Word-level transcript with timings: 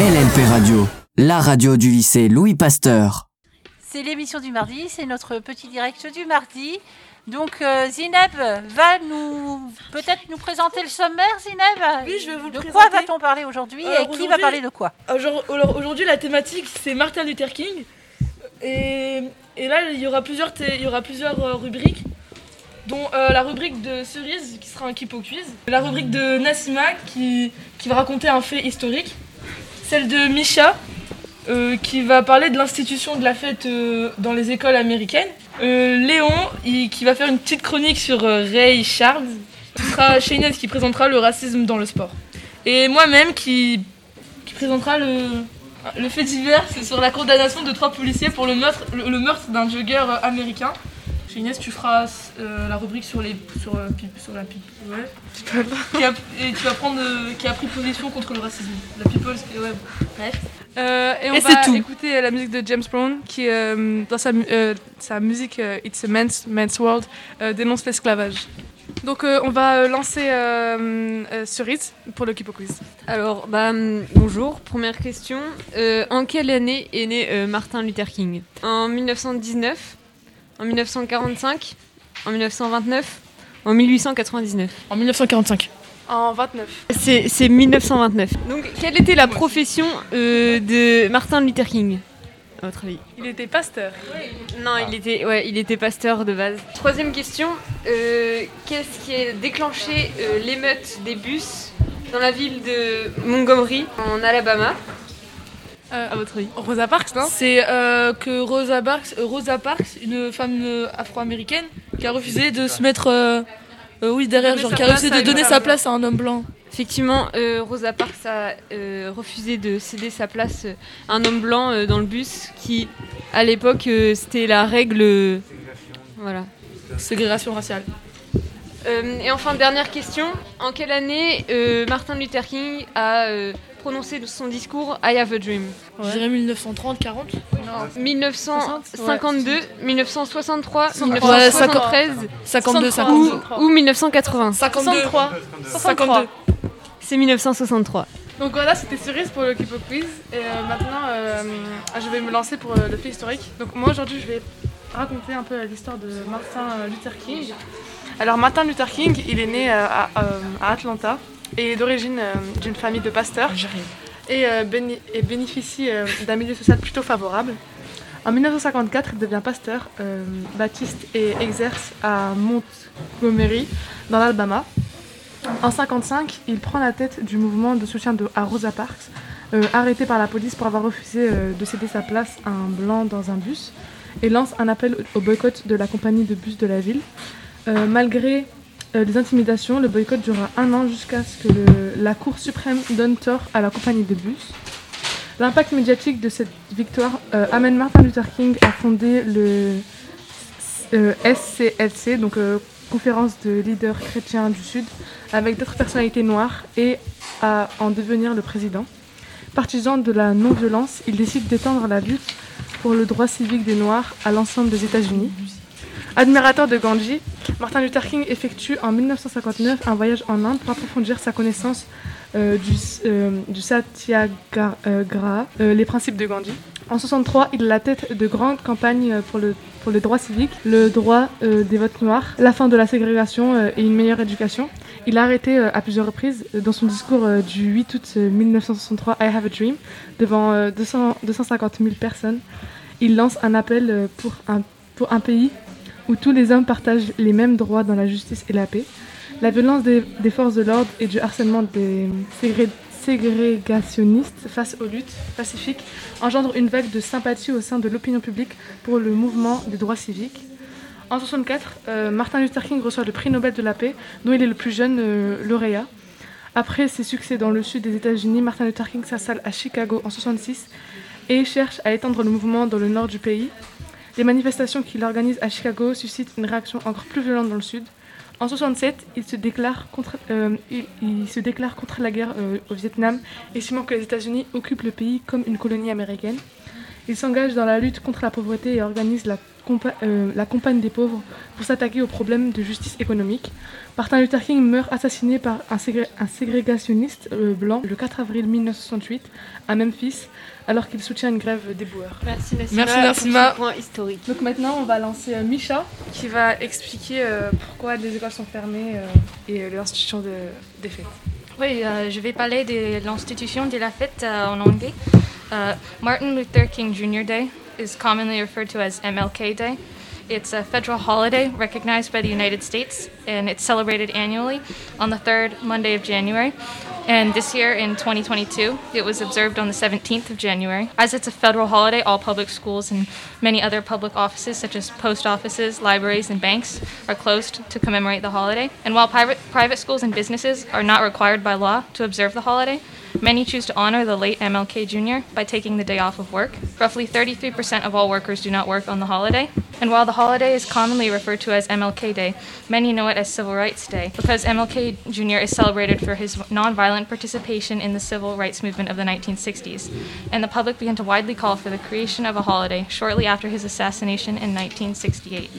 LNP 0.00 0.46
Radio, 0.48 0.88
la 1.18 1.40
radio 1.40 1.76
du 1.76 1.90
lycée 1.90 2.28
Louis 2.28 2.54
Pasteur. 2.54 3.28
C'est 3.86 4.02
l'émission 4.02 4.40
du 4.40 4.50
mardi, 4.50 4.86
c'est 4.88 5.04
notre 5.04 5.38
petit 5.40 5.68
direct 5.68 6.06
du 6.14 6.24
mardi. 6.24 6.78
Donc 7.26 7.60
euh, 7.60 7.86
Zineb 7.90 8.30
va 8.34 8.98
nous 9.06 9.70
peut-être 9.92 10.22
nous 10.30 10.38
présenter 10.38 10.82
le 10.82 10.88
sommaire, 10.88 11.26
Zineb 11.40 12.06
Oui, 12.06 12.14
je 12.24 12.30
vais 12.30 12.36
vous 12.36 12.46
le 12.46 12.52
De 12.52 12.58
présenter. 12.60 12.72
quoi 12.72 12.88
va-t-on 12.98 13.18
parler 13.18 13.44
aujourd'hui 13.44 13.84
Alors, 13.84 14.00
et 14.00 14.02
qui 14.04 14.08
va 14.08 14.14
aujourd'hui- 14.24 14.40
parler 14.40 14.60
de 14.62 14.68
quoi 14.70 14.92
alors, 15.06 15.44
Aujourd'hui, 15.76 16.06
la 16.06 16.16
thématique, 16.16 16.64
c'est 16.82 16.94
Martin 16.94 17.24
Luther 17.24 17.52
King. 17.52 17.84
Et, 18.62 19.22
et 19.56 19.68
là, 19.68 19.90
il 19.92 20.00
y 20.00 20.06
aura 20.06 20.22
plusieurs, 20.22 20.54
thé- 20.54 20.76
il 20.76 20.82
y 20.82 20.86
aura 20.86 21.02
plusieurs 21.02 21.38
euh, 21.44 21.54
rubriques, 21.54 22.04
dont 22.86 23.06
euh, 23.12 23.28
la 23.30 23.42
rubrique 23.42 23.82
de 23.82 24.02
Cerise, 24.04 24.56
qui 24.60 24.68
sera 24.68 24.86
un 24.86 24.94
Kipo 24.94 25.20
Quiz. 25.20 25.44
La 25.66 25.80
rubrique 25.80 26.10
de 26.10 26.38
Nassima, 26.38 26.94
qui, 27.06 27.52
qui 27.78 27.88
va 27.90 27.96
raconter 27.96 28.28
un 28.28 28.40
fait 28.40 28.64
historique. 28.66 29.14
Celle 29.90 30.06
de 30.06 30.28
Misha, 30.28 30.76
euh, 31.48 31.76
qui 31.76 32.02
va 32.02 32.22
parler 32.22 32.48
de 32.48 32.56
l'institution 32.56 33.16
de 33.16 33.24
la 33.24 33.34
fête 33.34 33.66
euh, 33.66 34.10
dans 34.18 34.32
les 34.32 34.52
écoles 34.52 34.76
américaines. 34.76 35.26
Euh, 35.64 35.96
Léon, 35.96 36.30
qui 36.62 37.04
va 37.04 37.16
faire 37.16 37.26
une 37.26 37.38
petite 37.38 37.60
chronique 37.60 37.98
sur 37.98 38.20
Ray 38.20 38.84
Charles. 38.84 39.24
Ce 39.76 39.82
sera 39.82 40.20
Shaynez 40.20 40.52
qui 40.52 40.68
présentera 40.68 41.08
le 41.08 41.18
racisme 41.18 41.64
dans 41.64 41.76
le 41.76 41.86
sport. 41.86 42.10
Et 42.66 42.86
moi-même 42.86 43.34
qui, 43.34 43.80
présentera 44.54 44.96
le, 44.96 46.08
fait 46.08 46.22
divers 46.22 46.64
sur 46.84 47.00
la 47.00 47.10
condamnation 47.10 47.64
de 47.64 47.72
trois 47.72 47.90
policiers 47.90 48.30
pour 48.30 48.46
le 48.46 48.54
meurtre, 48.54 48.84
le, 48.94 49.18
meurtre 49.18 49.48
d'un 49.48 49.68
jogger 49.68 50.04
euh, 50.08 50.28
américain. 51.38 51.52
Shaynez, 51.52 51.64
tu 51.64 51.70
feras 51.70 52.06
euh, 52.38 52.68
la 52.68 52.76
rubrique 52.76 53.04
sur, 53.04 53.22
les, 53.22 53.36
sur, 53.60 53.74
euh, 53.76 53.88
pipe- 53.96 54.18
sur 54.18 54.34
la 54.34 54.42
pipe. 54.44 54.62
Ouais. 54.88 55.04
Qui 55.96 56.04
a- 56.04 56.10
et 56.40 56.52
tu 56.52 56.64
vas 56.64 56.74
prendre 56.74 57.00
euh, 57.00 57.32
qui 57.38 57.46
a 57.46 57.52
pris 57.52 57.66
position 57.66 58.10
contre 58.10 58.34
le 58.34 58.40
racisme. 58.40 58.70
La 58.98 59.10
people, 59.10 59.34
c'est- 59.36 59.58
ouais. 59.58 59.72
Bref. 60.18 60.34
Euh, 60.78 61.14
et 61.22 61.30
on 61.30 61.34
Et 61.34 61.40
va 61.40 61.64
tout. 61.64 61.74
écouter 61.74 62.20
la 62.20 62.30
musique 62.30 62.50
de 62.50 62.62
James 62.66 62.82
Brown 62.90 63.18
qui, 63.26 63.48
euh, 63.48 64.02
dans 64.08 64.18
sa, 64.18 64.32
mu- 64.32 64.46
euh, 64.50 64.74
sa 64.98 65.18
musique 65.20 65.58
euh, 65.58 65.78
It's 65.84 66.04
a 66.04 66.08
Man's, 66.08 66.46
Man's 66.46 66.78
World, 66.78 67.04
euh, 67.42 67.52
dénonce 67.52 67.84
l'esclavage. 67.84 68.46
Donc 69.04 69.24
euh, 69.24 69.40
on 69.44 69.50
va 69.50 69.76
euh, 69.78 69.88
lancer 69.88 70.22
euh, 70.28 71.24
euh, 71.32 71.46
Cerise 71.46 71.92
pour 72.14 72.26
le 72.26 72.34
Kipo 72.34 72.52
Quiz. 72.52 72.80
Alors, 73.06 73.46
bah, 73.48 73.72
bonjour. 74.14 74.60
Première 74.60 74.96
question. 74.98 75.38
Euh, 75.76 76.04
en 76.10 76.24
quelle 76.24 76.50
année 76.50 76.88
est 76.92 77.06
né 77.06 77.26
euh, 77.30 77.46
Martin 77.46 77.82
Luther 77.82 78.06
King? 78.08 78.42
En 78.62 78.88
1919 78.88 79.96
En 80.60 80.64
1945 80.64 81.74
En 82.26 82.30
1929 82.30 83.20
En 83.64 83.74
1899 83.74 84.70
En 84.90 84.96
1945. 84.96 85.70
En 86.08 86.32
29. 86.32 86.66
C'est 86.98 87.28
c'est 87.28 87.48
1929. 87.48 88.30
Donc, 88.48 88.64
quelle 88.80 89.00
était 89.00 89.14
la 89.14 89.28
profession 89.28 89.86
euh, 90.12 90.58
de 90.58 91.08
Martin 91.08 91.40
Luther 91.40 91.66
King 91.66 91.98
À 92.62 92.66
votre 92.66 92.84
avis? 92.84 92.98
Il 93.16 93.26
était 93.26 93.46
pasteur. 93.46 93.92
Non, 94.64 94.72
il 94.88 94.94
était, 94.96 95.24
ouais, 95.24 95.48
il 95.48 95.56
était 95.56 95.76
pasteur 95.76 96.24
de 96.24 96.34
base. 96.34 96.58
Troisième 96.74 97.12
question. 97.12 97.48
euh, 97.86 98.42
Qu'est-ce 98.66 99.06
qui 99.06 99.14
a 99.14 99.32
déclenché 99.34 100.10
euh, 100.18 100.40
l'émeute 100.44 100.98
des 101.04 101.14
bus 101.14 101.70
dans 102.12 102.18
la 102.18 102.32
ville 102.32 102.60
de 102.62 103.24
Montgomery, 103.24 103.86
en 103.98 104.20
Alabama? 104.24 104.74
Euh, 105.92 106.08
À 106.12 106.14
votre 106.16 106.36
avis 106.38 106.46
Rosa 106.56 106.86
Parks, 106.86 107.14
non? 107.16 107.26
C'est 107.28 107.64
euh, 107.68 108.12
que 108.12 108.40
Rosa 108.40 108.80
Parks, 108.80 109.14
euh, 109.18 109.24
Rosa 109.24 109.58
Parks, 109.58 109.98
une 110.02 110.30
femme 110.32 110.60
euh, 110.62 110.86
afro-américaine, 110.96 111.64
qui 111.98 112.06
a 112.06 112.12
refusé 112.12 112.52
de 112.52 112.68
se 112.68 112.80
mettre, 112.80 113.08
euh, 113.08 113.42
euh, 114.04 114.10
oui 114.12 114.28
derrière, 114.28 114.56
genre 114.56 114.72
qui 114.74 114.82
a 114.82 114.86
refusé 114.86 115.10
de 115.10 115.20
donner 115.22 115.42
sa 115.44 115.60
place 115.60 115.86
à 115.86 115.90
un 115.90 116.02
homme 116.04 116.16
blanc. 116.16 116.44
Effectivement, 116.72 117.26
euh, 117.34 117.60
Rosa 117.68 117.92
Parks 117.92 118.24
a 118.24 118.54
euh, 118.72 119.10
refusé 119.16 119.58
de 119.58 119.80
céder 119.80 120.10
sa 120.10 120.28
place 120.28 120.64
à 121.08 121.14
un 121.14 121.24
homme 121.24 121.40
blanc 121.40 121.70
euh, 121.72 121.86
dans 121.86 121.98
le 121.98 122.04
bus 122.06 122.50
qui, 122.62 122.86
à 123.34 123.42
l'époque, 123.42 123.88
euh, 123.88 124.14
c'était 124.14 124.46
la 124.46 124.64
règle. 124.66 124.98
euh, 125.02 125.38
Voilà. 126.18 126.44
Ségrégation 126.98 127.52
raciale. 127.54 127.82
Euh, 128.86 129.18
et 129.20 129.30
enfin, 129.30 129.54
dernière 129.54 129.90
question. 129.90 130.26
En 130.58 130.72
quelle 130.72 130.92
année 130.92 131.44
euh, 131.50 131.86
Martin 131.86 132.14
Luther 132.14 132.46
King 132.46 132.86
a 132.94 133.26
euh, 133.26 133.52
prononcé 133.80 134.20
son 134.26 134.48
discours 134.48 134.98
I 135.04 135.18
Have 135.18 135.32
a 135.32 135.38
Dream? 135.38 135.64
Je 136.02 136.10
dirais 136.10 136.28
1930, 136.28 136.98
40. 136.98 137.26
1952, 137.96 139.60
1963, 139.82 140.86
Ouais, 140.86 141.04
1973 141.04 142.10
52, 142.44 142.88
ou, 142.88 142.90
52. 142.90 143.62
ou 143.62 143.68
1980 143.68 144.52
52. 144.52 144.90
63. 145.02 145.30
52. 145.66 146.28
C'est 147.00 147.16
1963. 147.16 148.06
Donc 148.40 148.52
voilà, 148.52 148.74
c'était 148.74 148.96
Cerise 148.96 149.28
pour 149.28 149.42
le 149.42 149.52
Kipo 149.52 149.76
Quiz. 149.86 150.06
Et 150.32 150.36
euh, 150.36 150.66
maintenant, 150.66 151.02
euh, 151.10 151.42
je 152.02 152.08
vais 152.08 152.22
me 152.22 152.30
lancer 152.30 152.56
pour 152.56 152.72
euh, 152.72 152.88
le 152.90 152.96
fait 152.96 153.10
historique. 153.10 153.42
Donc 153.58 153.74
moi 153.74 153.90
aujourd'hui, 153.90 154.18
je 154.18 154.26
vais 154.26 154.40
raconter 154.94 155.34
un 155.34 155.42
peu 155.42 155.62
l'histoire 155.64 155.98
de 155.98 156.08
Martin 156.26 156.86
Luther 156.88 157.12
King. 157.18 157.52
Alors 158.20 158.36
Martin 158.36 158.64
Luther 158.64 158.86
King, 158.90 159.16
il 159.28 159.40
est 159.40 159.46
né 159.46 159.70
euh, 159.72 159.86
à, 159.86 160.10
euh, 160.18 160.40
à 160.60 160.72
Atlanta 160.72 161.18
et 161.56 161.72
est 161.72 161.76
d'origine 161.76 162.18
euh, 162.18 162.34
d'une 162.60 162.74
famille 162.74 163.00
de 163.00 163.08
pasteurs 163.10 163.50
et, 164.28 164.44
béni- 164.64 164.98
et 165.14 165.22
bénéficie 165.22 165.88
d'un 166.26 166.36
milieu 166.36 166.54
social 166.54 166.78
plutôt 166.78 167.02
favorable. 167.02 167.54
En 168.24 168.30
1954, 168.32 169.10
il 169.14 169.18
devient 169.18 169.40
pasteur 169.42 169.88
euh, 169.98 170.22
baptiste 170.56 171.06
et 171.14 171.32
exerce 171.40 171.92
à 172.02 172.34
Montgomery, 172.36 173.66
dans 174.10 174.18
l'Alabama. 174.18 174.64
En 175.46 175.68
1955, 175.72 176.40
il 176.46 176.60
prend 176.60 176.78
la 176.78 176.92
tête 176.92 177.24
du 177.24 177.38
mouvement 177.38 177.74
de 177.74 177.86
soutien 177.86 178.12
de, 178.12 178.28
à 178.36 178.44
Rosa 178.44 178.70
Parks, 178.70 179.08
euh, 179.54 179.62
arrêté 179.72 180.04
par 180.06 180.18
la 180.18 180.26
police 180.28 180.54
pour 180.54 180.66
avoir 180.66 180.82
refusé 180.82 181.28
euh, 181.28 181.52
de 181.58 181.64
céder 181.64 181.88
sa 181.88 182.02
place 182.02 182.36
à 182.44 182.50
un 182.50 182.68
blanc 182.68 183.06
dans 183.06 183.30
un 183.30 183.36
bus, 183.36 183.72
et 184.22 184.28
lance 184.28 184.50
un 184.58 184.68
appel 184.68 184.96
au 185.14 185.20
boycott 185.20 185.66
de 185.66 185.74
la 185.74 185.86
compagnie 185.86 186.24
de 186.24 186.34
bus 186.34 186.58
de 186.58 186.66
la 186.66 186.78
ville. 186.80 187.00
Euh, 187.68 187.86
malgré 187.86 188.46
euh, 188.94 189.04
les 189.04 189.16
intimidations, 189.16 189.80
le 189.80 189.88
boycott 189.88 190.20
durera 190.20 190.48
un 190.56 190.72
an 190.72 190.88
jusqu'à 190.88 191.22
ce 191.22 191.46
que 191.46 191.48
la 191.96 192.14
Cour 192.14 192.38
suprême 192.38 192.78
donne 192.90 193.16
tort 193.16 193.42
à 193.54 193.60
la 193.60 193.70
compagnie 193.70 194.04
de 194.04 194.14
bus. 194.14 194.52
L'impact 195.40 195.72
médiatique 195.72 196.20
de 196.20 196.28
cette 196.28 196.50
victoire 196.76 197.18
euh, 197.32 197.46
amène 197.50 197.74
Martin 197.74 198.02
Luther 198.02 198.26
King 198.36 198.56
à 198.60 198.72
fonder 198.72 199.22
le 199.22 199.78
euh, 200.92 201.14
SCLC, 201.24 202.18
donc 202.18 202.36
euh, 202.36 202.58
Conférence 202.90 203.32
de 203.42 203.60
leaders 203.60 203.98
chrétiens 203.98 204.50
du 204.50 204.60
Sud, 204.60 204.84
avec 205.32 205.56
d'autres 205.56 205.76
personnalités 205.76 206.22
noires 206.22 206.64
et 206.76 206.98
à 207.40 207.70
en 207.78 207.88
devenir 207.90 208.34
le 208.34 208.42
président. 208.42 208.84
Partisan 209.54 209.96
de 209.96 210.12
la 210.12 210.34
non-violence, 210.34 211.00
il 211.08 211.16
décide 211.16 211.46
d'étendre 211.46 211.86
la 211.88 212.00
lutte 212.00 212.34
pour 212.82 212.92
le 212.92 213.06
droit 213.06 213.26
civique 213.26 213.64
des 213.64 213.76
Noirs 213.76 214.14
à 214.26 214.32
l'ensemble 214.32 214.68
des 214.68 214.84
États-Unis. 214.84 215.30
Admirateur 216.16 216.68
de 216.68 216.76
Gandhi, 216.76 217.20
Martin 217.60 217.80
Luther 217.80 218.04
King 218.06 218.24
effectue 218.28 218.78
en 218.82 218.92
1959 218.92 219.86
un 219.86 219.94
voyage 219.94 220.24
en 220.28 220.44
Inde 220.44 220.58
pour 220.58 220.70
approfondir 220.70 221.18
sa 221.18 221.32
connaissance 221.32 221.86
euh, 222.34 222.56
du, 222.56 222.72
euh, 223.06 223.30
du 223.48 223.60
Satyagraha, 223.60 225.46
euh, 225.60 225.74
les 225.74 225.84
principes 225.84 226.16
de 226.16 226.26
Gandhi. 226.26 226.52
En 226.90 226.98
63, 226.98 227.50
il 227.52 227.62
est 227.62 227.66
la 227.66 227.80
tête 227.80 228.16
de 228.16 228.26
grandes 228.26 228.60
campagnes 228.62 229.20
pour, 229.30 229.38
le, 229.38 229.54
pour 229.82 229.92
les 229.92 230.00
droits 230.00 230.18
civiques, 230.18 230.50
le 230.64 230.90
droit 230.90 231.28
des 231.40 231.78
votes 231.78 232.02
noirs, 232.02 232.24
la 232.38 232.52
fin 232.52 232.68
de 232.68 232.76
la 232.76 232.88
ségrégation 232.88 233.70
et 233.76 233.82
une 233.82 233.94
meilleure 233.94 234.18
éducation. 234.18 234.68
Il 235.06 235.16
a 235.16 235.22
arrêté 235.22 235.58
à 235.58 235.80
plusieurs 235.80 236.06
reprises 236.06 236.44
dans 236.52 236.72
son 236.72 236.86
discours 236.86 237.26
du 237.46 237.64
8 237.64 237.94
août 237.94 238.14
euh, 238.16 238.28
1963, 238.28 239.16
I 239.20 239.24
Have 239.24 239.46
a 239.46 239.48
Dream, 239.48 239.76
devant 240.18 240.52
euh, 240.52 240.70
200 240.70 241.16
250 241.22 241.78
000 241.80 241.94
personnes. 241.98 242.40
Il 243.00 243.16
lance 243.16 243.38
un 243.42 243.54
appel 243.54 244.08
pour 244.18 244.34
un, 244.46 244.62
pour 244.96 245.12
un 245.12 245.20
pays 245.20 245.50
où 246.10 246.16
tous 246.16 246.32
les 246.32 246.50
hommes 246.50 246.64
partagent 246.64 247.12
les 247.18 247.32
mêmes 247.32 247.56
droits 247.56 247.84
dans 247.84 247.94
la 247.94 248.08
justice 248.08 248.44
et 248.48 248.52
la 248.52 248.66
paix. 248.66 248.84
La 249.40 249.50
violence 249.50 249.84
des, 249.84 250.02
forces 250.30 250.54
de 250.54 250.62
l'ordre 250.62 250.90
et 250.98 251.06
du 251.06 251.20
harcèlement 251.20 251.62
des 251.62 252.08
ségré- 252.42 252.68
ségrégationnistes 253.00 254.48
face 254.48 254.76
aux 254.80 254.86
luttes 254.86 255.14
pacifiques 255.36 255.82
engendre 256.20 256.54
une 256.56 256.66
vague 256.68 256.90
de 256.90 257.00
sympathie 257.00 257.52
au 257.52 257.60
sein 257.60 257.78
de 257.78 257.88
l'opinion 257.88 258.18
publique 258.20 258.50
pour 258.82 258.98
le 258.98 259.12
mouvement 259.12 259.62
des 259.68 259.76
droits 259.76 259.96
civiques. 259.96 260.40
En 261.10 261.16
1964, 261.16 261.78
euh, 261.88 262.10
Martin 262.10 262.40
Luther 262.40 262.62
King 262.64 262.82
reçoit 262.82 263.04
le 263.04 263.12
prix 263.12 263.30
Nobel 263.30 263.52
de 263.54 263.62
la 263.62 263.72
paix, 263.72 263.94
dont 264.24 264.32
il 264.32 264.42
est 264.42 264.46
le 264.46 264.54
plus 264.54 264.72
jeune 264.72 264.98
euh, 265.00 265.44
lauréat. 265.46 265.86
Après 266.56 266.88
ses 266.88 267.04
succès 267.04 267.38
dans 267.38 267.50
le 267.50 267.62
sud 267.62 267.82
des 267.84 267.94
États-Unis, 267.94 268.42
Martin 268.42 268.64
Luther 268.64 268.90
King 268.90 269.04
s'installe 269.04 269.40
à 269.44 269.52
Chicago 269.52 269.96
en 270.04 270.08
1966 270.10 270.66
et 271.28 271.44
cherche 271.44 271.80
à 271.84 271.92
étendre 271.94 272.24
le 272.24 272.30
mouvement 272.30 272.66
dans 272.66 272.78
le 272.78 272.88
nord 272.88 273.06
du 273.06 273.18
pays. 273.20 273.48
Les 274.16 274.24
manifestations 274.24 274.82
qu'il 274.82 275.04
organise 275.04 275.38
à 275.40 275.48
Chicago 275.48 275.94
suscitent 275.94 276.32
une 276.36 276.46
réaction 276.46 276.80
encore 276.84 277.04
plus 277.04 277.22
violente 277.22 277.48
dans 277.48 277.54
le 277.54 277.60
sud. 277.60 277.84
En 278.40 278.48
67, 278.48 279.06
il 279.16 279.24
se 279.24 279.36
déclare 279.36 279.90
contre, 279.90 280.16
euh, 280.30 280.56
il, 280.70 281.28
se 281.28 281.40
déclare 281.40 281.76
contre 281.76 282.00
la 282.00 282.10
guerre 282.10 282.34
euh, 282.38 282.58
au 282.70 282.74
Vietnam, 282.74 283.20
estimant 283.54 283.82
que 283.82 283.94
les 283.94 284.02
États-Unis 284.02 284.46
occupent 284.54 284.82
le 284.82 284.92
pays 284.92 285.20
comme 285.26 285.44
une 285.46 285.58
colonie 285.58 285.90
américaine. 285.90 286.36
Il 287.10 287.16
s'engage 287.16 287.54
dans 287.54 287.64
la 287.64 287.80
lutte 287.80 287.98
contre 287.98 288.20
la 288.22 288.30
pauvreté 288.30 288.76
et 288.76 288.82
organise 288.82 289.26
la, 289.26 289.36
compa- 289.68 289.94
euh, 290.04 290.30
la 290.36 290.46
campagne 290.46 290.80
des 290.80 290.90
pauvres 290.90 291.20
pour 291.56 291.66
s'attaquer 291.66 292.00
aux 292.02 292.06
problèmes 292.06 292.52
de 292.52 292.62
justice 292.62 292.94
économique. 293.00 293.50
Martin 293.98 294.20
Luther 294.20 294.40
King 294.40 294.62
meurt 294.62 294.92
assassiné 294.92 295.40
par 295.40 295.58
un, 295.72 295.76
ségré- 295.76 296.06
un 296.20 296.28
ségrégationniste 296.28 297.28
euh, 297.32 297.52
blanc 297.52 297.82
le 297.84 297.96
4 297.96 298.20
avril 298.20 298.46
1968 298.46 299.22
à 299.66 299.74
Memphis, 299.74 300.28
alors 300.68 300.88
qu'il 300.88 301.02
soutient 301.02 301.30
une 301.30 301.38
grève 301.38 301.74
des 301.76 301.84
boueurs. 301.84 302.16
Merci 302.24 302.54
Nassima. 302.54 302.84
Merci, 302.84 303.00
Nassima. 303.00 303.50
point 303.56 303.74
historique. 303.74 304.20
Donc 304.28 304.40
maintenant, 304.40 304.76
on 304.80 304.84
va 304.84 305.00
lancer 305.00 305.34
euh, 305.34 305.42
Misha 305.42 305.84
qui 306.12 306.28
va 306.28 306.60
expliquer 306.60 307.22
euh, 307.22 307.50
pourquoi 307.66 307.96
les 307.96 308.14
écoles 308.14 308.30
sont 308.30 308.44
fermées 308.44 308.92
euh, 308.94 309.06
et 309.52 309.64
euh, 309.64 309.70
l'institution 309.74 310.20
de, 310.20 310.30
des 310.80 310.88
fêtes. 310.88 311.04
Oui, 311.58 311.82
euh, 311.84 312.08
je 312.08 312.20
vais 312.20 312.32
parler 312.32 312.64
de 312.64 313.04
l'institution 313.04 313.66
de 313.66 313.76
la 313.78 313.90
fête 313.90 314.20
euh, 314.22 314.46
en 314.46 314.60
anglais. 314.60 314.94
Uh, 315.50 315.76
Martin 316.00 316.36
Luther 316.36 316.66
King 316.66 316.92
Jr. 316.92 317.22
Day 317.22 317.50
is 317.76 317.96
commonly 317.96 318.40
referred 318.40 318.70
to 318.70 318.80
as 318.80 319.00
MLK 319.00 319.56
Day. 319.56 319.78
It's 320.28 320.52
a 320.52 320.62
federal 320.62 320.96
holiday 320.96 321.48
recognized 321.48 322.12
by 322.12 322.22
the 322.22 322.28
United 322.28 322.62
States, 322.62 323.10
and 323.26 323.50
it's 323.50 323.64
celebrated 323.64 324.10
annually 324.10 324.60
on 325.00 325.10
the 325.10 325.18
third 325.18 325.60
Monday 325.60 325.94
of 325.94 326.04
January. 326.04 326.52
And 327.08 327.34
this 327.34 327.52
year, 327.52 327.72
in 327.72 327.96
2022, 327.96 328.78
it 328.94 329.04
was 329.04 329.20
observed 329.20 329.58
on 329.58 329.66
the 329.66 329.74
17th 329.74 330.30
of 330.30 330.36
January. 330.36 330.88
As 330.96 331.14
it's 331.14 331.26
a 331.26 331.32
federal 331.32 331.66
holiday, 331.66 332.00
all 332.02 332.20
public 332.20 332.48
schools 332.48 332.92
and 332.92 333.08
many 333.42 333.60
other 333.60 333.82
public 333.82 334.14
offices, 334.14 334.56
such 334.56 334.76
as 334.76 334.90
post 334.90 335.26
offices, 335.26 335.82
libraries, 335.82 336.30
and 336.30 336.40
banks, 336.40 336.80
are 337.08 337.16
closed 337.16 337.68
to 337.68 337.80
commemorate 337.80 338.22
the 338.22 338.30
holiday. 338.30 338.70
And 338.84 338.94
while 338.94 339.08
private, 339.08 339.38
private 339.50 339.78
schools 339.78 340.04
and 340.04 340.14
businesses 340.14 340.64
are 340.72 340.84
not 340.84 341.02
required 341.02 341.42
by 341.42 341.54
law 341.54 341.82
to 341.94 342.04
observe 342.04 342.34
the 342.34 342.42
holiday, 342.42 342.80
Many 343.20 343.44
choose 343.44 343.66
to 343.66 343.76
honor 343.76 344.04
the 344.04 344.16
late 344.16 344.38
MLK 344.38 344.86
Jr. 344.86 345.26
by 345.34 345.44
taking 345.44 345.76
the 345.76 345.84
day 345.84 345.98
off 345.98 346.18
of 346.18 346.32
work. 346.32 346.52
Roughly 346.78 347.06
33% 347.06 347.82
of 347.82 347.94
all 347.94 348.08
workers 348.08 348.42
do 348.42 348.50
not 348.50 348.68
work 348.68 348.88
on 348.88 349.00
the 349.00 349.06
holiday. 349.06 349.50
And 349.80 349.90
while 349.90 350.04
the 350.04 350.12
holiday 350.12 350.54
is 350.54 350.64
commonly 350.64 351.10
referred 351.10 351.40
to 351.42 351.52
as 351.52 351.66
MLK 351.68 352.14
Day, 352.14 352.34
many 352.68 352.92
know 352.92 353.08
it 353.08 353.16
as 353.16 353.32
Civil 353.32 353.54
Rights 353.54 353.86
Day 353.86 354.12
because 354.14 354.44
MLK 354.44 355.10
Jr. 355.10 355.42
is 355.42 355.50
celebrated 355.50 356.00
for 356.00 356.14
his 356.14 356.36
nonviolent 356.36 357.08
participation 357.08 357.80
in 357.80 357.94
the 357.94 358.00
civil 358.00 358.36
rights 358.36 358.62
movement 358.62 358.90
of 358.90 358.96
the 358.96 359.02
1960s. 359.02 359.90
And 360.30 360.44
the 360.44 360.48
public 360.48 360.78
began 360.78 360.96
to 360.96 361.02
widely 361.02 361.34
call 361.34 361.56
for 361.56 361.70
the 361.70 361.78
creation 361.78 362.26
of 362.26 362.36
a 362.36 362.42
holiday 362.42 362.86
shortly 362.88 363.26
after 363.26 363.48
his 363.48 363.64
assassination 363.64 364.36
in 364.36 364.54
1968. 364.54 365.50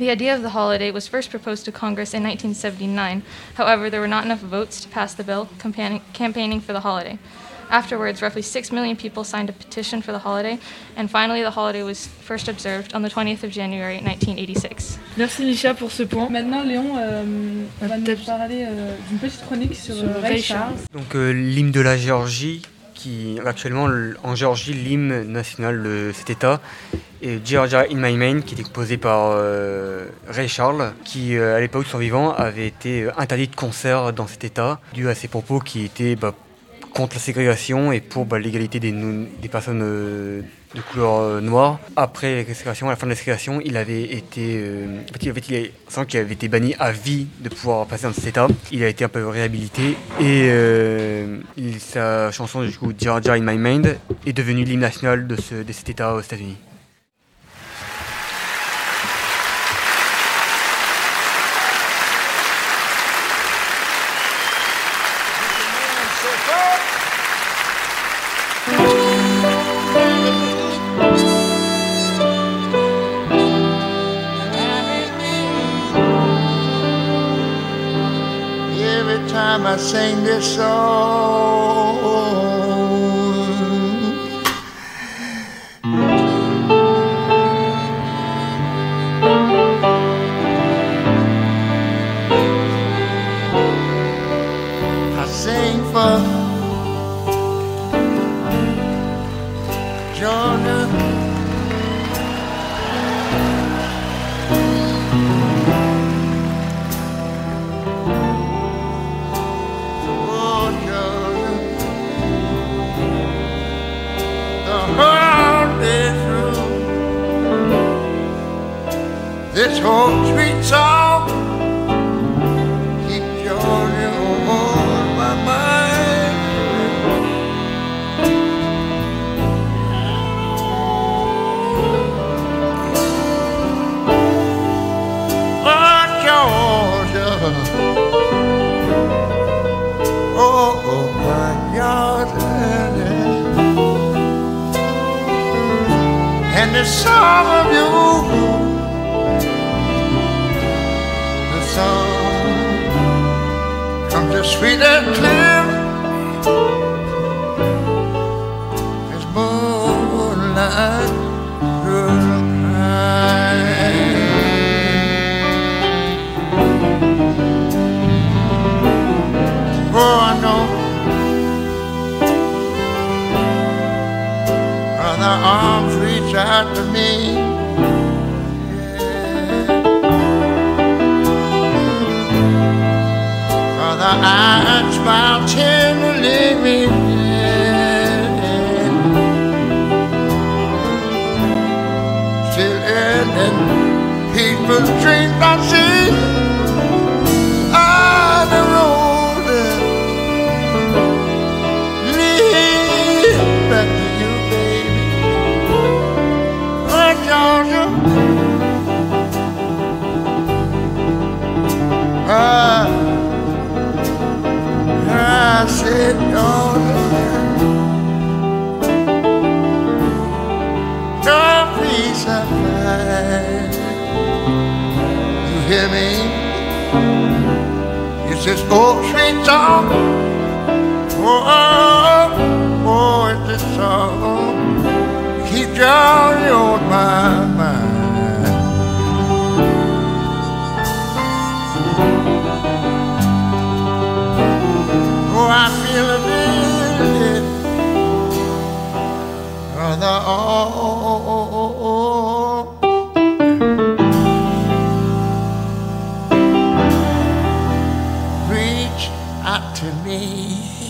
The 0.00 0.08
idea 0.08 0.34
of 0.34 0.40
the 0.40 0.48
holiday 0.48 0.90
was 0.90 1.06
first 1.06 1.28
proposed 1.28 1.66
to 1.66 1.72
Congress 1.72 2.14
in 2.14 2.22
1979. 2.22 3.22
However, 3.56 3.90
there 3.90 4.00
were 4.00 4.08
not 4.08 4.24
enough 4.24 4.38
votes 4.38 4.80
to 4.80 4.88
pass 4.88 5.12
the 5.12 5.22
bill 5.22 5.46
campaigning, 5.58 6.00
campaigning 6.14 6.62
for 6.62 6.72
the 6.72 6.80
holiday. 6.80 7.18
Afterwards, 7.68 8.22
roughly 8.22 8.40
6 8.40 8.72
million 8.72 8.96
people 8.96 9.24
signed 9.24 9.50
a 9.50 9.52
petition 9.52 10.00
for 10.00 10.12
the 10.12 10.20
holiday, 10.20 10.58
and 10.96 11.10
finally, 11.10 11.42
the 11.42 11.50
holiday 11.50 11.82
was 11.82 12.06
first 12.06 12.48
observed 12.48 12.94
on 12.94 13.02
the 13.02 13.10
20th 13.10 13.44
of 13.44 13.50
January 13.50 14.00
1986. 14.00 14.98
Merci 15.18 15.44
Misha 15.44 15.74
pour 15.74 15.90
ce 15.90 16.04
point. 16.04 16.30
Maintenant, 16.30 16.62
Léon 16.62 16.96
euh, 16.96 17.64
va 17.82 17.94
ah, 17.94 17.98
nous 17.98 18.16
parler 18.24 18.64
euh, 18.66 18.96
d'une 19.10 19.18
petite 19.18 19.44
chronique 19.44 19.74
sur, 19.74 19.96
Sur 19.96 20.04
euh, 20.04 20.20
Ray 20.22 20.32
Ray 20.32 20.42
Charles. 20.42 20.78
Donc 20.94 21.14
euh, 21.14 21.30
l'hymne 21.30 21.72
de 21.72 21.80
la 21.82 21.98
Géorgie, 21.98 22.62
qui 23.00 23.38
actuellement 23.46 23.88
en 24.22 24.34
Géorgie 24.34 24.74
l'hymne 24.74 25.22
national 25.24 25.82
de 25.82 26.10
cet 26.14 26.28
État, 26.28 26.60
et 27.22 27.38
Georgia 27.44 27.86
in 27.90 27.96
My 27.96 28.14
Main, 28.14 28.40
qui 28.42 28.54
était 28.54 28.62
composé 28.62 28.98
par 28.98 29.32
euh, 29.32 30.06
Ray 30.28 30.48
Charles, 30.48 30.92
qui 31.04 31.36
euh, 31.36 31.56
à 31.56 31.60
l'époque 31.60 31.84
de 31.84 31.88
son 31.88 31.98
vivant 31.98 32.34
avait 32.34 32.66
été 32.66 33.04
euh, 33.04 33.10
interdit 33.16 33.48
de 33.48 33.56
concert 33.56 34.12
dans 34.12 34.26
cet 34.26 34.44
État, 34.44 34.80
dû 34.92 35.08
à 35.08 35.14
ses 35.14 35.28
propos 35.28 35.60
qui 35.60 35.84
étaient 35.84 36.14
bah, 36.14 36.34
contre 36.92 37.16
la 37.16 37.20
ségrégation 37.20 37.90
et 37.90 38.00
pour 38.00 38.26
bah, 38.26 38.38
l'égalité 38.38 38.80
des, 38.80 38.92
des 38.92 39.48
personnes 39.48 40.44
de 40.74 40.80
couleur 40.80 41.20
euh, 41.20 41.40
noire. 41.40 41.78
Après 41.96 42.36
la 42.36 42.54
ségrégation, 42.54 42.86
à 42.86 42.90
la 42.90 42.96
fin 42.96 43.06
de 43.06 43.10
la 43.10 43.16
ségrégation, 43.16 43.60
il 43.64 43.76
avait 43.76 44.02
été, 44.02 44.58
euh, 44.60 45.00
en 45.08 45.12
fait, 45.12 45.24
il 45.24 45.28
avait, 45.30 45.40
qu'il 46.06 46.20
avait 46.20 46.32
été 46.32 46.48
banni 46.48 46.74
à 46.78 46.92
vie 46.92 47.26
de 47.40 47.48
pouvoir 47.48 47.86
passer 47.86 48.04
dans 48.04 48.12
cet 48.12 48.26
état. 48.26 48.46
Il 48.70 48.82
a 48.82 48.88
été 48.88 49.04
un 49.04 49.08
peu 49.08 49.26
réhabilité 49.26 49.96
et 50.20 50.48
euh, 50.50 51.38
sa 51.78 52.30
chanson 52.30 52.62
du 52.62 52.76
coup 52.76 52.92
Georgia 52.98 53.34
in 53.34 53.40
My 53.40 53.58
Mind 53.58 53.98
est 54.26 54.32
devenue 54.32 54.64
l'hymne 54.64 54.80
national 54.80 55.26
de, 55.26 55.36
de 55.36 55.72
cet 55.72 55.88
état 55.88 56.14
aux 56.14 56.20
États-Unis. 56.20 56.56
Time 79.30 79.64
I 79.64 79.76
sing 79.76 80.24
this 80.24 80.56
song, 80.56 82.00
Whole 119.82 120.24
sweet 120.26 120.62
song 120.62 121.28
keep 123.08 123.22
Georgia 123.44 124.10
on 124.48 125.16
my 125.16 125.34
mind. 125.46 126.36
Oh, 135.64 136.02
Georgia. 136.26 137.30
Oh, 140.36 140.82
oh, 140.92 141.06
my 141.24 141.52
Georgia. 141.74 142.52
And 146.60 146.70
the 146.74 146.84
song 146.84 147.46
of 147.60 147.72
you, 147.72 147.88
sweet 154.44 154.80
and 154.80 155.14
clear 155.16 156.79
old 228.70 229.04
sweet 229.10 229.44
song. 229.46 229.86
Oh, 231.22 231.44
oh, 231.46 232.34
oh, 232.84 233.26
it's 233.28 233.62
a 233.62 233.74
song. 233.76 234.82
Keep 235.46 235.76
on 236.50 236.80
mind. 236.90 237.49
up 259.50 259.74
to 259.74 259.92
me. 260.04 260.89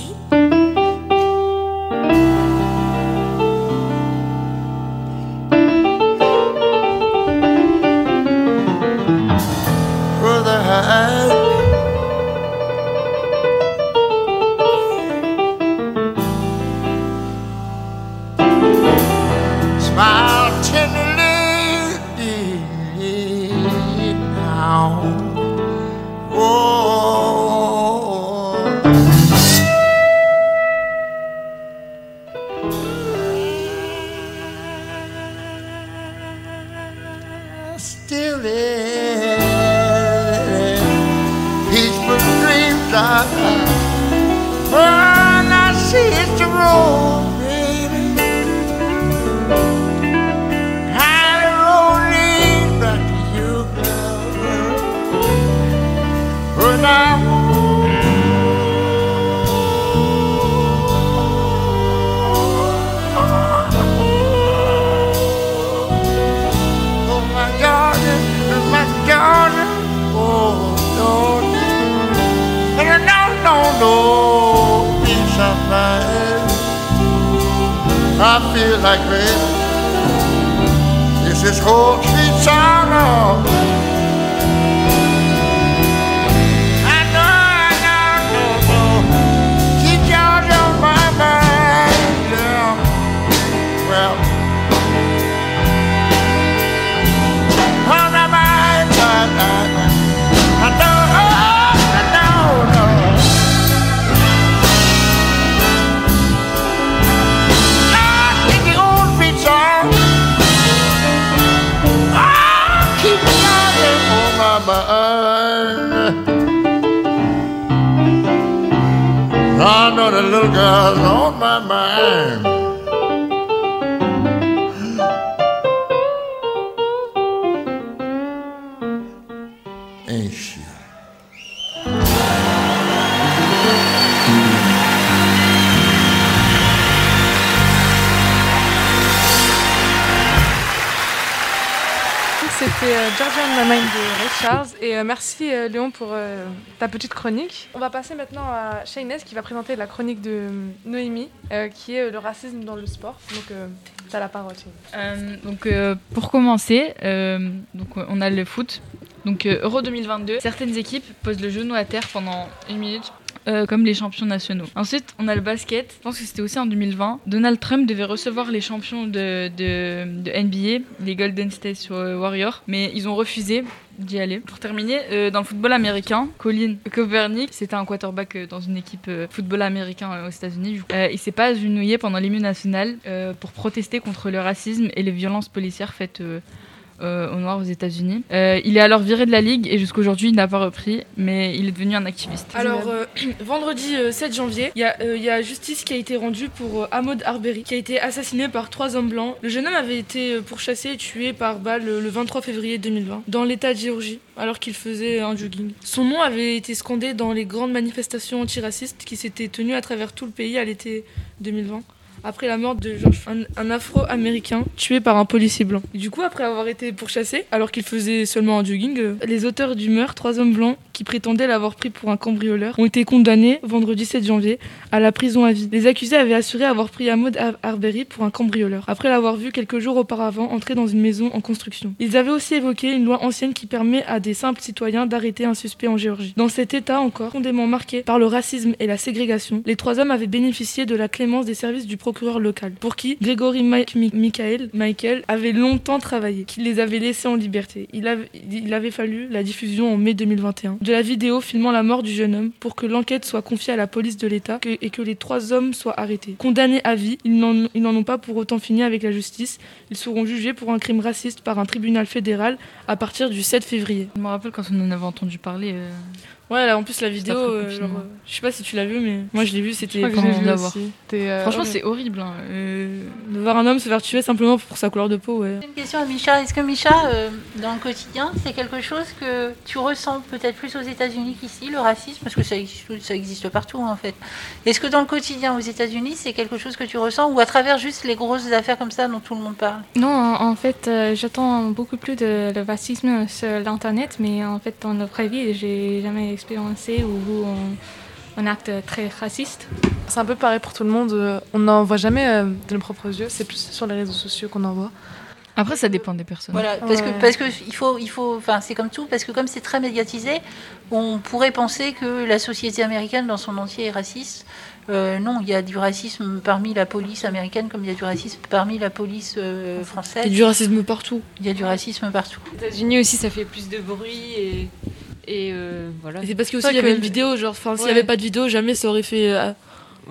Merci 145.20 145.52
euh, 145.52 145.68
Léon 145.68 145.90
pour 145.90 146.08
euh, 146.12 146.46
ta 146.78 146.88
petite 146.88 147.12
chronique. 147.12 147.68
On 147.74 147.78
va 147.78 147.90
passer 147.90 148.14
maintenant 148.14 148.44
à 148.46 148.86
Shaynez 148.86 149.18
qui 149.26 149.34
va 149.34 149.42
présenter 149.42 149.76
la 149.76 149.86
chronique 149.86 150.22
de 150.22 150.30
euh, 150.30 150.48
Noémie, 150.86 151.28
euh, 151.52 151.68
qui 151.68 151.94
est 151.94 152.00
euh, 152.08 152.10
le 152.10 152.16
racisme 152.18 152.64
dans 152.64 152.74
le 152.74 152.86
sport. 152.86 153.20
Donc, 153.34 153.44
euh, 153.50 153.66
tu 154.08 154.16
as 154.16 154.20
la 154.20 154.30
parole. 154.30 154.54
Euh, 154.94 155.36
donc 155.44 155.66
euh, 155.66 155.94
pour 156.14 156.30
commencer, 156.30 156.94
euh, 157.02 157.50
donc 157.74 157.88
on 157.96 158.20
a 158.22 158.30
le 158.30 158.46
foot. 158.46 158.80
Donc 159.26 159.44
euh, 159.44 159.60
Euro 159.62 159.82
2022, 159.82 160.40
certaines 160.40 160.74
équipes 160.78 161.04
posent 161.22 161.40
le 161.42 161.50
genou 161.50 161.74
à 161.74 161.84
terre 161.84 162.08
pendant 162.10 162.48
une 162.70 162.78
minute. 162.78 163.12
euh, 163.46 163.66
comme 163.66 163.84
les 163.84 163.92
champions 163.94 164.24
nationaux. 164.26 164.64
Ensuite, 164.74 165.14
on 165.18 165.28
a 165.28 165.34
le 165.34 165.40
basket. 165.42 165.94
Je 165.98 166.02
pense 166.02 166.18
que 166.18 166.24
c'était 166.24 166.40
aussi 166.42 166.58
en 166.58 166.64
2020. 166.66 167.20
Donald 167.26 167.60
Trump 167.60 167.86
devait 167.86 168.04
recevoir 168.04 168.50
les 168.50 168.60
champions 168.62 169.06
de, 169.06 169.48
de, 169.48 170.22
de 170.22 170.30
NBA, 170.30 170.84
les 171.04 171.14
Golden 171.14 171.50
State 171.50 171.88
Warriors, 171.90 172.62
mais 172.66 172.90
ils 172.94 173.06
ont 173.08 173.14
refusé 173.14 173.64
Pour 174.46 174.58
terminer, 174.58 175.00
euh, 175.12 175.30
dans 175.30 175.40
le 175.40 175.44
football 175.44 175.72
américain, 175.72 176.28
Colin 176.38 176.76
Kaepernick, 176.90 177.52
c'était 177.52 177.74
un 177.74 177.84
quarterback 177.84 178.34
euh, 178.34 178.46
dans 178.46 178.60
une 178.60 178.78
équipe 178.78 179.06
euh, 179.08 179.26
football 179.28 179.60
américain 179.60 180.24
aux 180.26 180.30
États-Unis. 180.30 180.80
Il 181.12 181.18
s'est 181.18 181.32
pas 181.32 181.46
agenouillé 181.46 181.98
pendant 181.98 182.18
l'hymne 182.18 182.40
national 182.40 182.96
pour 183.40 183.52
protester 183.52 184.00
contre 184.00 184.30
le 184.30 184.40
racisme 184.40 184.88
et 184.94 185.02
les 185.02 185.10
violences 185.10 185.48
policières 185.48 185.92
faites 185.92 186.22
euh, 187.02 187.10
euh, 187.10 187.56
aux 187.56 187.60
aux 187.60 187.64
États-Unis. 187.64 188.22
Euh, 188.32 188.60
il 188.64 188.76
est 188.76 188.80
alors 188.80 189.00
viré 189.00 189.26
de 189.26 189.30
la 189.30 189.40
ligue 189.40 189.66
et 189.68 189.78
jusqu'à 189.78 190.00
aujourd'hui, 190.00 190.28
il 190.28 190.34
n'a 190.34 190.48
pas 190.48 190.58
repris, 190.58 191.02
mais 191.16 191.56
il 191.56 191.68
est 191.68 191.72
devenu 191.72 191.96
un 191.96 192.06
activiste. 192.06 192.46
Alors, 192.54 192.88
euh, 192.88 193.04
vendredi 193.44 193.96
euh, 193.96 194.12
7 194.12 194.34
janvier, 194.34 194.72
il 194.74 194.80
y, 194.80 194.84
a, 194.84 194.96
euh, 195.00 195.42
justice 195.42 195.84
qui 195.84 195.92
a 195.92 195.96
été 195.96 196.16
rendue 196.16 196.48
pour 196.48 196.84
euh, 196.84 196.88
Ahmaud 196.90 197.22
Arbery, 197.24 197.62
qui 197.62 197.74
a 197.74 197.76
été 197.76 198.00
assassiné 198.00 198.48
par 198.48 198.70
trois 198.70 198.96
hommes 198.96 199.08
blancs. 199.08 199.36
Le 199.42 199.48
jeune 199.48 199.66
homme 199.66 199.74
avait 199.74 199.98
été 199.98 200.34
euh, 200.34 200.40
pourchassé 200.40 200.92
et 200.92 200.96
tué 200.96 201.32
par 201.32 201.58
balle 201.58 201.86
euh, 201.86 202.00
le 202.00 202.08
23 202.08 202.40
février 202.42 202.78
2020, 202.78 203.24
dans 203.28 203.44
l'état 203.44 203.74
de 203.74 203.78
Géorgie, 203.78 204.20
alors 204.36 204.58
qu'il 204.58 204.74
faisait 204.74 205.20
un 205.20 205.36
jogging. 205.36 205.72
Son 205.84 206.04
nom 206.04 206.20
avait 206.20 206.56
été 206.56 206.74
scandé 206.74 207.14
dans 207.14 207.32
les 207.32 207.44
grandes 207.44 207.72
manifestations 207.72 208.40
antiracistes 208.40 209.04
qui 209.04 209.16
s'étaient 209.16 209.48
tenues 209.48 209.74
à 209.74 209.80
travers 209.80 210.12
tout 210.12 210.26
le 210.26 210.32
pays 210.32 210.58
à 210.58 210.64
l'été 210.64 211.04
2020 211.40 211.82
après 212.24 212.46
la 212.46 212.56
mort 212.58 212.74
de 212.74 212.94
George, 212.96 213.20
un, 213.26 213.42
un 213.62 213.70
afro-américain 213.70 214.64
tué 214.76 215.00
par 215.00 215.16
un 215.16 215.24
policier 215.24 215.64
blanc. 215.64 215.82
Du 215.94 216.10
coup, 216.10 216.22
après 216.22 216.44
avoir 216.44 216.68
été 216.68 216.92
pourchassé, 216.92 217.44
alors 217.50 217.70
qu'il 217.70 217.82
faisait 217.82 218.26
seulement 218.26 218.58
un 218.58 218.64
jogging, 218.64 218.98
euh, 218.98 219.14
les 219.26 219.44
auteurs 219.44 219.76
du 219.76 219.88
meurtre, 219.90 220.14
trois 220.14 220.38
hommes 220.38 220.52
blancs 220.52 220.76
qui 220.92 221.04
prétendaient 221.04 221.46
l'avoir 221.46 221.74
pris 221.76 221.90
pour 221.90 222.10
un 222.10 222.16
cambrioleur, 222.16 222.78
ont 222.78 222.84
été 222.84 223.04
condamnés 223.04 223.58
vendredi 223.62 224.04
7 224.04 224.24
janvier 224.26 224.58
à 224.92 225.00
la 225.00 225.12
prison 225.12 225.44
à 225.44 225.52
vie. 225.52 225.68
Les 225.72 225.86
accusés 225.86 226.16
avaient 226.16 226.34
assuré 226.34 226.64
avoir 226.64 226.90
pris 226.90 227.08
Ahmaud 227.08 227.36
Ar- 227.38 227.54
Arbery 227.62 228.04
pour 228.04 228.24
un 228.24 228.30
cambrioleur, 228.30 228.84
après 228.86 229.08
l'avoir 229.08 229.36
vu 229.36 229.50
quelques 229.50 229.78
jours 229.78 229.96
auparavant 229.96 230.50
entrer 230.50 230.74
dans 230.74 230.86
une 230.86 231.00
maison 231.00 231.30
en 231.32 231.40
construction. 231.40 231.94
Ils 232.00 232.16
avaient 232.16 232.30
aussi 232.30 232.54
évoqué 232.54 232.92
une 232.92 233.04
loi 233.06 233.22
ancienne 233.24 233.54
qui 233.54 233.66
permet 233.66 234.04
à 234.04 234.20
des 234.20 234.34
simples 234.34 234.60
citoyens 234.60 235.06
d'arrêter 235.06 235.46
un 235.46 235.54
suspect 235.54 235.88
en 235.88 235.96
Géorgie. 235.96 236.34
Dans 236.36 236.48
cet 236.48 236.74
état 236.74 237.00
encore, 237.00 237.28
profondément 237.30 237.66
marqué 237.66 238.02
par 238.02 238.18
le 238.18 238.26
racisme 238.26 238.74
et 238.78 238.86
la 238.86 238.98
ségrégation, 238.98 239.62
les 239.64 239.76
trois 239.76 239.98
hommes 240.00 240.10
avaient 240.10 240.26
bénéficié 240.26 240.84
de 240.84 240.94
la 240.94 241.08
clémence 241.08 241.46
des 241.46 241.54
services 241.54 241.86
du 241.86 241.96
procureur 241.96 242.09
local, 242.38 242.72
pour 242.72 242.96
qui 242.96 243.16
Grégory 243.20 243.62
Michael, 243.62 245.22
avait 245.28 245.52
longtemps 245.52 245.98
travaillé, 245.98 246.44
qui 246.44 246.60
les 246.60 246.80
avait 246.80 246.98
laissés 246.98 247.28
en 247.28 247.36
liberté. 247.36 247.88
Il 247.92 248.06
avait, 248.08 248.28
il 248.50 248.72
avait 248.74 248.90
fallu 248.90 249.28
la 249.28 249.42
diffusion 249.42 249.92
en 249.92 249.96
mai 249.96 250.14
2021 250.14 250.78
de 250.80 250.92
la 250.92 251.02
vidéo 251.02 251.40
filmant 251.40 251.72
la 251.72 251.82
mort 251.82 252.02
du 252.02 252.12
jeune 252.12 252.34
homme 252.34 252.50
pour 252.60 252.74
que 252.74 252.86
l'enquête 252.86 253.24
soit 253.24 253.42
confiée 253.42 253.72
à 253.72 253.76
la 253.76 253.86
police 253.86 254.16
de 254.16 254.26
l'État 254.26 254.60
et 254.64 254.90
que 254.90 255.02
les 255.02 255.16
trois 255.16 255.52
hommes 255.52 255.74
soient 255.74 255.98
arrêtés. 255.98 256.34
Condamnés 256.38 256.80
à 256.84 256.94
vie, 256.94 257.18
ils 257.24 257.38
n'en 257.38 257.66
ils 257.74 257.82
n'en 257.82 257.94
ont 257.94 258.04
pas 258.04 258.18
pour 258.18 258.36
autant 258.36 258.58
fini 258.58 258.82
avec 258.82 259.02
la 259.02 259.12
justice. 259.12 259.58
Ils 259.90 259.96
seront 259.96 260.24
jugés 260.24 260.52
pour 260.52 260.72
un 260.72 260.78
crime 260.78 261.00
raciste 261.00 261.40
par 261.40 261.58
un 261.58 261.66
tribunal 261.66 262.06
fédéral 262.06 262.58
à 262.88 262.96
partir 262.96 263.30
du 263.30 263.42
7 263.42 263.64
février. 263.64 264.08
Je 264.16 264.20
me 264.20 264.26
rappelle 264.26 264.52
quand 264.52 264.62
on 264.72 264.80
en 264.80 264.90
avait 264.90 265.04
entendu 265.04 265.38
parler. 265.38 265.72
euh, 265.74 265.90
Ouais, 266.50 266.66
là, 266.66 266.76
en 266.76 266.82
plus, 266.82 267.00
la 267.00 267.08
vidéo, 267.08 267.36
euh, 267.36 267.70
genre, 267.70 267.88
euh, 267.96 268.02
je 268.26 268.34
sais 268.34 268.40
pas 268.40 268.50
si 268.50 268.64
tu 268.64 268.74
l'as 268.74 268.84
vu, 268.84 268.98
mais 268.98 269.20
moi 269.32 269.44
je 269.44 269.52
l'ai 269.52 269.60
vu, 269.60 269.72
c'était. 269.72 270.02
euh, 270.04 270.10
Franchement, 271.42 271.62
ouais. 271.62 271.68
c'est 271.68 271.84
horrible. 271.84 272.20
hein. 272.20 272.32
Euh, 272.50 273.02
De 273.28 273.38
voir 273.38 273.56
un 273.56 273.66
homme 273.66 273.78
se 273.78 273.88
faire 273.88 274.02
tuer 274.02 274.20
simplement 274.20 274.58
pour 274.58 274.76
sa 274.76 274.90
couleur 274.90 275.08
de 275.08 275.16
peau, 275.16 275.38
ouais. 275.42 275.60
Une 275.62 275.72
question 275.74 276.00
à 276.00 276.04
Micha. 276.04 276.42
Est-ce 276.42 276.52
que 276.52 276.60
Micha, 276.60 276.90
euh, 277.06 277.28
dans 277.62 277.72
le 277.74 277.78
quotidien, 277.78 278.32
c'est 278.44 278.52
quelque 278.52 278.80
chose 278.80 279.06
que 279.20 279.52
tu 279.64 279.78
ressens 279.78 280.22
peut-être 280.30 280.56
plus 280.56 280.74
aux 280.74 280.80
États-Unis 280.80 281.36
qu'ici, 281.40 281.70
le 281.70 281.78
racisme, 281.78 282.18
parce 282.24 282.34
que 282.34 282.42
ça 282.42 282.56
existe, 282.56 283.00
ça 283.00 283.14
existe 283.14 283.48
partout 283.48 283.78
en 283.78 283.94
fait. 283.96 284.14
Est-ce 284.66 284.80
que 284.80 284.88
dans 284.88 285.00
le 285.00 285.06
quotidien 285.06 285.56
aux 285.56 285.60
États-Unis, 285.60 286.14
c'est 286.16 286.32
quelque 286.32 286.58
chose 286.58 286.76
que 286.76 286.84
tu 286.84 286.98
ressens 286.98 287.30
ou 287.30 287.38
à 287.38 287.46
travers 287.46 287.78
juste 287.78 288.04
les 288.04 288.16
grosses 288.16 288.50
affaires 288.52 288.76
comme 288.76 288.90
ça 288.90 289.06
dont 289.06 289.20
tout 289.20 289.34
le 289.36 289.40
monde 289.40 289.56
parle? 289.56 289.82
Non, 289.94 290.08
en, 290.08 290.48
en 290.50 290.56
fait, 290.56 290.88
euh, 290.88 291.14
j'attends 291.14 291.62
beaucoup 291.70 291.96
plus 291.96 292.16
de 292.16 292.52
le 292.54 292.62
racisme 292.66 293.28
sur 293.28 293.60
l'Internet, 293.64 294.16
mais 294.18 294.44
en 294.44 294.58
fait, 294.58 294.74
dans 294.82 294.94
la 294.94 295.04
vraie 295.06 295.28
vie, 295.28 295.54
j'ai 295.54 296.02
jamais 296.02 296.32
expérimenté 296.40 297.04
où 297.04 297.44
on, 297.44 298.40
un 298.40 298.46
acte 298.46 298.70
très 298.86 299.08
raciste. 299.20 299.68
C'est 300.08 300.20
un 300.20 300.24
peu 300.24 300.34
pareil 300.36 300.58
pour 300.58 300.72
tout 300.72 300.84
le 300.84 300.90
monde. 300.90 301.12
euh, 301.12 301.40
On 301.52 301.58
n'en 301.58 301.84
voit 301.84 301.98
jamais 301.98 302.26
euh, 302.26 302.44
de 302.68 302.74
nos 302.74 302.80
propres 302.80 303.08
yeux. 303.08 303.26
C'est 303.28 303.44
plus 303.44 303.68
sur 303.70 303.86
les 303.86 303.94
réseaux 303.94 304.12
sociaux 304.12 304.48
qu'on 304.48 304.64
en 304.64 304.72
voit. 304.72 304.90
Après, 305.56 305.76
ça 305.76 305.90
dépend 305.90 306.14
des 306.14 306.24
personnes. 306.24 306.54
Voilà, 306.54 306.76
parce 306.78 307.02
Ouais. 307.02 307.12
que 307.12 307.20
parce 307.20 307.36
que 307.36 307.44
il 307.66 307.74
faut 307.74 307.98
il 307.98 308.08
faut 308.08 308.36
enfin 308.36 308.60
c'est 308.62 308.74
comme 308.74 308.88
tout 308.88 309.04
parce 309.06 309.24
que 309.24 309.32
comme 309.32 309.46
c'est 309.46 309.60
très 309.60 309.78
médiatisé, 309.80 310.40
on 310.90 311.18
pourrait 311.18 311.50
penser 311.50 311.92
que 311.92 312.24
la 312.24 312.38
société 312.38 312.82
américaine 312.82 313.26
dans 313.26 313.36
son 313.36 313.58
entier 313.58 313.86
est 313.86 313.90
raciste. 313.90 314.46
Euh, 314.88 315.18
non, 315.18 315.38
il 315.42 315.48
y 315.48 315.54
a 315.54 315.60
du 315.60 315.76
racisme 315.76 316.40
parmi 316.42 316.72
la 316.72 316.86
police 316.86 317.24
américaine 317.26 317.68
comme 317.68 317.84
il 317.84 317.88
y 317.88 317.92
a 317.92 317.94
du 317.94 318.04
racisme 318.04 318.38
parmi 318.48 318.78
la 318.78 318.88
police 318.90 319.34
euh, 319.36 319.76
Il 319.78 319.82
y 319.82 319.84
française. 319.84 320.24
a 320.24 320.28
du 320.30 320.42
racisme 320.44 320.82
partout. 320.82 321.20
Il 321.40 321.46
y 321.46 321.50
a 321.50 321.52
du 321.54 321.64
racisme 321.64 322.10
partout. 322.10 322.40
Aux 322.50 322.56
États-Unis 322.56 323.00
aussi, 323.00 323.16
ça 323.18 323.28
fait 323.28 323.44
plus 323.44 323.68
de 323.68 323.78
bruit 323.78 324.32
et, 324.38 324.68
et 325.32 325.50
euh, 325.52 325.90
voilà. 326.02 326.20
C'est 326.26 326.34
parce 326.34 326.50
que 326.50 326.56
aussi 326.56 326.64
vrai 326.64 326.72
il 326.72 326.76
y 326.76 326.78
avait 326.80 326.94
une 326.94 327.00
vidéo, 327.00 327.36
genre, 327.36 327.52
enfin, 327.52 327.76
s'il 327.76 327.86
n'y 327.86 327.92
avait 327.92 328.04
pas 328.04 328.16
de 328.16 328.22
vidéo, 328.22 328.48
jamais 328.48 328.74
ça 328.74 328.88
aurait 328.88 329.02
fait 329.02 329.30
euh, 329.32 329.52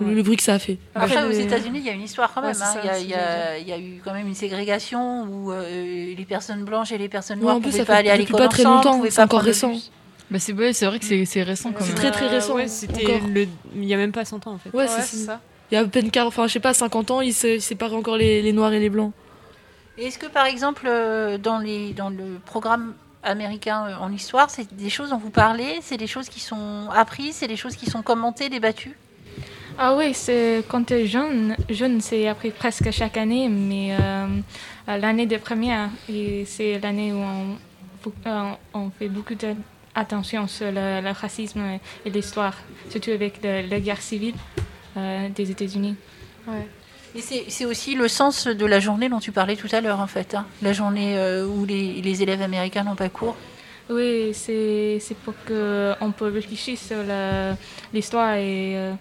le- 0.01 0.13
le 0.13 0.23
bruit 0.23 0.37
que 0.37 0.43
ça 0.43 0.53
a 0.53 0.59
fait. 0.59 0.77
Après, 0.95 1.15
Après, 1.17 1.25
aux 1.27 1.29
les- 1.29 1.41
États-Unis, 1.41 1.79
il 1.79 1.85
y 1.85 1.89
a 1.89 1.93
une 1.93 2.01
histoire 2.03 2.33
quand 2.33 2.41
même. 2.41 2.53
c'est 2.53 2.63
hein. 2.63 2.73
ça, 2.73 2.79
Il 2.83 2.87
y 2.87 2.89
a- 2.89 2.93
c'est 2.95 3.01
il 3.03 3.07
y, 3.09 3.11
ce 3.11 3.15
que 3.15 3.19
a, 3.21 3.57
il 3.59 3.67
y 3.67 3.71
a 3.73 3.77
eu 3.79 4.01
quand 4.03 4.13
même 4.13 4.27
une 4.27 4.35
ségrégation 4.35 5.23
où 5.23 5.51
euh, 5.51 6.13
les 6.17 6.25
personnes 6.25 6.63
blanches 6.63 6.91
et 6.91 6.97
les 6.97 7.09
personnes 7.09 7.39
noires 7.39 7.55
en 7.55 7.57
ne 7.57 7.63
plus, 7.63 7.71
pouvaient 7.71 7.79
ça 7.83 7.85
pas 7.85 7.93
fait 7.95 7.99
aller 7.99 8.09
à 8.11 8.17
l'école 8.17 8.37
pas 8.39 8.47
très 8.47 8.63
longtemps, 8.63 9.01
c'est 9.09 9.21
encore 9.21 9.41
récent. 9.41 9.73
Bah, 10.31 10.37
c'est 10.39 10.53
ouais, 10.53 10.73
c'est 10.73 10.85
vrai 10.85 10.99
que 10.99 11.05
c'est 11.05 11.25
c'est 11.25 11.41
récent 11.43 11.71
quand 11.71 11.79
C'est 11.83 11.87
même. 11.87 11.95
très, 11.97 12.11
très 12.11 12.27
récent, 12.27 12.55
c'était 12.67 13.19
le... 13.33 13.47
il 13.75 13.85
y 13.85 13.93
a 13.93 13.97
même 13.97 14.11
pas 14.11 14.25
100 14.25 14.45
ans 14.47 14.53
en 14.53 14.57
fait. 14.59 14.69
Ouais, 14.71 14.83
Ouais, 14.83 14.87
c'est 14.87 15.01
c'est 15.01 15.17
ça. 15.17 15.25
ça. 15.33 15.41
Il 15.71 15.75
y 15.75 15.77
a 15.77 15.81
à 15.81 15.85
peine 15.85 16.09
40, 16.11 16.27
enfin, 16.29 16.47
je 16.47 16.53
sais 16.53 16.59
pas, 16.59 16.73
50 16.73 17.11
ans, 17.11 17.21
ils 17.21 17.33
séparent 17.33 17.93
encore 17.95 18.15
les, 18.17 18.41
les 18.41 18.53
noirs 18.53 18.73
et 18.73 18.79
les 18.79 18.89
blancs. 18.89 19.11
Est-ce 19.97 20.17
que 20.17 20.27
par 20.27 20.45
exemple, 20.45 20.83
euh, 20.87 21.37
dans, 21.37 21.59
les, 21.59 21.93
dans 21.93 22.09
le 22.09 22.39
programme 22.45 22.93
américain 23.23 23.87
euh, 23.87 23.95
en 23.95 24.11
histoire, 24.11 24.49
c'est 24.49 24.73
des 24.73 24.89
choses 24.89 25.09
dont 25.09 25.17
vous 25.17 25.29
parlez, 25.29 25.79
c'est 25.81 25.97
des 25.97 26.07
choses 26.07 26.29
qui 26.29 26.39
sont 26.39 26.89
apprises, 26.93 27.35
c'est 27.35 27.47
des 27.47 27.57
choses 27.57 27.75
qui 27.75 27.89
sont 27.89 28.01
commentées, 28.01 28.49
débattues? 28.49 28.95
Ah 29.77 29.95
oui, 29.95 30.13
c'est 30.13 30.63
quand 30.67 30.83
tu 30.85 30.93
es 30.93 31.07
jeune, 31.07 31.55
jeune 31.69 32.01
c'est 32.01 32.27
appris 32.27 32.51
presque 32.51 32.91
chaque 32.91 33.15
année, 33.15 33.47
mais 33.47 33.95
euh, 33.99 34.27
l'année 34.87 35.25
de 35.25 35.37
première, 35.37 35.89
et 36.09 36.43
c'est 36.45 36.79
l'année 36.79 37.13
où 37.13 37.17
on, 37.17 37.57
euh, 38.27 38.51
on 38.73 38.89
fait 38.89 39.07
beaucoup 39.07 39.35
d'attention 39.35 40.47
sur 40.47 40.71
le, 40.71 41.01
le 41.01 41.11
racisme 41.11 41.79
et 42.05 42.09
l'histoire, 42.09 42.55
surtout 42.89 43.11
avec 43.11 43.41
la 43.41 43.79
guerre 43.79 44.01
civile 44.01 44.35
euh, 44.97 45.29
des 45.29 45.49
États-Unis. 45.49 45.95
Ouais. 46.47 46.67
Et 47.15 47.21
c'est 47.49 47.65
aussi 47.65 47.95
le 47.95 48.07
sens 48.07 48.47
de 48.47 48.65
la 48.65 48.79
journée 48.79 49.09
dont 49.09 49.19
tu 49.19 49.31
parlais 49.31 49.55
tout 49.55 49.67
à 49.71 49.81
l'heure, 49.81 49.99
en 49.99 50.07
fait. 50.07 50.35
hein. 50.35 50.45
La 50.61 50.73
journée 50.73 51.17
euh, 51.17 51.45
où 51.45 51.65
les, 51.65 52.01
les 52.01 52.21
élèves 52.23 52.41
américains 52.41 52.83
n'ont 52.83 52.95
pas 52.95 53.09
cours. 53.09 53.35
Oui, 53.89 54.31
c'est 54.33 54.99
pour 55.25 55.33
qu'on 55.47 56.11
peut 56.11 56.27
réfléchir 56.31 56.77
sur 56.77 56.97
l'histoire 57.91 58.35
et 58.35 58.77
euh, 58.77 58.93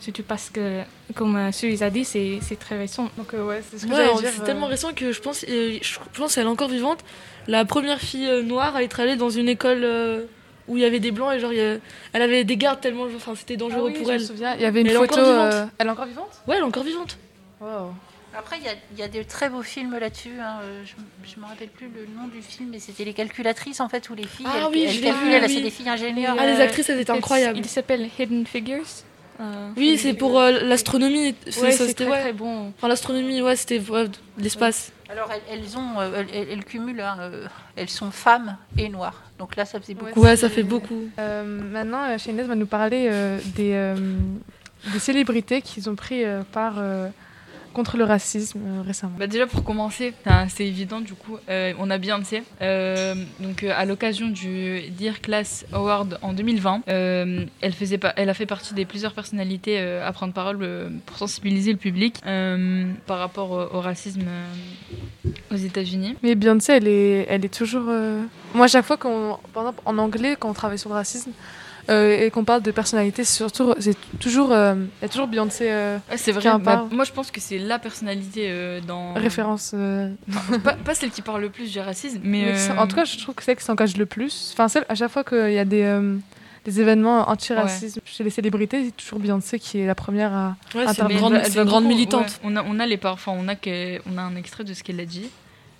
surtout 0.00 0.22
parce 0.22 0.50
que, 0.50 0.82
comme 1.14 1.36
euh, 1.36 1.50
Suisse 1.52 1.80
a 1.80 1.88
dit, 1.88 2.04
c'est 2.04 2.58
très 2.60 2.76
récent. 2.76 3.08
Donc, 3.16 3.32
euh, 3.32 3.42
ouais, 3.46 3.62
c'est 3.70 3.78
ce 3.78 3.86
que 3.86 3.90
Ouais, 3.92 4.26
euh, 4.26 4.44
tellement 4.44 4.66
récent 4.66 4.92
que 4.94 5.12
je 5.12 5.20
pense, 5.22 5.44
euh, 5.48 5.78
je 5.80 5.98
pense 6.18 6.34
qu'elle 6.34 6.44
est 6.44 6.48
encore 6.50 6.68
vivante. 6.68 6.98
La 7.48 7.64
première 7.64 7.98
fille 8.00 8.28
euh, 8.28 8.42
noire 8.42 8.76
à 8.76 8.82
être 8.82 9.00
allée 9.00 9.16
dans 9.16 9.30
une 9.30 9.48
école 9.48 9.80
euh, 9.82 10.24
où 10.68 10.76
il 10.76 10.82
y 10.82 10.86
avait 10.86 11.00
des 11.00 11.10
blancs 11.10 11.32
et 11.34 11.40
genre 11.40 11.52
elle 11.52 12.22
avait 12.22 12.44
des 12.44 12.56
gardes 12.58 12.80
tellement, 12.82 13.04
enfin 13.16 13.32
c'était 13.34 13.54
ah 13.54 13.60
dangereux 13.60 13.90
oui, 13.92 13.98
pour 13.98 14.06
je 14.08 14.10
me 14.12 14.14
elle. 14.16 14.20
souviens, 14.26 14.54
Il 14.56 14.60
y 14.62 14.64
avait 14.66 14.80
une 14.80 14.86
Mais 14.88 14.92
elle 14.92 14.96
est 14.96 15.06
photo. 15.08 15.14
encore 15.20 15.24
vivante. 15.32 15.52
euh, 15.54 15.66
Elle 15.78 15.86
est 15.86 15.90
encore 15.90 16.06
vivante? 16.06 16.30
Ouais, 16.46 16.54
elle 16.56 16.62
est 16.62 16.66
encore 16.66 16.84
vivante. 16.84 17.18
Wow. 17.64 17.94
Après, 18.36 18.58
il 18.58 18.64
y 18.64 18.68
a, 18.68 18.72
il 18.92 18.98
y 18.98 19.02
a 19.02 19.08
de 19.08 19.22
très 19.22 19.48
beaux 19.48 19.62
films 19.62 19.96
là-dessus. 19.98 20.38
hein. 20.40 20.58
Euh, 20.62 20.82
Je 21.24 21.36
ne 21.36 21.42
me 21.42 21.48
rappelle 21.48 21.68
plus 21.68 21.86
le 21.86 22.06
nom 22.20 22.26
du 22.28 22.42
film, 22.42 22.70
mais 22.72 22.80
c'était 22.80 23.04
Les 23.04 23.14
Calculatrices, 23.14 23.80
en 23.80 23.88
fait, 23.88 24.10
où 24.10 24.14
les 24.14 24.26
filles, 24.26 24.46
Ah 24.48 24.54
elles, 24.58 24.64
oui, 24.72 24.82
elles 24.86 24.92
je 24.92 25.00
l'ai 25.00 25.12
vu, 25.12 25.30
là, 25.30 25.38
oui. 25.46 25.54
c'est 25.54 25.60
des 25.62 25.70
filles 25.70 25.88
ingénieurs. 25.88 26.36
Ah, 26.38 26.46
les 26.46 26.60
Euh, 26.60 26.64
actrices, 26.64 26.88
elles 26.90 27.00
étaient 27.00 27.12
incroyables. 27.12 27.58
Il 27.58 27.64
s'appelle 27.66 28.08
Hidden 28.18 28.44
Figures. 28.46 28.82
Euh, 29.40 29.70
Oui, 29.76 29.98
c'est 29.98 30.14
pour 30.14 30.38
euh, 30.38 30.50
l'astronomie. 30.62 31.34
c'est- 31.48 31.60
ouais, 31.62 31.70
ça, 31.72 31.78
c'est 31.78 31.86
c'était 31.88 32.04
très, 32.04 32.12
ouais. 32.12 32.20
très 32.20 32.32
bon. 32.32 32.72
Enfin, 32.76 32.88
l'astronomie, 32.88 33.40
ouais, 33.40 33.56
c'était 33.56 33.80
ouais, 33.80 34.06
l'espace. 34.38 34.92
Alors, 35.08 35.28
elles, 35.32 35.58
elles 35.60 35.78
ont, 35.78 36.00
elles, 36.02 36.26
elles- 36.32 36.48
elles 36.50 36.64
cumulent, 36.64 37.00
hein, 37.00 37.16
euh, 37.20 37.46
elles 37.76 37.88
sont 37.88 38.10
femmes 38.10 38.56
et 38.78 38.88
noires. 38.88 39.22
Donc 39.38 39.54
là, 39.56 39.64
ça 39.64 39.80
faisait 39.80 39.94
beaucoup. 39.94 40.20
Ouais, 40.20 40.36
ça 40.36 40.48
fait 40.48 40.62
beaucoup. 40.64 41.08
Euh, 41.18 41.44
maintenant, 41.44 42.16
Shainez 42.18 42.42
va 42.44 42.54
nous 42.56 42.66
parler 42.66 43.08
euh, 43.10 43.38
des, 43.56 43.72
euh, 43.74 43.96
des 44.92 44.98
célébrités 44.98 45.62
qui 45.62 45.88
ont 45.88 45.94
pris 45.96 46.24
euh, 46.24 46.42
euh, 46.56 47.08
contre 47.74 47.98
le 47.98 48.04
racisme 48.04 48.60
euh, 48.64 48.82
récemment. 48.82 49.16
Bah 49.18 49.26
déjà 49.26 49.46
pour 49.46 49.64
commencer, 49.64 50.14
c'est 50.48 50.66
évident 50.66 51.00
du 51.00 51.12
coup, 51.12 51.36
euh, 51.50 51.74
on 51.78 51.90
a 51.90 51.98
Beyoncé. 51.98 52.42
Euh, 52.62 53.14
donc 53.40 53.62
euh, 53.62 53.72
à 53.76 53.84
l'occasion 53.84 54.28
du 54.28 54.80
Dear 54.90 55.20
Class 55.20 55.66
Award 55.72 56.18
en 56.22 56.32
2020, 56.32 56.82
euh, 56.88 57.44
elle, 57.60 57.72
faisait 57.72 57.98
pas, 57.98 58.12
elle 58.16 58.30
a 58.30 58.34
fait 58.34 58.46
partie 58.46 58.72
des 58.74 58.84
plusieurs 58.84 59.12
personnalités 59.12 59.78
à 59.78 60.12
prendre 60.12 60.32
parole 60.32 60.90
pour 61.04 61.18
sensibiliser 61.18 61.72
le 61.72 61.78
public 61.78 62.20
par 63.06 63.18
rapport 63.18 63.50
au, 63.50 63.76
au 63.76 63.80
racisme 63.80 64.22
aux 65.50 65.56
États-Unis. 65.56 66.16
Mais 66.22 66.34
Beyoncé, 66.34 66.72
elle 66.72 66.88
est, 66.88 67.26
elle 67.28 67.44
est 67.44 67.54
toujours. 67.54 67.84
Moi, 68.54 68.64
à 68.64 68.68
chaque 68.68 68.84
fois 68.84 68.96
qu'on, 68.96 69.38
par 69.52 69.64
exemple, 69.64 69.82
en 69.84 69.98
anglais, 69.98 70.36
quand 70.38 70.48
on 70.48 70.54
travaille 70.54 70.78
sur 70.78 70.90
le 70.90 70.94
racisme 70.94 71.32
euh, 71.90 72.18
et 72.26 72.30
qu'on 72.30 72.44
parle 72.44 72.62
de 72.62 72.70
personnalité, 72.70 73.24
c'est 73.24 73.36
surtout, 73.36 73.74
c'est 73.78 73.96
toujours, 74.18 74.52
euh, 74.52 74.74
il 74.76 75.02
y 75.02 75.04
a 75.04 75.08
toujours 75.08 75.26
Beyoncé 75.26 75.66
euh, 75.70 75.96
Ouais, 76.10 76.16
c'est 76.16 76.32
Qui 76.32 76.38
vrai. 76.38 76.50
en 76.50 76.58
bah, 76.58 76.76
parle. 76.76 76.88
moi 76.92 77.04
je 77.04 77.12
pense 77.12 77.30
que 77.30 77.40
c'est 77.40 77.58
la 77.58 77.78
personnalité 77.78 78.46
euh, 78.48 78.80
dans. 78.80 79.14
référence. 79.14 79.72
euh, 79.74 80.10
pas, 80.64 80.74
pas 80.74 80.94
celle 80.94 81.10
qui 81.10 81.22
parle 81.22 81.42
le 81.42 81.50
plus 81.50 81.72
du 81.72 81.78
racisme, 81.80 82.20
mais. 82.22 82.44
euh, 82.48 82.76
En 82.78 82.86
tout 82.86 82.96
cas, 82.96 83.04
je 83.04 83.18
trouve 83.18 83.34
que 83.34 83.42
c'est 83.42 83.52
elle 83.52 83.58
qui 83.58 83.64
s'engage 83.64 83.96
le 83.96 84.06
plus. 84.06 84.50
Enfin, 84.54 84.68
celle, 84.68 84.84
à 84.88 84.94
chaque 84.94 85.10
fois 85.10 85.24
qu'il 85.24 85.52
y 85.52 85.58
a 85.58 85.64
des, 85.64 85.82
euh, 85.82 86.16
des 86.64 86.80
événements 86.80 87.28
anti-racisme 87.28 88.00
chez 88.06 88.24
les 88.24 88.30
célébrités, 88.30 88.84
c'est 88.86 88.96
toujours 88.96 89.18
Beyoncé 89.18 89.58
qui 89.58 89.80
est 89.80 89.86
la 89.86 89.94
première 89.94 90.32
à. 90.32 90.56
Ouais, 90.74 90.84
c'est 90.88 91.02
une 91.02 91.16
grande, 91.18 91.34
elle 91.34 91.44
c'est 91.52 91.58
une 91.58 91.64
grande 91.64 91.84
militante. 91.84 92.26
ouais. 92.26 92.32
On, 92.44 92.56
a, 92.56 92.62
on 92.64 92.80
a 92.80 92.86
les 92.86 92.96
par- 92.96 93.12
enfin, 93.14 93.32
on 93.36 93.46
a 93.48 93.54
que- 93.54 93.98
on 94.10 94.16
a 94.16 94.22
un 94.22 94.36
extrait 94.36 94.64
de 94.64 94.72
ce 94.74 94.82
qu'elle 94.82 95.00
a 95.00 95.04
dit. 95.06 95.28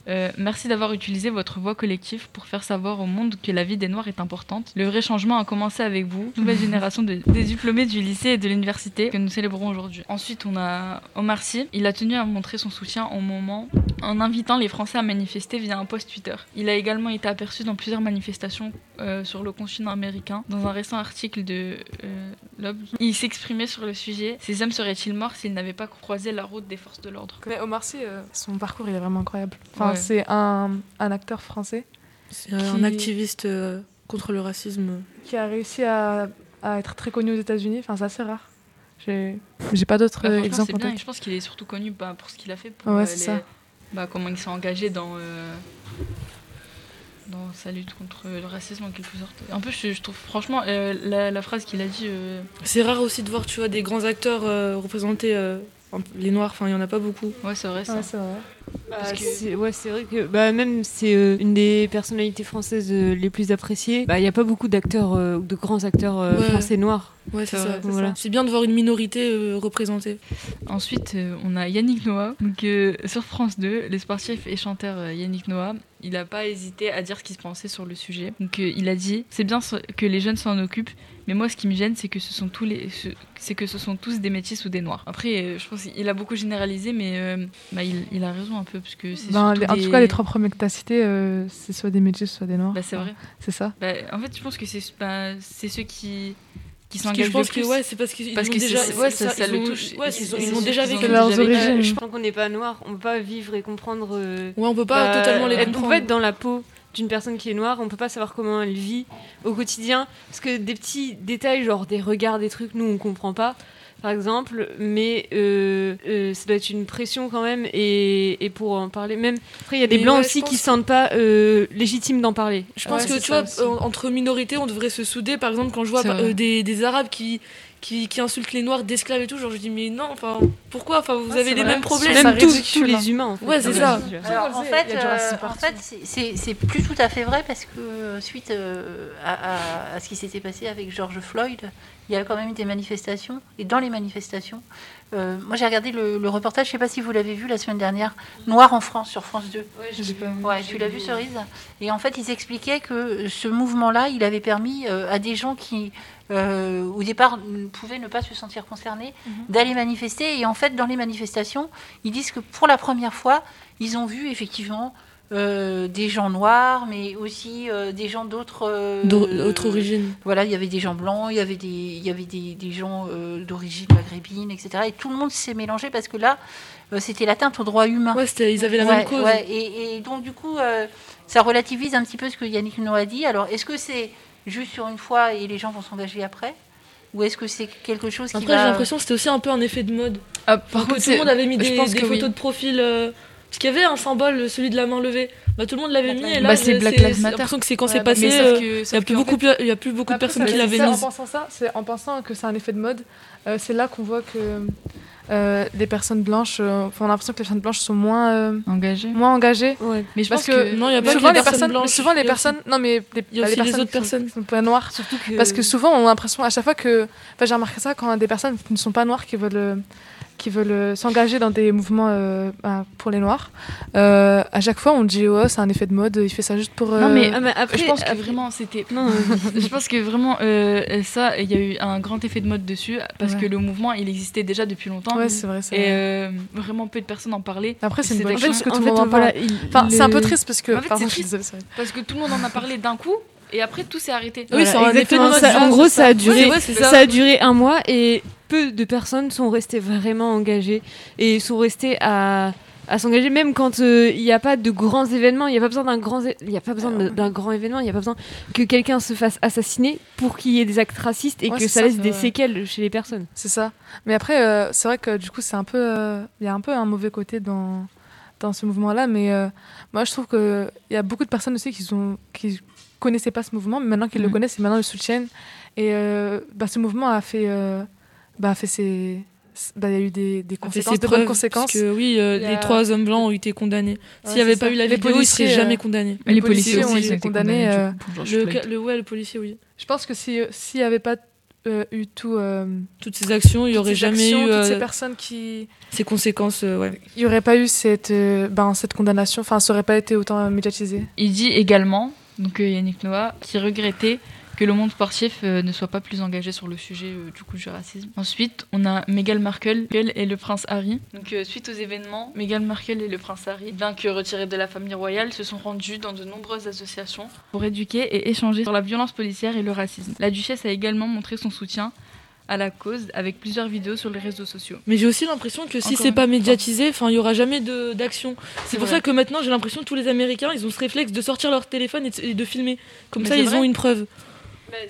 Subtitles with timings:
[0.09, 3.77] Euh, merci d'avoir utilisé votre voix collective pour faire savoir au monde que la vie
[3.77, 4.73] des Noirs est importante.
[4.77, 8.39] Le vrai changement a commencé avec vous, nouvelle génération de, des diplômés du lycée et
[8.39, 10.03] de l'université que nous célébrons aujourd'hui.
[10.09, 11.69] Ensuite, on a Omar Sy.
[11.73, 13.69] Il a tenu à montrer son soutien au moment
[14.03, 16.35] en invitant les Français à manifester via un post Twitter.
[16.57, 20.45] Il a également été aperçu dans plusieurs manifestations euh, sur le continent américain.
[20.49, 24.37] Dans un récent article de euh, Loeb, il s'exprimait sur le sujet.
[24.41, 27.41] Ces hommes seraient-ils morts s'ils n'avaient pas croisé la route des forces de l'ordre?
[27.47, 29.57] Mais Omar Sy, euh, son parcours, il est vraiment incroyable.
[29.75, 29.97] Enfin, Ouais.
[29.97, 31.85] c'est un, un acteur français
[32.31, 35.03] C'est un activiste euh, contre le racisme.
[35.25, 36.29] qui a réussi à,
[36.63, 37.79] à être très connu aux États-Unis.
[37.81, 38.49] Enfin, c'est assez rare.
[39.07, 39.39] J'ai
[39.73, 40.99] j'ai pas d'autres Bah, exemples en tête.
[40.99, 43.07] je pense qu'il est surtout connu bah, pour ce qu'il a fait, pour Ouais, euh,
[43.07, 43.43] c'est les- ça.
[43.93, 45.53] bah, comment il s'est engagé dans, euh,
[47.35, 49.35] dans sa lutte contre le racisme en quelque sorte.
[49.53, 52.05] En plus, je, je trouve franchement euh, la, la phrase qu'il a dit.
[52.07, 55.59] euh, C'est rare aussi de voir, tu vois, des grands acteurs euh, représenter euh,
[56.17, 56.51] les Noirs.
[56.53, 57.33] Enfin, il y en a pas beaucoup.
[57.43, 57.97] Ouais, c'est vrai ça.
[57.97, 58.27] Ouais, c'est vrai.
[58.91, 62.89] Parce que- c'est ouais, c'est vrai que bah, même c'est euh, une des personnalités françaises
[62.93, 64.07] euh, les plus appréciées.
[64.07, 66.51] Bah, Il n'y a pas beaucoup d'acteurs euh, ou de grands acteurs euh, Ouais.
[66.51, 67.13] français noirs.
[67.33, 67.69] Ouais, c'est C'est ça.
[67.69, 68.09] vrai, c'est voilà.
[68.09, 68.15] ça.
[68.17, 70.19] C'est bien de voir une minorité euh, représentée.
[70.69, 72.35] Ensuite, euh, on a Yannick Noah.
[72.41, 76.47] Donc, euh, sur France 2, le sportif et chanteur euh, Yannick Noah, il a pas
[76.47, 78.35] hésité à dire ce qu'il se pensait sur le sujet.
[78.39, 79.61] Donc euh, il a dit c'est bien
[79.97, 80.91] que les jeunes s'en occupent,
[81.27, 83.65] mais moi ce qui me gêne c'est que ce sont tous les ce- c'est que
[83.67, 85.03] ce sont tous des métis ou des noirs.
[85.07, 88.54] Après euh, je pense qu'il a beaucoup généralisé, mais euh, bah, il, il a raison
[88.59, 90.57] un peu parce que c'est Ben, les- En des- tout cas, les trois premiers que
[90.59, 92.73] tu as cités, euh, c'est soit des métis, soit des noirs.
[92.73, 93.15] Bah, c'est vrai.
[93.41, 93.73] C'est ça.
[93.81, 96.35] Bah, en fait je pense que c'est bah, c'est ceux qui
[96.91, 97.67] qui s'engagent je pense que plus.
[97.67, 99.95] ouais, c'est parce qu'ils Parce que déjà, ouais, ça- le ont- touche.
[99.99, 101.09] Ouais, ils l'ont déjà vécu.
[101.09, 101.83] leurs origines.
[101.83, 104.11] Je pense qu'on n'est pas noir, on peut pas vivre et comprendre.
[104.13, 105.89] euh, Ouais, on peut pas totalement les être- On comprendre.
[105.89, 106.63] peut être dans la peau
[106.95, 109.07] d'une personne qui est noire, on peut pas savoir comment elle vit
[109.43, 110.07] au quotidien.
[110.29, 113.57] Parce que des petits détails, genre des regards, des trucs, nous on comprend pas,
[114.05, 117.67] par exemple, mais euh, euh, ça doit être une pression quand même.
[117.73, 119.37] Et, et pour en parler, même.
[119.63, 121.67] Après, il y a des Mais blancs ouais, aussi qui pense se sentent pas euh,
[121.75, 122.67] légitimes d'en parler.
[122.77, 123.63] Je pense Ouais, que tu vois, aussi.
[123.63, 125.39] entre minorités, on devrait se souder.
[125.39, 127.41] Par exemple, quand je vois C'est euh, des Arabes qui,
[127.85, 130.39] qui, qui insultent les Noirs d'esclaves et tout, genre je dis mais non, enfin
[130.71, 131.01] pourquoi?
[131.01, 131.73] Enfin vous Ouais, avez les vrai.
[131.75, 132.15] mêmes problèmes.
[132.15, 132.87] Même tous, tous hein.
[132.87, 133.27] les humains.
[133.27, 134.01] En fait, Ouais, c'est ça.
[134.25, 137.79] Alors, en fait, euh, en Park fait c'est- plus tout à fait vrai parce que
[137.79, 141.61] euh, suite euh, à, à- à ce qui s'était passé avec George Floyd,
[142.09, 143.43] il y a quand même eu des manifestations.
[143.59, 144.63] Et dans les manifestations,
[145.13, 147.47] euh, moi j'ai regardé le, le reportage, je ne sais pas si vous l'avez vu
[147.49, 148.15] la semaine dernière,
[148.47, 149.67] Noir en France sur France 2.
[150.43, 151.29] Ouais, tu l'as vu Cerise?
[151.83, 155.55] Et en fait, ils expliquaient que ce mouvement-là, il avait permis euh, à des gens
[155.55, 155.93] qui,
[156.31, 157.39] euh, au départ,
[157.73, 159.13] pouvaient ne pas se sentir concernés,
[159.49, 160.39] d'aller manifester.
[160.39, 161.69] Et en fait, dans les manifestations,
[162.05, 163.43] ils disent que pour la première fois,
[163.81, 164.95] ils ont vu effectivement
[165.33, 170.15] euh, des gens noirs, mais aussi euh, des gens d'autres euh, D'autres origines.
[170.25, 172.55] Voilà, il y avait des gens blancs, il y avait des, il y avait des,
[172.55, 173.09] des gens
[173.47, 174.85] d'origine maghrébine, etc.
[174.87, 176.39] Et tout le monde s'est mélangé parce que là,
[176.99, 178.15] c'était l'atteinte aux droits humains.
[178.15, 179.25] Ouais, ils avaient la Ouais, même cause.
[179.25, 180.57] ouais, et, et donc, du coup,
[181.27, 183.25] ça relativise un petit peu ce que Yannick Noah a dit.
[183.27, 184.11] Alors, est-ce que c'est
[184.47, 186.55] juste sur une fois et les gens vont s'engager après
[187.15, 189.51] Ou est-ce que c'est quelque chose qui Après, j'ai l'impression que c'était aussi un peu
[189.51, 190.19] un effet de mode.
[190.47, 191.87] Ah, par que contre, tout le monde avait mis des, oui.
[192.01, 192.79] photos de profil.
[192.81, 193.11] euh,
[193.49, 195.31] parce qu'il y avait un symbole, celui de la main levée.
[195.57, 196.29] Bah, tout le monde l'avait mis.
[196.29, 197.31] Et là, Bah, c'est j'ai- Black Lives j'ai Matter.
[197.37, 198.29] l'impression que c'est quand Ouais, c'est passé.
[198.33, 200.57] euh, Il y a plus beaucoup, fait- il y a plus beaucoup de personnes qui
[200.57, 201.01] l'avaient ça, En mise.
[201.01, 203.03] pensant ça, c'est en pensant que c'est un effet de mode,
[203.47, 204.67] euh, c'est là qu'on voit que
[205.31, 208.59] euh, les personnes blanches, euh, on a l'impression que les personnes blanches sont moins, euh,
[208.67, 209.09] engagé.
[209.09, 209.77] moins engagées.
[209.81, 210.05] Ouais.
[210.17, 211.45] Mais je Parce pense que, que, Non, il y a pas souvent, que les les
[211.45, 211.91] personnes blanches.
[211.91, 213.63] souvent les il y a aussi- personnes, non mais les, il y a aussi les
[213.63, 214.25] personnes autres qui sont- personnes.
[214.27, 215.37] qui sont pas noires, Surtout que.
[215.37, 218.07] parce que souvent on a l'impression à chaque fois que, enfin j'ai remarqué ça quand
[218.07, 219.77] on a des personnes qui ne sont pas noires qui veulent euh,
[220.39, 223.51] qui veulent euh, s'engager dans des mouvements euh, ben, pour les noirs,
[223.97, 226.57] euh, à chaque fois on dit oh c'est un effet de mode, il fait ça
[226.57, 226.89] juste pour.
[226.89, 228.85] Non, euh, mais Ah, mais après, je pense que vraiment c'était.
[228.93, 229.09] Non,
[229.57, 232.65] je pense que vraiment euh, ça, il y a eu un grand effet de mode
[232.65, 233.41] dessus parce Ouais.
[233.41, 235.61] que le mouvement il existait déjà depuis longtemps ouais c'est vrai.
[235.63, 235.89] c'est et vrai.
[235.91, 238.87] euh, vraiment peu de personnes en parlaient Après c'est une bonne chose que tout le
[238.87, 239.33] monde en parle.
[239.69, 240.73] Enfin c'est un peu triste parce que.
[240.73, 241.37] En fait, pardon, triste.
[241.77, 243.15] parce que tout le monde en a parlé d'un coup
[243.55, 244.47] et après tout s'est arrêté.
[244.53, 245.61] Oui, de exactement ça.
[245.63, 246.91] En gros, ça a duré, Ouais, ouais, c'est ça.
[246.91, 246.99] ça.
[246.99, 250.83] a duré un mois et peu de personnes sont restées vraiment engagées
[251.19, 252.53] et sont restées à,
[252.89, 255.47] à s'engager, même quand euh, il n'y a pas de grands événements.
[255.47, 257.81] Il n'y a pas besoin d'un grand, il y a pas besoin d'un grand événement.
[257.81, 258.17] Il n'y a pas besoin
[258.53, 261.69] que quelqu'un se fasse assassiner pour qu'il y ait des actes racistes et Ouais, que
[261.69, 263.25] ça ça, laisse des séquelles chez les personnes.
[263.35, 263.73] C'est ça.
[264.05, 266.55] Mais après, euh, c'est vrai que du coup, c'est un peu, euh, il y a
[266.55, 267.87] un peu un mauvais côté dans
[268.41, 269.07] dans ce mouvement-là.
[269.07, 269.47] Mais euh,
[269.95, 272.61] moi, je trouve que il y a beaucoup de personnes aussi qui sont qui
[273.01, 274.33] connaissaient pas ce mouvement, mais maintenant qu'ils le Mhm.
[274.33, 275.27] connaissent, et maintenant ils le soutiennent.
[275.77, 277.83] Et euh, bah, ce mouvement a fait, euh,
[278.39, 279.21] bah, a fait ses,
[279.77, 281.65] bah, il y a eu des, des conséquences, ses de bonnes preuves, conséquences.
[281.73, 283.99] parce que oui, euh, a- les trois hommes blancs ont été condamnés.
[284.25, 284.73] S'il Ouais, n'y avait pas ça.
[284.73, 286.19] eu la Les vidéo, ils policiers, seraient jamais condamnés.
[286.27, 289.41] Les policiers policiers ont aussi été ont été condamnés, euh, coup, Le, ouais, le policier,
[289.41, 289.57] oui.
[289.79, 291.17] Je pense que si s'il n'y avait pas
[291.67, 292.67] euh, eu tout, euh,
[293.01, 296.61] Toutes ces actions, il n'y aurait jamais actions, eu toutes ces personnes qui, ces conséquences.
[296.63, 297.01] euh, ouais.
[297.17, 299.41] il n'y aurait pas eu cette, euh, ben, cette condamnation.
[299.41, 301.05] Enfin, ça aurait pas été autant médiatisé.
[301.17, 304.19] Il dit également, donc euh, Yannick Noah, qui regrettait
[304.57, 307.43] que le monde sportif euh, ne soit pas plus engagé sur le sujet euh, du
[307.43, 308.09] coup du racisme.
[308.17, 311.01] Ensuite, on a Meghan Markle et le prince Harry.
[311.13, 314.69] Donc suite aux événements, Meghan Markle et le prince Harry, bien que retirés de la
[314.69, 318.81] famille royale, se sont rendus dans de nombreuses associations pour éduquer et échanger sur la
[318.81, 320.15] violence policière et le racisme.
[320.21, 321.93] La duchesse a également montré son soutien
[322.47, 324.79] à la cause avec plusieurs vidéos sur les réseaux sociaux.
[324.87, 327.61] Mais j'ai aussi l'impression que si c'est pas médiatisé, enfin, il y aura jamais
[327.95, 328.37] d'action.
[328.67, 328.97] C'est pour vrai.
[328.97, 331.51] ça que maintenant, j'ai l'impression que tous les Américains, ils ont ce réflexe de sortir
[331.51, 332.79] leur téléphone et de, et de filmer.
[333.11, 333.59] Comme Mais ça, ils vrai.
[333.59, 334.07] ont une preuve.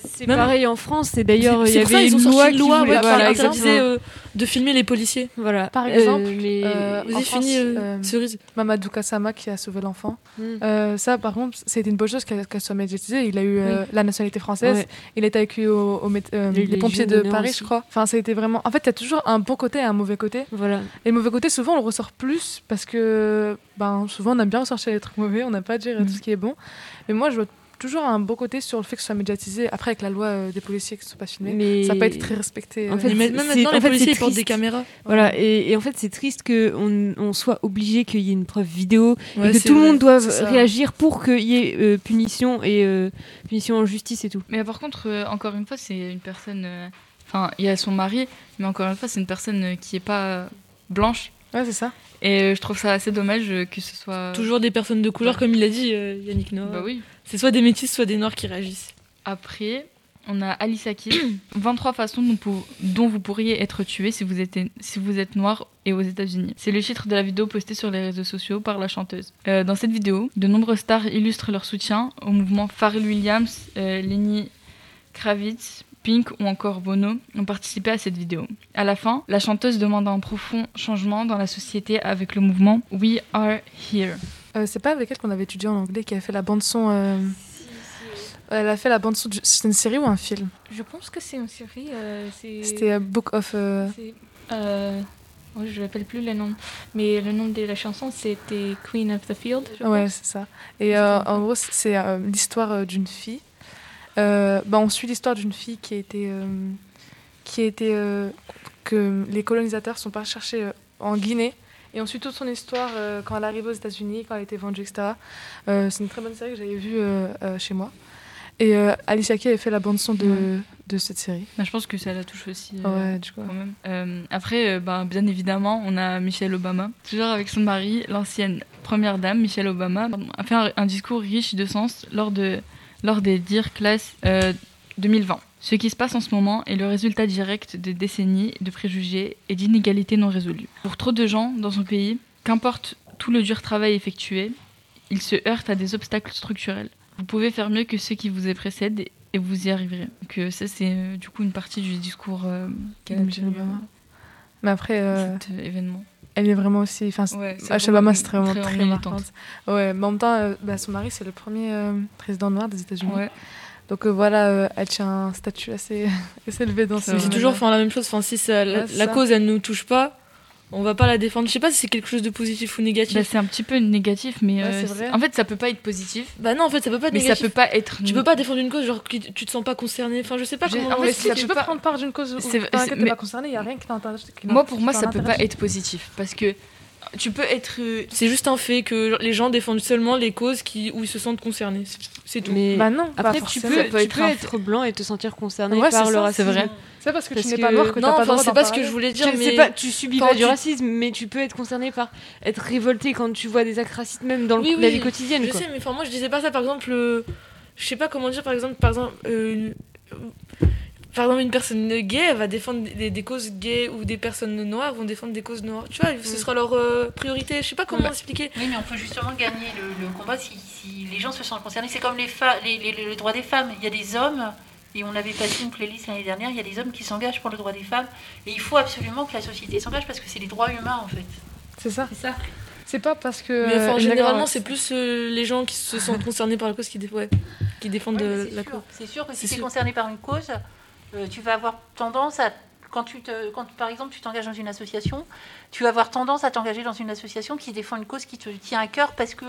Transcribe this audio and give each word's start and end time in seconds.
C'est 0.03 0.27
Même- 0.27 0.39
pareil 0.39 0.67
en 0.67 0.77
France 0.77 1.17
et 1.19 1.25
d'ailleurs 1.25 1.67
C'est 1.67 1.73
il 1.75 1.77
y 1.77 1.85
avait 1.85 2.07
ils 2.07 2.15
ont 2.15 2.19
une 2.19 2.31
loi 2.31 2.49
une 2.49 2.53
qui 2.57 2.59
loi 2.59 2.79
voulait- 2.81 3.01
voilà, 3.01 3.29
interdisait 3.29 3.79
euh, 3.81 3.99
de 4.35 4.47
filmer 4.47 4.73
les 4.73 4.83
policiers. 4.83 5.29
Voilà. 5.37 5.67
Par 5.69 5.85
Euh, 5.85 5.89
exemple, 5.89 6.25
mais 6.41 6.63
euh, 6.65 7.03
en 7.03 7.05
Vas-y, 7.05 7.23
France, 7.25 7.45
finis, 7.45 7.57
euh, 7.59 7.75
euh, 7.79 8.03
Cerise. 8.03 8.39
Mamadou 8.57 8.89
Kassama 8.89 9.33
qui 9.35 9.51
a 9.51 9.57
sauvé 9.59 9.81
l'enfant. 9.83 10.17
Mm. 10.39 10.43
Euh, 10.63 10.97
ça, 10.97 11.19
par 11.19 11.35
contre, 11.35 11.59
c'était 11.67 11.91
une 11.91 11.97
bonne 11.97 12.09
chose 12.09 12.25
qu'elle 12.25 12.47
qu'elle 12.47 12.61
soit 12.63 12.75
médiatisée. 12.75 13.27
Il 13.27 13.37
a 13.39 13.43
eu 13.43 13.59
euh, 13.59 13.85
la 13.93 14.05
nationalité 14.05 14.41
française. 14.41 14.77
Ouais. 14.79 14.87
Il 15.17 15.25
était 15.25 15.41
accueilli 15.41 15.67
au, 15.69 15.97
au 16.03 16.11
euh, 16.33 16.51
les 16.53 16.67
les 16.67 16.77
pompiers 16.79 17.07
de 17.07 17.21
Paris, 17.21 17.51
aussi. 17.51 17.59
je 17.59 17.65
crois. 17.65 17.85
Enfin, 17.89 18.07
ça 18.07 18.17
a 18.17 18.21
été 18.21 18.33
vraiment. 18.33 18.63
En 18.65 18.71
fait, 18.71 18.79
il 18.85 18.87
y 18.87 18.91
a 18.91 18.95
toujours 18.95 19.23
un 19.27 19.39
bon 19.39 19.57
côté 19.57 19.79
et 19.81 19.83
un 19.83 19.93
mauvais 19.93 20.17
côté. 20.17 20.45
Voilà. 20.51 20.81
Et 21.05 21.11
le 21.11 21.13
mauvais 21.13 21.31
côté, 21.31 21.51
souvent, 21.51 21.73
on 21.75 21.77
le 21.77 21.83
ressort 21.83 22.11
plus 22.13 22.63
parce 22.69 22.85
que, 22.87 23.57
ben, 23.77 24.07
souvent, 24.09 24.35
on 24.35 24.39
aime 24.41 24.49
bien 24.49 24.61
ressortir 24.61 24.93
les 24.95 25.01
trucs 25.01 25.19
mauvais. 25.19 25.43
On 25.45 25.51
n'a 25.51 25.63
pas 25.63 25.75
à 25.75 25.79
dire 25.79 26.01
Mm. 26.01 26.07
tout 26.07 26.13
ce 26.15 26.21
qui 26.23 26.31
est 26.31 26.37
bon. 26.37 26.55
Mais 27.09 27.15
moi, 27.15 27.29
je 27.31 27.37
vois 27.37 27.47
toujours 27.79 28.05
un 28.05 28.19
beau 28.19 28.37
côté 28.37 28.61
sur 28.61 28.79
le 28.79 28.85
fait 28.85 28.97
que 28.97 29.03
ce 29.03 29.07
soit 29.07 29.15
médiatisé. 29.15 29.69
Après, 29.73 29.91
avec 29.91 30.03
la 30.03 30.11
loi 30.11 30.27
euh, 30.27 30.53
des 30.53 30.61
policiers 30.61 30.97
qui 30.97 31.05
ne 31.05 31.11
sont 31.11 31.17
pas 31.17 31.27
filmés, 31.27 31.53
Mais- 31.53 31.85
ça 31.85 31.95
n'a 31.95 31.99
pas 32.01 32.07
été 32.07 32.19
très 32.19 32.35
respecté. 32.35 32.91
En 32.91 32.95
euh. 32.95 32.99
fait, 32.99 33.09
Mais 33.15 33.31
même 33.31 33.35
maintenant, 33.47 33.71
en 33.71 33.73
les 33.75 33.81
fait, 33.81 33.89
policiers 33.89 34.15
portent 34.15 34.35
des 34.35 34.45
caméras. 34.45 34.85
Voilà, 35.05 35.37
et, 35.39 35.71
et 35.71 35.77
en 35.77 35.81
fait, 35.81 35.95
c'est 35.97 36.09
triste 36.11 36.43
qu'on 36.47 37.15
on 37.17 37.33
soit 37.33 37.59
obligé 37.63 38.05
qu'il 38.05 38.21
y 38.21 38.31
ait 38.31 38.33
une 38.33 38.47
preuve 38.47 38.67
vidéo 38.67 39.17
Ouais, 39.37 39.51
et 39.51 39.61
que 39.61 39.67
tout 39.67 39.75
le 39.75 39.81
monde 39.81 39.99
doive 39.99 40.27
réagir 40.45 40.93
pour 40.93 41.23
qu'il 41.25 41.41
y 41.41 41.57
ait 41.57 41.77
euh, 41.79 41.99
punition 41.99 42.63
et 42.63 42.85
euh, 42.85 43.11
punition 43.49 43.77
en 43.79 43.87
justice 43.87 44.25
et 44.25 44.31
tout. 44.31 44.43
Mais 44.49 44.63
par 44.65 44.79
contre, 44.79 45.09
euh, 45.09 45.25
encore 45.27 45.55
une 45.55 45.67
fois, 45.67 45.77
c'est 45.77 46.13
une 46.13 46.21
personne. 46.21 46.65
euh, 46.65 46.89
Enfin, 47.27 47.51
il 47.59 47.65
y 47.65 47.69
a 47.69 47.77
son 47.77 47.91
mari, 47.91 48.29
mais 48.59 48.67
encore 48.67 48.87
une 48.89 48.97
fois, 48.97 49.09
c'est 49.09 49.19
une 49.19 49.27
personne 49.27 49.63
euh, 49.65 49.75
qui 49.77 49.97
est 49.97 50.01
pas 50.01 50.25
euh, 50.27 50.47
blanche. 50.91 51.33
Ouais, 51.55 51.65
c'est 51.65 51.73
ça. 51.73 51.93
Et 52.21 52.43
euh, 52.43 52.55
je 52.55 52.61
trouve 52.61 52.77
ça 52.79 52.93
assez 52.93 53.13
dommage 53.13 53.51
euh, 53.51 53.65
que 53.65 53.81
ce 53.81 53.95
soit. 53.97 54.33
Toujours 54.35 54.61
des 54.61 54.71
personnes 54.71 55.03
de 55.03 55.11
couleur, 55.11 55.35
Ouais. 55.35 55.39
comme 55.41 55.55
il 55.55 55.63
a 55.63 55.69
dit 55.69 55.93
euh, 55.95 56.17
Yannick 56.25 56.53
Noah. 56.53 56.67
Bah 56.67 56.83
oui. 56.85 57.01
C'est 57.25 57.39
soit 57.39 57.51
des 57.53 57.63
métis, 57.63 57.93
soit 57.93 58.07
des 58.07 58.17
noirs 58.17 58.35
qui 58.35 58.47
réagissent. 58.47 58.95
Après, 59.25 59.87
on 60.27 60.41
a 60.43 60.51
Alice 60.51 60.89
Keys. 60.97 61.39
23 61.55 61.93
façons 61.93 62.23
dont, 62.23 62.37
pour- 62.37 62.67
dont 62.81 63.09
vous 63.09 63.21
pourriez 63.21 63.63
être 63.63 63.85
tué 63.85 64.11
si 64.11 64.25
vous 64.25 64.41
êtes, 64.41 64.59
si 64.81 64.99
vous 64.99 65.19
êtes 65.19 65.37
noir 65.37 65.67
et 65.87 65.93
aux 65.93 66.01
États-Unis. 66.01 66.55
C'est 66.57 66.73
le 66.73 66.83
titre 66.83 67.09
de 67.09 67.15
la 67.15 67.23
vidéo 67.23 67.47
postée 67.47 67.75
sur 67.75 67.91
les 67.91 68.01
réseaux 68.01 68.25
sociaux 68.25 68.59
par 68.61 68.79
la 68.79 68.89
chanteuse. 68.89 69.33
Euh, 69.49 69.65
dans 69.65 69.75
cette 69.75 69.91
vidéo, 69.93 70.31
de 70.37 70.47
nombreuses 70.47 70.79
stars 70.81 71.07
illustrent 71.07 71.53
leur 71.53 71.65
soutien 71.67 72.11
au 72.23 72.31
mouvement 72.31 72.69
Pharrell 72.69 73.03
Williams, 73.05 73.69
euh, 73.77 74.01
Lenny 74.01 74.49
Kravitz, 75.13 75.85
Pink 76.05 76.31
ou 76.39 76.45
encore 76.47 76.81
Bono 76.81 77.15
ont 77.37 77.45
participé 77.45 77.91
à 77.91 77.99
cette 77.99 78.17
vidéo. 78.17 78.47
À 78.75 78.85
la 78.85 78.95
fin, 78.95 79.25
la 79.27 79.41
chanteuse 79.41 79.79
demande 79.79 80.07
un 80.07 80.21
profond 80.21 80.67
changement 80.77 81.25
dans 81.25 81.39
la 81.39 81.47
société 81.49 82.01
avec 82.03 82.35
le 82.37 82.43
mouvement 82.43 82.81
We 82.93 83.21
Are 83.33 83.59
Here. 83.93 84.15
Euh, 84.57 84.67
c'est 84.67 84.79
pas 84.81 84.93
avec 84.93 85.11
elle 85.11 85.19
qu'on 85.19 85.31
avait 85.31 85.43
étudié 85.45 85.69
en 85.69 85.77
anglais 85.77 86.05
qui 86.05 86.15
a 86.15 86.21
fait 86.21 86.31
la 86.33 86.43
bande 86.43 86.63
son. 86.63 86.89
euh, 86.91 87.19
Elle 88.51 88.69
a 88.69 88.77
fait 88.77 88.91
la 88.91 88.99
bande 88.99 89.17
son. 89.17 89.29
du- 89.31 89.41
C'est 89.43 89.67
une 89.67 89.73
série 89.73 89.99
ou 89.99 90.05
un 90.07 90.17
film? 90.19 90.49
Je 90.71 90.83
pense 90.83 91.09
que 91.11 91.21
c'est 91.21 91.37
une 91.39 91.49
série. 91.49 91.89
euh, 91.93 92.29
c'est- 92.41 92.63
C'était 92.63 92.93
euh, 92.93 92.99
Book 93.01 93.33
of. 93.33 93.53
euh, 93.55 93.89
euh, 94.53 95.01
ouais, 95.57 95.67
je 95.67 95.81
ne 95.81 95.87
rappelle 95.87 96.05
plus 96.05 96.21
le 96.21 96.35
nom. 96.35 96.53
Mais 96.95 97.21
le 97.23 97.33
nom 97.33 97.49
de 97.49 97.63
la 97.63 97.75
chanson, 97.75 98.11
c'était 98.13 98.77
Queen 98.91 99.11
of 99.13 99.27
the 99.27 99.35
Field. 99.35 99.67
je 99.81 99.85
Ouais, 99.85 100.03
pense. 100.05 100.21
c'est 100.23 100.27
ça. 100.27 100.47
Et 100.79 100.97
euh, 100.97 101.21
en 101.23 101.41
gros, 101.41 101.55
c'est- 101.55 101.97
euh, 101.97 102.19
l'histoire 102.19 102.85
d'une 102.87 103.07
fille. 103.07 103.41
Euh, 104.19 104.61
bah, 104.67 104.79
on 104.79 104.89
suit 104.89 105.07
l'histoire 105.07 105.35
d'une 105.35 105.53
fille 105.53 105.79
qui 105.79 105.95
a 105.95 105.97
été, 105.97 106.29
euh, 106.29 106.47
qui 107.45 107.63
a 107.63 107.65
été 107.65 107.95
euh, 107.95 108.31
que 108.85 109.25
les 109.29 109.43
colonisateurs 109.43 109.99
sont 109.99 110.11
pas 110.11 110.25
cherchés 110.25 110.63
euh, 110.65 110.73
en 111.01 111.17
Guinée. 111.17 111.55
Et 111.95 112.01
on 112.01 112.07
suit 112.07 112.19
toute 112.21 112.35
son 112.35 112.49
histoire 112.49 112.91
quand 113.25 113.37
elle 113.37 113.45
arrive 113.45 113.67
aux 113.67 113.73
États-Unis, 113.73 114.25
quand 114.27 114.35
elle 114.35 114.41
a 114.41 114.43
été 114.43 114.57
vendue, 114.57 114.81
etc. 114.81 115.13
C'est 115.69 116.01
une 116.01 116.09
très 116.09 116.21
bonne 116.21 116.35
série 116.35 116.51
que 116.51 116.57
j'avais 116.57 116.75
vue 116.75 116.99
chez 117.61 117.73
moi. 117.73 117.93
Et 118.59 118.75
Alicia 119.07 119.39
Keys 119.39 119.51
avait 119.51 119.57
fait 119.59 119.71
la 119.71 119.79
bande 119.79 120.01
son 120.01 120.15
de, 120.15 120.27
Ouais. 120.27 120.59
de 120.89 120.99
cette 120.99 121.19
série. 121.19 121.47
Bah, 121.57 121.63
je 121.63 121.71
pense 121.71 121.87
que 121.87 121.97
ça 121.97 122.13
la 122.13 122.25
touche 122.25 122.49
aussi. 122.49 122.75
Ouais, 122.85 123.21
du 123.21 123.31
coup. 123.31 123.43
quand 123.47 123.55
même. 123.95 124.27
Après, 124.31 124.81
ben, 124.81 125.05
bien 125.05 125.25
évidemment, 125.29 125.85
on 125.87 125.97
a 125.97 126.19
Michelle 126.19 126.53
Obama. 126.55 126.91
Toujours 127.09 127.27
avec 127.27 127.49
son 127.49 127.61
mari, 127.61 128.03
l'ancienne 128.09 128.65
première 128.83 129.19
dame, 129.19 129.39
Michelle 129.41 129.69
Obama, 129.69 130.09
a 130.37 130.43
fait 130.43 130.57
un 130.77 130.87
discours 130.87 131.21
riche 131.21 131.55
de 131.55 131.65
sens 131.65 132.07
lors, 132.11 132.33
de, 132.33 132.59
lors 133.05 133.23
des 133.23 133.39
Dear 133.39 133.73
Class 133.73 134.17
euh, 134.25 134.53
2020. 134.99 135.39
Ce 135.61 135.77
qui 135.77 135.89
se 135.89 135.97
passe 135.97 136.15
en 136.17 136.21
ce 136.21 136.35
moment 136.35 136.65
est 136.65 136.75
le 136.75 136.87
résultat 136.87 137.27
direct 137.27 137.77
de 137.77 137.93
décennies 137.93 138.55
de 138.61 138.71
préjugés 138.71 139.37
et 139.49 139.55
d'inégalités 139.55 140.17
non 140.17 140.29
résolues. 140.29 140.69
Pour 140.83 140.97
trop 140.97 141.13
de 141.13 141.27
gens 141.27 141.55
dans 141.57 141.71
son 141.71 141.85
pays, 141.85 142.19
qu'importe 142.43 142.97
tout 143.19 143.31
le 143.31 143.43
dur 143.43 143.63
travail 143.63 143.95
effectué, 143.95 144.51
ils 145.11 145.23
se 145.23 145.37
heurtent 145.49 145.71
à 145.71 145.77
des 145.77 145.95
obstacles 145.95 146.33
structurels. 146.33 146.91
Vous 147.19 147.25
pouvez 147.25 147.51
faire 147.53 147.71
mieux 147.71 147.85
que 147.85 147.97
ceux 147.97 148.17
qui 148.17 148.29
vous 148.29 148.53
précèdent 148.55 149.05
et 149.33 149.39
vous 149.39 149.69
y 149.69 149.71
arriverez. 149.71 150.09
Donc 150.23 150.39
euh, 150.39 150.51
ça, 150.51 150.67
c'est 150.67 150.91
euh, 150.91 151.17
du 151.17 151.29
coup 151.29 151.43
une 151.43 151.53
partie 151.53 151.81
du 151.81 151.97
discours 151.97 152.43
euh, 152.45 152.69
Obama. 153.11 153.81
Mais 154.65 154.71
après, 154.71 154.99
euh, 155.01 155.39
cet 155.39 155.51
euh, 155.51 155.63
événement. 155.63 156.03
Elle 156.35 156.49
est 156.49 156.55
vraiment 156.55 156.81
aussi. 156.81 157.07
Enfin, 157.09 157.25
Ouais, 157.39 157.57
Obama, 157.89 158.15
c'est 158.15 158.23
très, 158.25 158.39
vraiment 158.39 158.61
très 158.63 158.85
marquante. 158.85 159.33
Ouais, 159.67 159.93
mais 159.95 160.05
en 160.07 160.11
même 160.13 160.19
temps, 160.19 160.35
euh, 160.35 160.55
bah, 160.63 160.79
son 160.79 160.93
mari, 160.93 161.11
c'est 161.11 161.25
le 161.25 161.33
premier 161.33 161.73
euh, 161.73 161.93
président 162.19 162.51
noir 162.51 162.69
des 162.69 162.81
États-Unis. 162.81 163.13
Ouais. 163.15 163.31
Donc 163.89 164.07
euh, 164.07 164.11
voilà, 164.11 164.49
euh, 164.49 164.69
elle 164.77 164.89
tient 164.89 165.07
un 165.09 165.33
statut 165.35 165.71
assez, 165.73 166.09
assez 166.49 166.63
élevé 166.63 166.87
dans 166.87 167.01
ce 167.01 167.11
Mais 167.13 167.19
c'est 167.19 167.29
toujours 167.29 167.55
la 167.71 167.79
même 167.79 167.91
chose. 167.91 168.07
Enfin, 168.07 168.23
si 168.23 168.39
ça- 168.39 168.65
la, 168.65 168.81
la 168.81 168.87
ça. 168.87 169.07
cause, 169.09 169.31
elle 169.31 169.45
nous 169.45 169.59
touche 169.59 169.85
pas, 169.85 170.19
on 170.75 170.83
va 170.83 170.95
pas 170.95 171.07
la 171.07 171.19
défendre. 171.19 171.47
Je 171.49 171.53
sais 171.53 171.61
pas 171.61 171.71
si 171.71 171.79
c'est 171.79 171.89
quelque 171.89 172.09
chose 172.09 172.23
de 172.23 172.31
positif 172.31 172.79
ou 172.79 172.83
négatif. 172.83 173.15
Bah, 173.17 173.23
c'est 173.25 173.39
un 173.39 173.45
petit 173.45 173.63
peu 173.63 173.77
négatif, 173.77 174.37
mais 174.43 174.63
Ouais, 174.63 174.71
euh, 174.73 174.83
vrai. 174.87 175.11
en 175.11 175.19
fait, 175.19 175.35
ça 175.35 175.45
peut 175.45 175.57
pas 175.57 175.69
être 175.71 175.81
positif. 175.81 176.27
Bah 176.39 176.55
non, 176.55 176.65
en 176.65 176.71
fait, 176.71 176.83
ça 176.85 176.91
peut 176.91 176.99
pas 176.99 177.09
être 177.09 177.15
Mais 177.15 177.21
négatif. 177.21 177.43
ça 177.43 177.49
peut 177.49 177.53
pas 177.55 177.73
être. 177.75 178.03
Tu 178.05 178.13
peux 178.13 178.25
pas 178.25 178.37
défendre 178.37 178.59
une 178.61 178.69
cause, 178.71 178.85
genre, 178.87 179.03
qui- 179.05 179.21
tu 179.21 179.47
te 179.47 179.51
sens 179.51 179.65
pas 179.65 179.75
concerné. 179.75 180.21
Enfin, 180.21 180.37
je 180.39 180.45
sais 180.45 180.57
pas 180.57 180.69
comment. 180.69 180.89
en 180.99 181.03
fait, 181.03 181.13
si 181.13 181.29
ça 181.29 181.35
tu 181.35 181.47
peux 181.47 181.55
pas- 181.55 181.63
prendre 181.65 181.81
part 181.81 181.97
d'une 181.99 182.13
cause 182.13 182.35
où 182.35 182.39
t'es 182.41 182.61
mais- 182.61 183.09
pas 183.11 183.17
concerné, 183.17 183.49
il 183.49 183.53
n'y 183.53 183.57
a 183.57 183.63
rien 183.63 183.77
qui 183.77 183.87
t'intéresse. 183.87 184.27
qui 184.41 184.47
Moi, 184.47 184.65
pour 184.65 184.81
moi, 184.81 184.93
ça 184.93 185.09
peut 185.09 185.23
pas 185.23 185.37
être 185.39 185.57
positif 185.57 186.11
parce 186.17 186.35
que 186.35 186.55
tu 187.19 187.31
peux 187.31 187.43
être. 187.43 187.77
euh, 187.81 188.05
C'est 188.11 188.29
juste 188.29 188.49
un 188.49 188.57
fait 188.57 188.83
que 188.83 189.17
les 189.21 189.33
gens 189.33 189.51
défendent 189.51 189.81
seulement 189.81 190.17
les 190.17 190.33
causes 190.33 190.63
qui, 190.63 190.91
où 190.93 191.05
ils 191.05 191.09
se 191.09 191.19
sentent 191.19 191.41
concernés. 191.41 191.85
C'est- 192.25 192.41
tout. 192.41 192.51
Mais 192.53 192.77
Bah 192.77 192.91
non, 192.91 193.11
pas 193.15 193.23
après, 193.29 193.41
tu 193.43 193.61
peux, 193.61 193.69
tu 193.69 193.79
être 193.81 193.91
peux 193.91 194.23
être 194.23 194.59
blanc 194.59 194.83
et 194.83 194.93
te 194.93 195.03
sentir 195.03 195.37
concerné 195.37 195.77
Ouais, 195.77 195.91
par 195.91 196.07
le 196.07 196.13
ça, 196.15 196.21
racisme. 196.23 196.37
c'est 196.37 196.53
vrai. 196.53 196.69
C'est 197.05 197.13
parce 197.13 197.29
que 197.29 197.35
Parce 197.35 197.45
tu 197.47 197.53
n'es 197.53 197.57
que- 197.59 197.61
pas 197.61 197.71
noir 197.71 197.93
que 197.93 198.01
non, 198.01 198.15
pas 198.15 198.23
enfin, 198.23 198.39
c'est 198.39 198.55
pas 198.55 198.65
ce 198.65 198.73
que 198.73 198.83
je 198.83 198.89
voulais 198.91 199.13
dire, 199.13 199.31
Je 199.31 199.37
mais. 199.37 199.45
sais 199.45 199.57
pas, 199.57 199.69
tu 199.69 199.91
subis 199.91 200.19
pas 200.19 200.33
du 200.33 200.39
tu- 200.39 200.45
racisme, 200.47 200.87
mais 200.87 201.11
tu 201.11 201.27
peux 201.29 201.39
être 201.41 201.55
concerné 201.55 201.93
par 201.93 202.11
être 202.43 202.59
révolté 202.63 203.13
quand 203.13 203.31
tu 203.35 203.47
vois 203.47 203.63
des 203.63 203.79
actes 203.79 203.93
racistes, 203.93 204.23
même 204.23 204.47
dans 204.47 204.57
le- 204.57 204.63
Oui, 204.63 204.77
la 204.79 204.89
vie 204.89 205.01
quotidienne. 205.01 205.45
Je 205.45 205.51
quoi. 205.51 205.61
sais, 205.61 205.69
mais 205.71 205.77
enfin, 205.77 205.93
moi, 205.93 206.05
je 206.05 206.11
disais 206.11 206.31
pas 206.31 206.41
ça, 206.41 206.51
par 206.51 206.63
exemple. 206.63 206.91
euh, 206.91 207.23
je 207.77 207.87
sais 207.87 207.97
pas 207.97 208.09
comment 208.09 208.31
dire, 208.31 208.43
par 208.43 208.55
exemple, 208.55 208.77
par 208.77 208.89
exemple. 208.89 209.13
euh, 209.27 209.53
une- 209.53 209.75
par 211.15 211.27
exemple, 211.27 211.43
une 211.43 211.51
personne 211.51 211.89
gay, 212.01 212.23
elle 212.31 212.37
va 212.39 212.47
défendre 212.49 212.89
des, 212.97 213.11
des 213.11 213.23
causes 213.23 213.51
gays 213.53 213.89
ou 213.89 214.05
des 214.05 214.17
personnes 214.17 214.65
noires 214.65 214.95
vont 214.95 215.05
défendre 215.05 215.33
des 215.35 215.43
causes 215.43 215.63
noires. 215.63 215.85
Tu 215.91 216.01
vois, 216.01 216.11
ce 216.23 216.37
sera 216.39 216.55
leur 216.55 216.73
euh, 216.73 217.11
priorité. 217.15 217.63
Je 217.63 217.69
sais 217.69 217.77
pas 217.77 217.85
comment 217.85 218.03
Bah, 218.03 218.09
expliquer. 218.09 218.51
Oui, 218.57 218.65
mais 218.69 218.77
on 218.77 218.83
peut 218.83 218.97
justement 218.97 219.31
gagner 219.39 219.69
le, 219.77 220.07
le 220.07 220.11
combat 220.19 220.37
si, 220.39 220.53
si 220.59 221.07
les 221.13 221.21
gens 221.21 221.31
se 221.31 221.45
sentent 221.45 221.63
concernés. 221.63 221.89
C'est 221.89 222.01
comme 222.01 222.17
les, 222.17 222.27
fa- 222.27 222.59
les, 222.65 222.79
les- 222.79 222.93
les- 222.93 223.05
le 223.05 223.15
droit 223.15 223.33
des 223.33 223.43
femmes. 223.43 223.71
Il 223.79 223.85
y 223.85 223.87
a 223.87 223.91
des 223.91 224.17
hommes, 224.17 224.53
et 224.95 225.03
on 225.05 225.15
avait 225.15 225.33
passé 225.33 225.65
une 225.65 225.71
playlist 225.71 226.07
l'année 226.07 226.23
dernière, 226.23 226.51
il 226.51 226.57
y 226.57 226.61
a 226.61 226.63
des 226.63 226.79
hommes 226.79 226.93
qui 226.93 227.03
s'engagent 227.03 227.41
pour 227.41 227.51
le 227.51 227.57
droit 227.57 227.73
des 227.73 227.83
femmes. 227.83 228.07
Et 228.47 228.53
il 228.53 228.61
faut 228.61 228.77
absolument 228.77 229.25
que 229.25 229.33
la 229.33 229.41
société 229.43 229.81
s'engage 229.81 230.07
parce 230.07 230.21
que 230.21 230.29
c'est 230.29 230.39
les 230.39 230.47
droits 230.47 230.71
humains, 230.73 231.01
en 231.03 231.09
fait. 231.09 231.25
C'est 231.79 231.91
ça. 231.91 232.07
C'est 232.09 232.21
ça. 232.29 232.35
C'est 232.87 232.99
pas 233.01 233.15
parce 233.15 233.43
que. 233.43 233.67
Mais 233.67 233.75
enfin, 233.77 233.97
euh, 233.97 233.99
généralement, 233.99 234.47
c'est 234.47 234.61
plus 234.61 234.91
euh, 234.93 235.31
les 235.31 235.45
gens 235.45 235.65
qui 235.65 235.75
se 235.75 235.99
sentent 235.99 236.25
concernés 236.25 236.57
par 236.57 236.69
la 236.69 236.75
cause 236.75 236.89
qui, 236.89 236.99
dé- 236.99 237.09
ouais, 237.09 237.29
qui 237.81 237.89
défendent 237.89 238.21
la 238.21 238.63
sûr. 238.63 238.71
cause. 238.71 238.81
C'est 238.91 239.07
sûr 239.07 239.27
que 239.27 239.35
si 239.35 239.49
tu 239.49 239.55
es 239.55 239.59
concerné 239.59 239.93
par 239.93 240.09
une 240.09 240.19
cause, 240.19 240.51
euh, 241.15 241.27
tu 241.29 241.41
vas 241.41 241.55
avoir 241.55 241.81
tendance 241.97 242.39
à. 242.41 242.53
Quand, 242.91 243.03
tu 243.03 243.23
te, 243.23 243.51
quand 243.51 243.67
par 243.73 243.89
exemple 243.89 244.15
tu 244.15 244.21
t'engages 244.21 244.45
dans 244.45 244.53
une 244.53 244.69
association, 244.69 245.27
tu 245.73 245.83
vas 245.83 245.89
avoir 245.89 246.13
tendance 246.13 246.45
à 246.45 246.53
t'engager 246.53 246.85
dans 246.85 246.93
une 246.93 247.11
association 247.11 247.57
qui 247.57 247.73
défend 247.73 247.97
une 247.97 248.07
cause 248.07 248.25
qui 248.25 248.39
te 248.39 248.49
tient 248.51 248.79
à 248.79 248.87
cœur 248.87 249.15
parce 249.17 249.35
que 249.35 249.47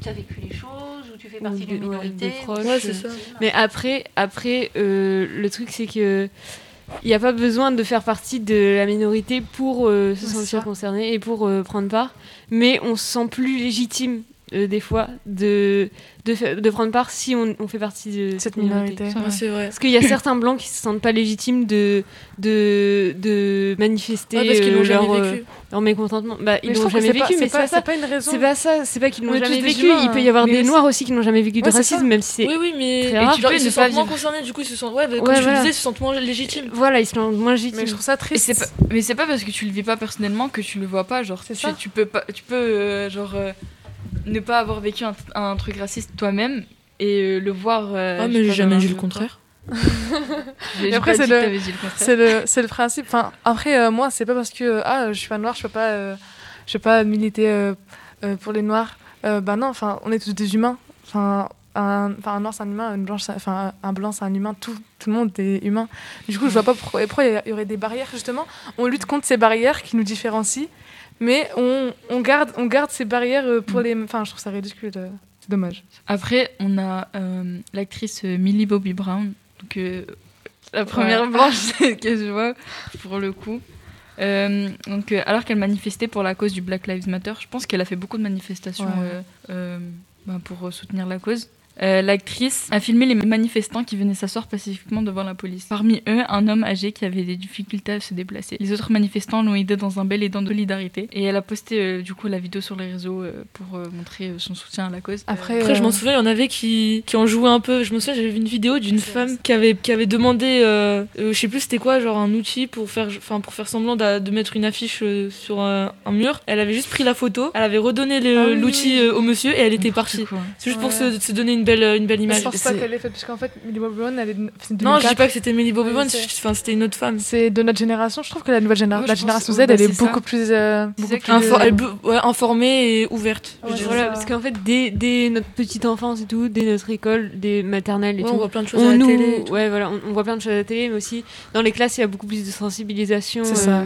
tu 0.00 0.08
as 0.08 0.12
vécu 0.12 0.40
les 0.40 0.54
choses, 0.54 1.10
ou 1.12 1.16
tu 1.18 1.28
fais 1.28 1.38
partie 1.38 1.66
d'une 1.66 1.80
minorité. 1.80 2.32
proches, 2.42 2.64
Ouais, 2.64 2.80
c'est 2.80 2.94
ça. 2.94 3.08
Mais 3.40 3.52
après, 3.52 4.04
après 4.16 4.70
euh, 4.76 5.26
le 5.40 5.50
truc, 5.50 5.68
c'est 5.70 5.86
que. 5.86 6.28
Il 7.02 7.08
n'y 7.08 7.14
a 7.14 7.18
pas 7.18 7.32
besoin 7.32 7.72
de 7.72 7.82
faire 7.82 8.04
partie 8.04 8.38
de 8.38 8.76
la 8.76 8.86
minorité 8.86 9.40
pour 9.40 9.88
euh, 9.88 10.14
se 10.14 10.26
sentir 10.26 10.60
ça. 10.60 10.64
concerné 10.64 11.14
et 11.14 11.18
pour 11.18 11.44
euh, 11.44 11.64
prendre 11.64 11.88
part. 11.88 12.14
Mais 12.50 12.78
on 12.80 12.94
se 12.94 13.04
sent 13.04 13.26
plus 13.28 13.58
légitime, 13.58 14.22
euh, 14.52 14.66
des 14.68 14.78
fois, 14.80 15.08
de, 15.26 15.90
de, 16.24 16.70
prendre 16.70 16.92
part 16.92 17.10
si 17.10 17.34
on, 17.34 17.56
on 17.58 17.66
fait 17.66 17.80
partie 17.80 18.10
de 18.10 18.38
cette, 18.38 18.56
minorité. 18.56 19.02
minorité. 19.04 19.18
Ouais, 19.20 19.30
c'est 19.30 19.48
vrai. 19.48 19.64
Parce 19.64 19.78
qu'il 19.80 19.90
y 19.90 19.96
a 19.96 20.02
certains 20.02 20.36
blancs 20.36 20.58
qui 20.58 20.68
se 20.68 20.80
sentent 20.80 21.00
pas 21.00 21.10
légitimes 21.12 21.66
de, 21.66 22.04
de, 22.38 23.14
de 23.18 23.74
manifester 23.78 24.36
Ouais, 24.38 24.46
parce 24.46 24.60
qu'ils 24.60 24.68
euh, 24.72 24.76
leur, 24.76 24.84
jamais 24.84 25.08
euh, 25.18 25.32
vécu. 25.32 25.44
leur 25.72 25.80
mécontentement. 25.80 26.36
Bah, 26.40 26.58
ils 26.62 26.68
Mais 26.70 26.74
je 26.76 26.82
l'ont 26.82 26.88
jamais 26.88 27.06
c'est 27.08 27.18
pas- 27.18 27.26
vécu, 27.26 27.40
mais 27.40 27.46
c'est 27.48 27.52
pas, 27.52 27.58
pas, 27.58 27.66
c'est 27.66 27.84
pas 27.84 27.94
une 27.96 28.04
raison. 28.04 28.30
c'est 28.30 28.38
pas 28.38 28.54
ça, 28.54 28.84
c'est 28.84 29.00
pas 29.00 29.10
qu'ils 29.10 29.28
On 29.28 29.32
l'ont 29.32 29.38
jamais 29.38 29.60
vécu. 29.60 29.86
humains, 29.86 30.00
Il 30.04 30.10
peut 30.10 30.20
y 30.22 30.28
avoir 30.28 30.46
mais 30.46 30.52
des 30.52 30.58
aussi- 30.60 30.68
noirs 30.68 30.84
aussi 30.84 31.04
qui 31.04 31.12
n'ont 31.12 31.22
jamais 31.22 31.42
vécu 31.42 31.60
de 31.60 31.64
racisme, 31.68 31.98
ça. 31.98 32.04
même 32.04 32.22
si 32.22 32.32
c'est. 32.34 32.46
Oui, 32.46 32.54
oui, 32.60 32.74
mais 32.78 33.06
très 33.08 33.18
rare. 33.18 33.34
Tu 33.34 33.40
ils 33.40 33.48
peux 33.48 33.58
se 33.58 33.70
sentent 33.70 33.92
moins 33.92 34.06
concernés, 34.06 34.42
du 34.42 34.52
coup, 34.52 34.60
ils 34.60 34.66
se 34.66 34.76
sentent. 34.76 34.94
Ouais, 34.94 35.08
bah, 35.08 35.16
comme 35.24 35.34
je 35.34 35.40
disais, 35.40 35.68
ils 35.70 35.74
se 35.74 35.82
sentent 35.82 36.00
moins 36.00 36.18
légitimes. 36.20 36.66
Voilà, 36.72 37.00
ils 37.00 37.06
sont 37.06 37.32
moins 37.32 37.52
légitimes. 37.52 37.80
Mais 37.80 37.86
je 37.86 37.92
trouve 37.92 38.04
ça 38.04 38.16
triste. 38.16 38.44
c'est 38.44 38.58
pas, 38.58 38.66
mais 38.92 39.02
c'est 39.02 39.14
pas 39.16 39.26
parce 39.26 39.42
que 39.42 39.50
tu 39.50 39.64
le 39.64 39.72
vis 39.72 39.82
pas 39.82 39.96
personnellement 39.96 40.48
que 40.48 40.60
tu 40.60 40.78
le 40.78 40.86
vois 40.86 41.04
pas. 41.04 41.22
Genre, 41.24 41.42
C'est 41.44 41.54
tu, 41.54 41.62
ça. 41.62 41.72
tu 41.76 41.88
peux 41.88 42.06
pas, 42.06 42.24
tu 42.32 42.42
peux 42.44 42.54
euh, 42.54 43.10
genre 43.10 43.32
ne 44.26 44.40
pas 44.40 44.58
avoir 44.58 44.80
vécu 44.80 45.04
un, 45.04 45.14
un 45.34 45.56
truc 45.56 45.76
raciste 45.78 46.10
toi-même 46.16 46.64
et 46.98 47.22
euh, 47.22 47.38
le 47.40 47.50
voir. 47.52 47.88
euh, 47.94 48.20
Ah, 48.22 48.28
mais 48.28 48.44
j'ai 48.44 48.52
jamais 48.52 48.76
dit 48.76 48.88
le 48.88 48.94
contraire. 48.94 49.40
J'ai- 50.80 50.94
après, 50.94 51.14
c'est 51.14 51.24
dit 51.24 51.30
que 51.30 51.34
le- 51.34 51.52
le 51.54 51.58
contraire. 51.72 51.92
C'est 51.96 52.16
le, 52.16 52.42
c'est 52.46 52.62
le 52.62 52.68
principe. 52.68 53.06
Enfin, 53.06 53.32
après, 53.44 53.78
euh, 53.78 53.90
moi, 53.90 54.10
c'est 54.10 54.24
pas 54.24 54.34
parce 54.34 54.50
que 54.50 54.80
ah, 54.84 55.12
je 55.12 55.18
suis 55.18 55.28
pas 55.28 55.38
noire, 55.38 55.54
je 55.56 55.62
peux 55.62 55.68
pas, 55.68 55.88
euh, 55.90 56.16
je 56.66 56.72
peux 56.74 56.78
pas 56.82 57.04
militer 57.04 57.48
euh, 57.48 57.74
euh, 58.24 58.36
pour 58.36 58.52
les 58.52 58.62
noirs. 58.62 58.96
Euh, 59.24 59.40
bah 59.40 59.56
non, 59.56 59.66
enfin, 59.68 59.98
on 60.04 60.12
est 60.12 60.22
tous 60.22 60.34
des 60.34 60.54
humains. 60.54 60.78
Enfin, 61.06 61.48
un, 61.74 62.12
un 62.24 62.40
noir 62.40 62.54
c'est 62.54 62.62
un 62.62 62.66
humain, 62.70 62.94
une 62.94 63.04
blanche, 63.04 63.22
enfin, 63.30 63.72
un 63.82 63.92
blanc 63.92 64.12
c'est 64.12 64.24
un 64.24 64.32
humain. 64.34 64.54
Tout, 64.60 64.76
tout 64.98 65.10
le 65.10 65.16
monde 65.16 65.30
est 65.38 65.64
humain. 65.64 65.88
Du 66.28 66.38
coup, 66.38 66.46
je 66.46 66.52
vois 66.52 66.62
pas 66.62 66.74
pourquoi, 66.74 67.02
il 67.24 67.42
y 67.46 67.52
aurait 67.52 67.64
des 67.64 67.76
barrières 67.76 68.08
justement. 68.12 68.46
On 68.78 68.86
lutte 68.86 69.06
contre 69.06 69.26
ces 69.26 69.36
barrières 69.36 69.82
qui 69.82 69.96
nous 69.96 70.04
différencient, 70.04 70.66
mais 71.20 71.48
on, 71.56 71.92
on 72.10 72.20
garde, 72.20 72.50
on 72.56 72.66
garde 72.66 72.90
ces 72.90 73.04
barrières 73.04 73.44
euh, 73.46 73.60
pour 73.60 73.80
les. 73.80 73.94
Enfin, 73.94 74.24
je 74.24 74.30
trouve 74.30 74.40
ça 74.42 74.50
ridicule. 74.50 74.92
euh. 74.96 75.08
C'est 75.40 75.50
dommage. 75.50 75.84
Après, 76.06 76.50
on 76.60 76.76
a 76.78 77.08
euh, 77.14 77.58
l'actrice 77.72 78.22
Millie 78.24 78.66
Bobby 78.66 78.92
Brown, 78.94 79.32
donc 79.60 79.76
euh, 79.76 80.04
la 80.72 80.84
première 80.84 81.26
blanche 81.30 81.72
que 81.78 82.16
je 82.16 82.30
vois 82.30 82.54
pour 83.02 83.18
le 83.18 83.32
coup. 83.32 83.60
Euh, 84.18 84.70
donc, 84.86 85.12
alors 85.12 85.44
qu'elle 85.44 85.58
manifestait 85.58 86.08
pour 86.08 86.22
la 86.22 86.34
cause 86.34 86.52
du 86.52 86.62
Black 86.62 86.86
Lives 86.86 87.08
Matter, 87.08 87.34
je 87.38 87.46
pense 87.48 87.66
qu'elle 87.66 87.80
a 87.80 87.84
fait 87.84 87.96
beaucoup 87.96 88.16
de 88.18 88.22
manifestations 88.22 88.86
Ouais. 89.48 89.78
bah, 90.26 90.40
pour 90.42 90.72
soutenir 90.72 91.06
la 91.06 91.18
cause. 91.18 91.48
Euh, 91.82 92.02
L'actrice 92.02 92.68
a 92.70 92.80
filmé 92.80 93.06
les 93.06 93.14
manifestants 93.14 93.84
qui 93.84 93.96
venaient 93.96 94.14
s'asseoir 94.14 94.46
pacifiquement 94.46 95.02
devant 95.02 95.22
la 95.24 95.34
police. 95.34 95.66
Parmi 95.68 96.02
eux, 96.08 96.22
un 96.28 96.48
homme 96.48 96.64
âgé 96.64 96.92
qui 96.92 97.04
avait 97.04 97.22
des 97.24 97.36
difficultés 97.36 97.92
à 97.92 98.00
se 98.00 98.14
déplacer. 98.14 98.56
Les 98.60 98.72
autres 98.72 98.90
manifestants 98.92 99.42
l'ont 99.42 99.54
aidé 99.54 99.76
dans 99.76 100.00
un 100.00 100.04
bel 100.04 100.22
élan 100.22 100.42
de 100.42 100.48
solidarité. 100.48 101.08
Et 101.12 101.24
elle 101.24 101.36
a 101.36 101.42
posté 101.42 101.80
euh, 101.80 102.02
du 102.02 102.14
coup 102.14 102.28
la 102.28 102.38
vidéo 102.38 102.60
sur 102.60 102.76
les 102.76 102.90
réseaux 102.92 103.22
euh, 103.22 103.44
pour 103.52 103.76
euh, 103.78 103.84
montrer 103.92 104.28
euh, 104.28 104.38
son 104.38 104.54
soutien 104.54 104.86
à 104.86 104.90
la 104.90 105.00
cause. 105.00 105.22
Après, 105.26 105.58
Après, 105.60 105.74
je 105.74 105.82
m'en 105.82 105.90
souviens, 105.92 106.12
il 106.12 106.16
y 106.16 106.20
en 106.20 106.26
avait 106.26 106.48
qui, 106.48 107.02
qui 107.06 107.16
en 107.16 107.26
jouaient 107.26 107.50
un 107.50 107.60
peu. 107.60 107.82
Je 107.84 107.92
me 107.92 108.00
souviens, 108.00 108.14
j'avais 108.14 108.30
vu 108.30 108.38
une 108.38 108.44
vidéo 108.48 108.78
d'une 108.78 108.98
femme 108.98 109.36
qui 109.42 109.52
avait, 109.52 109.74
qui 109.74 109.92
avait 109.92 110.06
demandé, 110.06 110.60
euh, 110.62 111.04
euh, 111.18 111.32
je 111.32 111.38
sais 111.38 111.48
plus 111.48 111.60
c'était 111.60 111.78
quoi, 111.78 112.00
genre 112.00 112.16
un 112.18 112.32
outil 112.32 112.66
pour 112.66 112.88
faire, 112.90 113.08
enfin, 113.08 113.40
pour 113.40 113.52
faire 113.52 113.68
semblant 113.68 113.96
de 113.96 114.30
mettre 114.30 114.56
une 114.56 114.64
affiche 114.64 115.00
euh, 115.02 115.28
sur 115.30 115.60
un, 115.60 115.92
un 116.06 116.12
mur. 116.12 116.40
Elle 116.46 116.60
avait 116.60 116.72
juste 116.74 116.88
pris 116.88 117.04
la 117.04 117.14
photo, 117.14 117.50
elle 117.54 117.62
avait 117.62 117.78
redonné 117.78 118.20
le- 118.20 118.38
Ah 118.38 118.46
oui, 118.48 118.60
l'outil 118.60 118.98
euh, 118.98 119.12
au 119.14 119.20
monsieur 119.20 119.52
et 119.52 119.60
elle 119.60 119.74
était 119.74 119.92
partie. 119.92 120.24
C'est 120.58 120.70
juste 120.70 120.80
pour 120.80 120.92
se, 120.92 121.18
se 121.20 121.32
donner 121.32 121.52
une 121.52 121.64
belle, 121.66 121.96
une 121.98 122.06
belle 122.06 122.20
image. 122.22 122.38
je 122.38 122.42
pense 122.44 122.62
pas 122.62 122.72
qu'elle 122.72 122.90
l'ait 122.90 122.98
fait, 122.98 123.10
parce 123.10 123.24
qu'en 123.26 123.36
fait, 123.36 123.50
Millie 123.66 123.78
Bobby 123.78 123.96
Brown, 123.98 124.18
elle 124.18 124.30
est 124.30 124.34
Non, 124.34 124.48
je 124.56 124.68
dis 124.70 124.76
2004. 124.84 125.16
pas 125.16 125.26
que 125.26 125.32
c'était 125.34 125.52
Millie 125.52 125.72
Bobby 125.72 125.90
Brown, 125.90 126.06
enfin, 126.06 126.54
c'était 126.54 126.72
une 126.72 126.82
autre 126.84 126.96
femme. 126.96 127.18
C'est 127.18 127.50
de 127.50 127.62
notre 127.62 127.78
génération. 127.78 128.22
Je 128.22 128.30
trouve 128.30 128.42
que 128.42 128.50
la 128.52 128.60
nouvelle 128.60 128.78
génération, 128.78 129.02
Ouais, 129.02 129.08
la 129.08 129.14
génération 129.14 129.52
Z, 129.52 129.56
bah, 129.58 129.64
elle 129.68 129.72
est 129.82 129.86
c'est 129.88 129.92
ça. 129.92 130.04
beaucoup 130.06 130.20
plus, 130.22 130.46
euh, 130.50 130.86
C'est 130.96 131.02
beaucoup 131.02 131.12
ça 131.12 131.18
qui- 131.18 131.24
plus, 131.24 131.32
Info- 131.32 131.54
euh, 131.56 131.58
elle 131.60 131.74
be- 131.74 132.04
ouais, 132.04 132.16
informée 132.22 133.00
et 133.00 133.06
ouverte. 133.10 133.58
Ouais, 133.64 133.70
Voilà, 133.84 134.06
parce 134.06 134.24
qu'en 134.24 134.40
fait, 134.40 134.54
dès, 134.64 134.90
dès 134.90 135.28
notre 135.30 135.48
petite 135.48 135.84
enfance 135.84 136.22
et 136.22 136.26
tout, 136.26 136.48
dès 136.48 136.62
notre 136.62 136.88
école, 136.90 137.32
des 137.34 137.62
maternelles 137.62 138.20
et 138.20 138.22
tout, 138.22 138.30
on 138.32 138.36
voit 138.36 138.48
plein 138.48 138.62
de 138.62 138.68
choses 138.68 138.80
on 138.82 138.88
à 138.88 138.92
la 138.92 138.96
nous- 138.98 139.06
télé. 139.06 139.44
ouais, 139.50 139.68
voilà, 139.68 139.90
on, 139.90 140.00
on 140.08 140.12
voit 140.12 140.24
plein 140.24 140.36
de 140.36 140.42
choses 140.42 140.52
à 140.52 140.56
la 140.56 140.64
télé, 140.64 140.88
mais 140.88 140.96
aussi 140.96 141.24
dans 141.52 141.62
les 141.62 141.72
classes, 141.72 141.98
il 141.98 142.02
y 142.02 142.04
a 142.04 142.06
beaucoup 142.06 142.26
plus 142.26 142.46
de 142.46 142.50
sensibilisation 142.50 143.44
C'est 143.44 143.56
ça. 143.56 143.84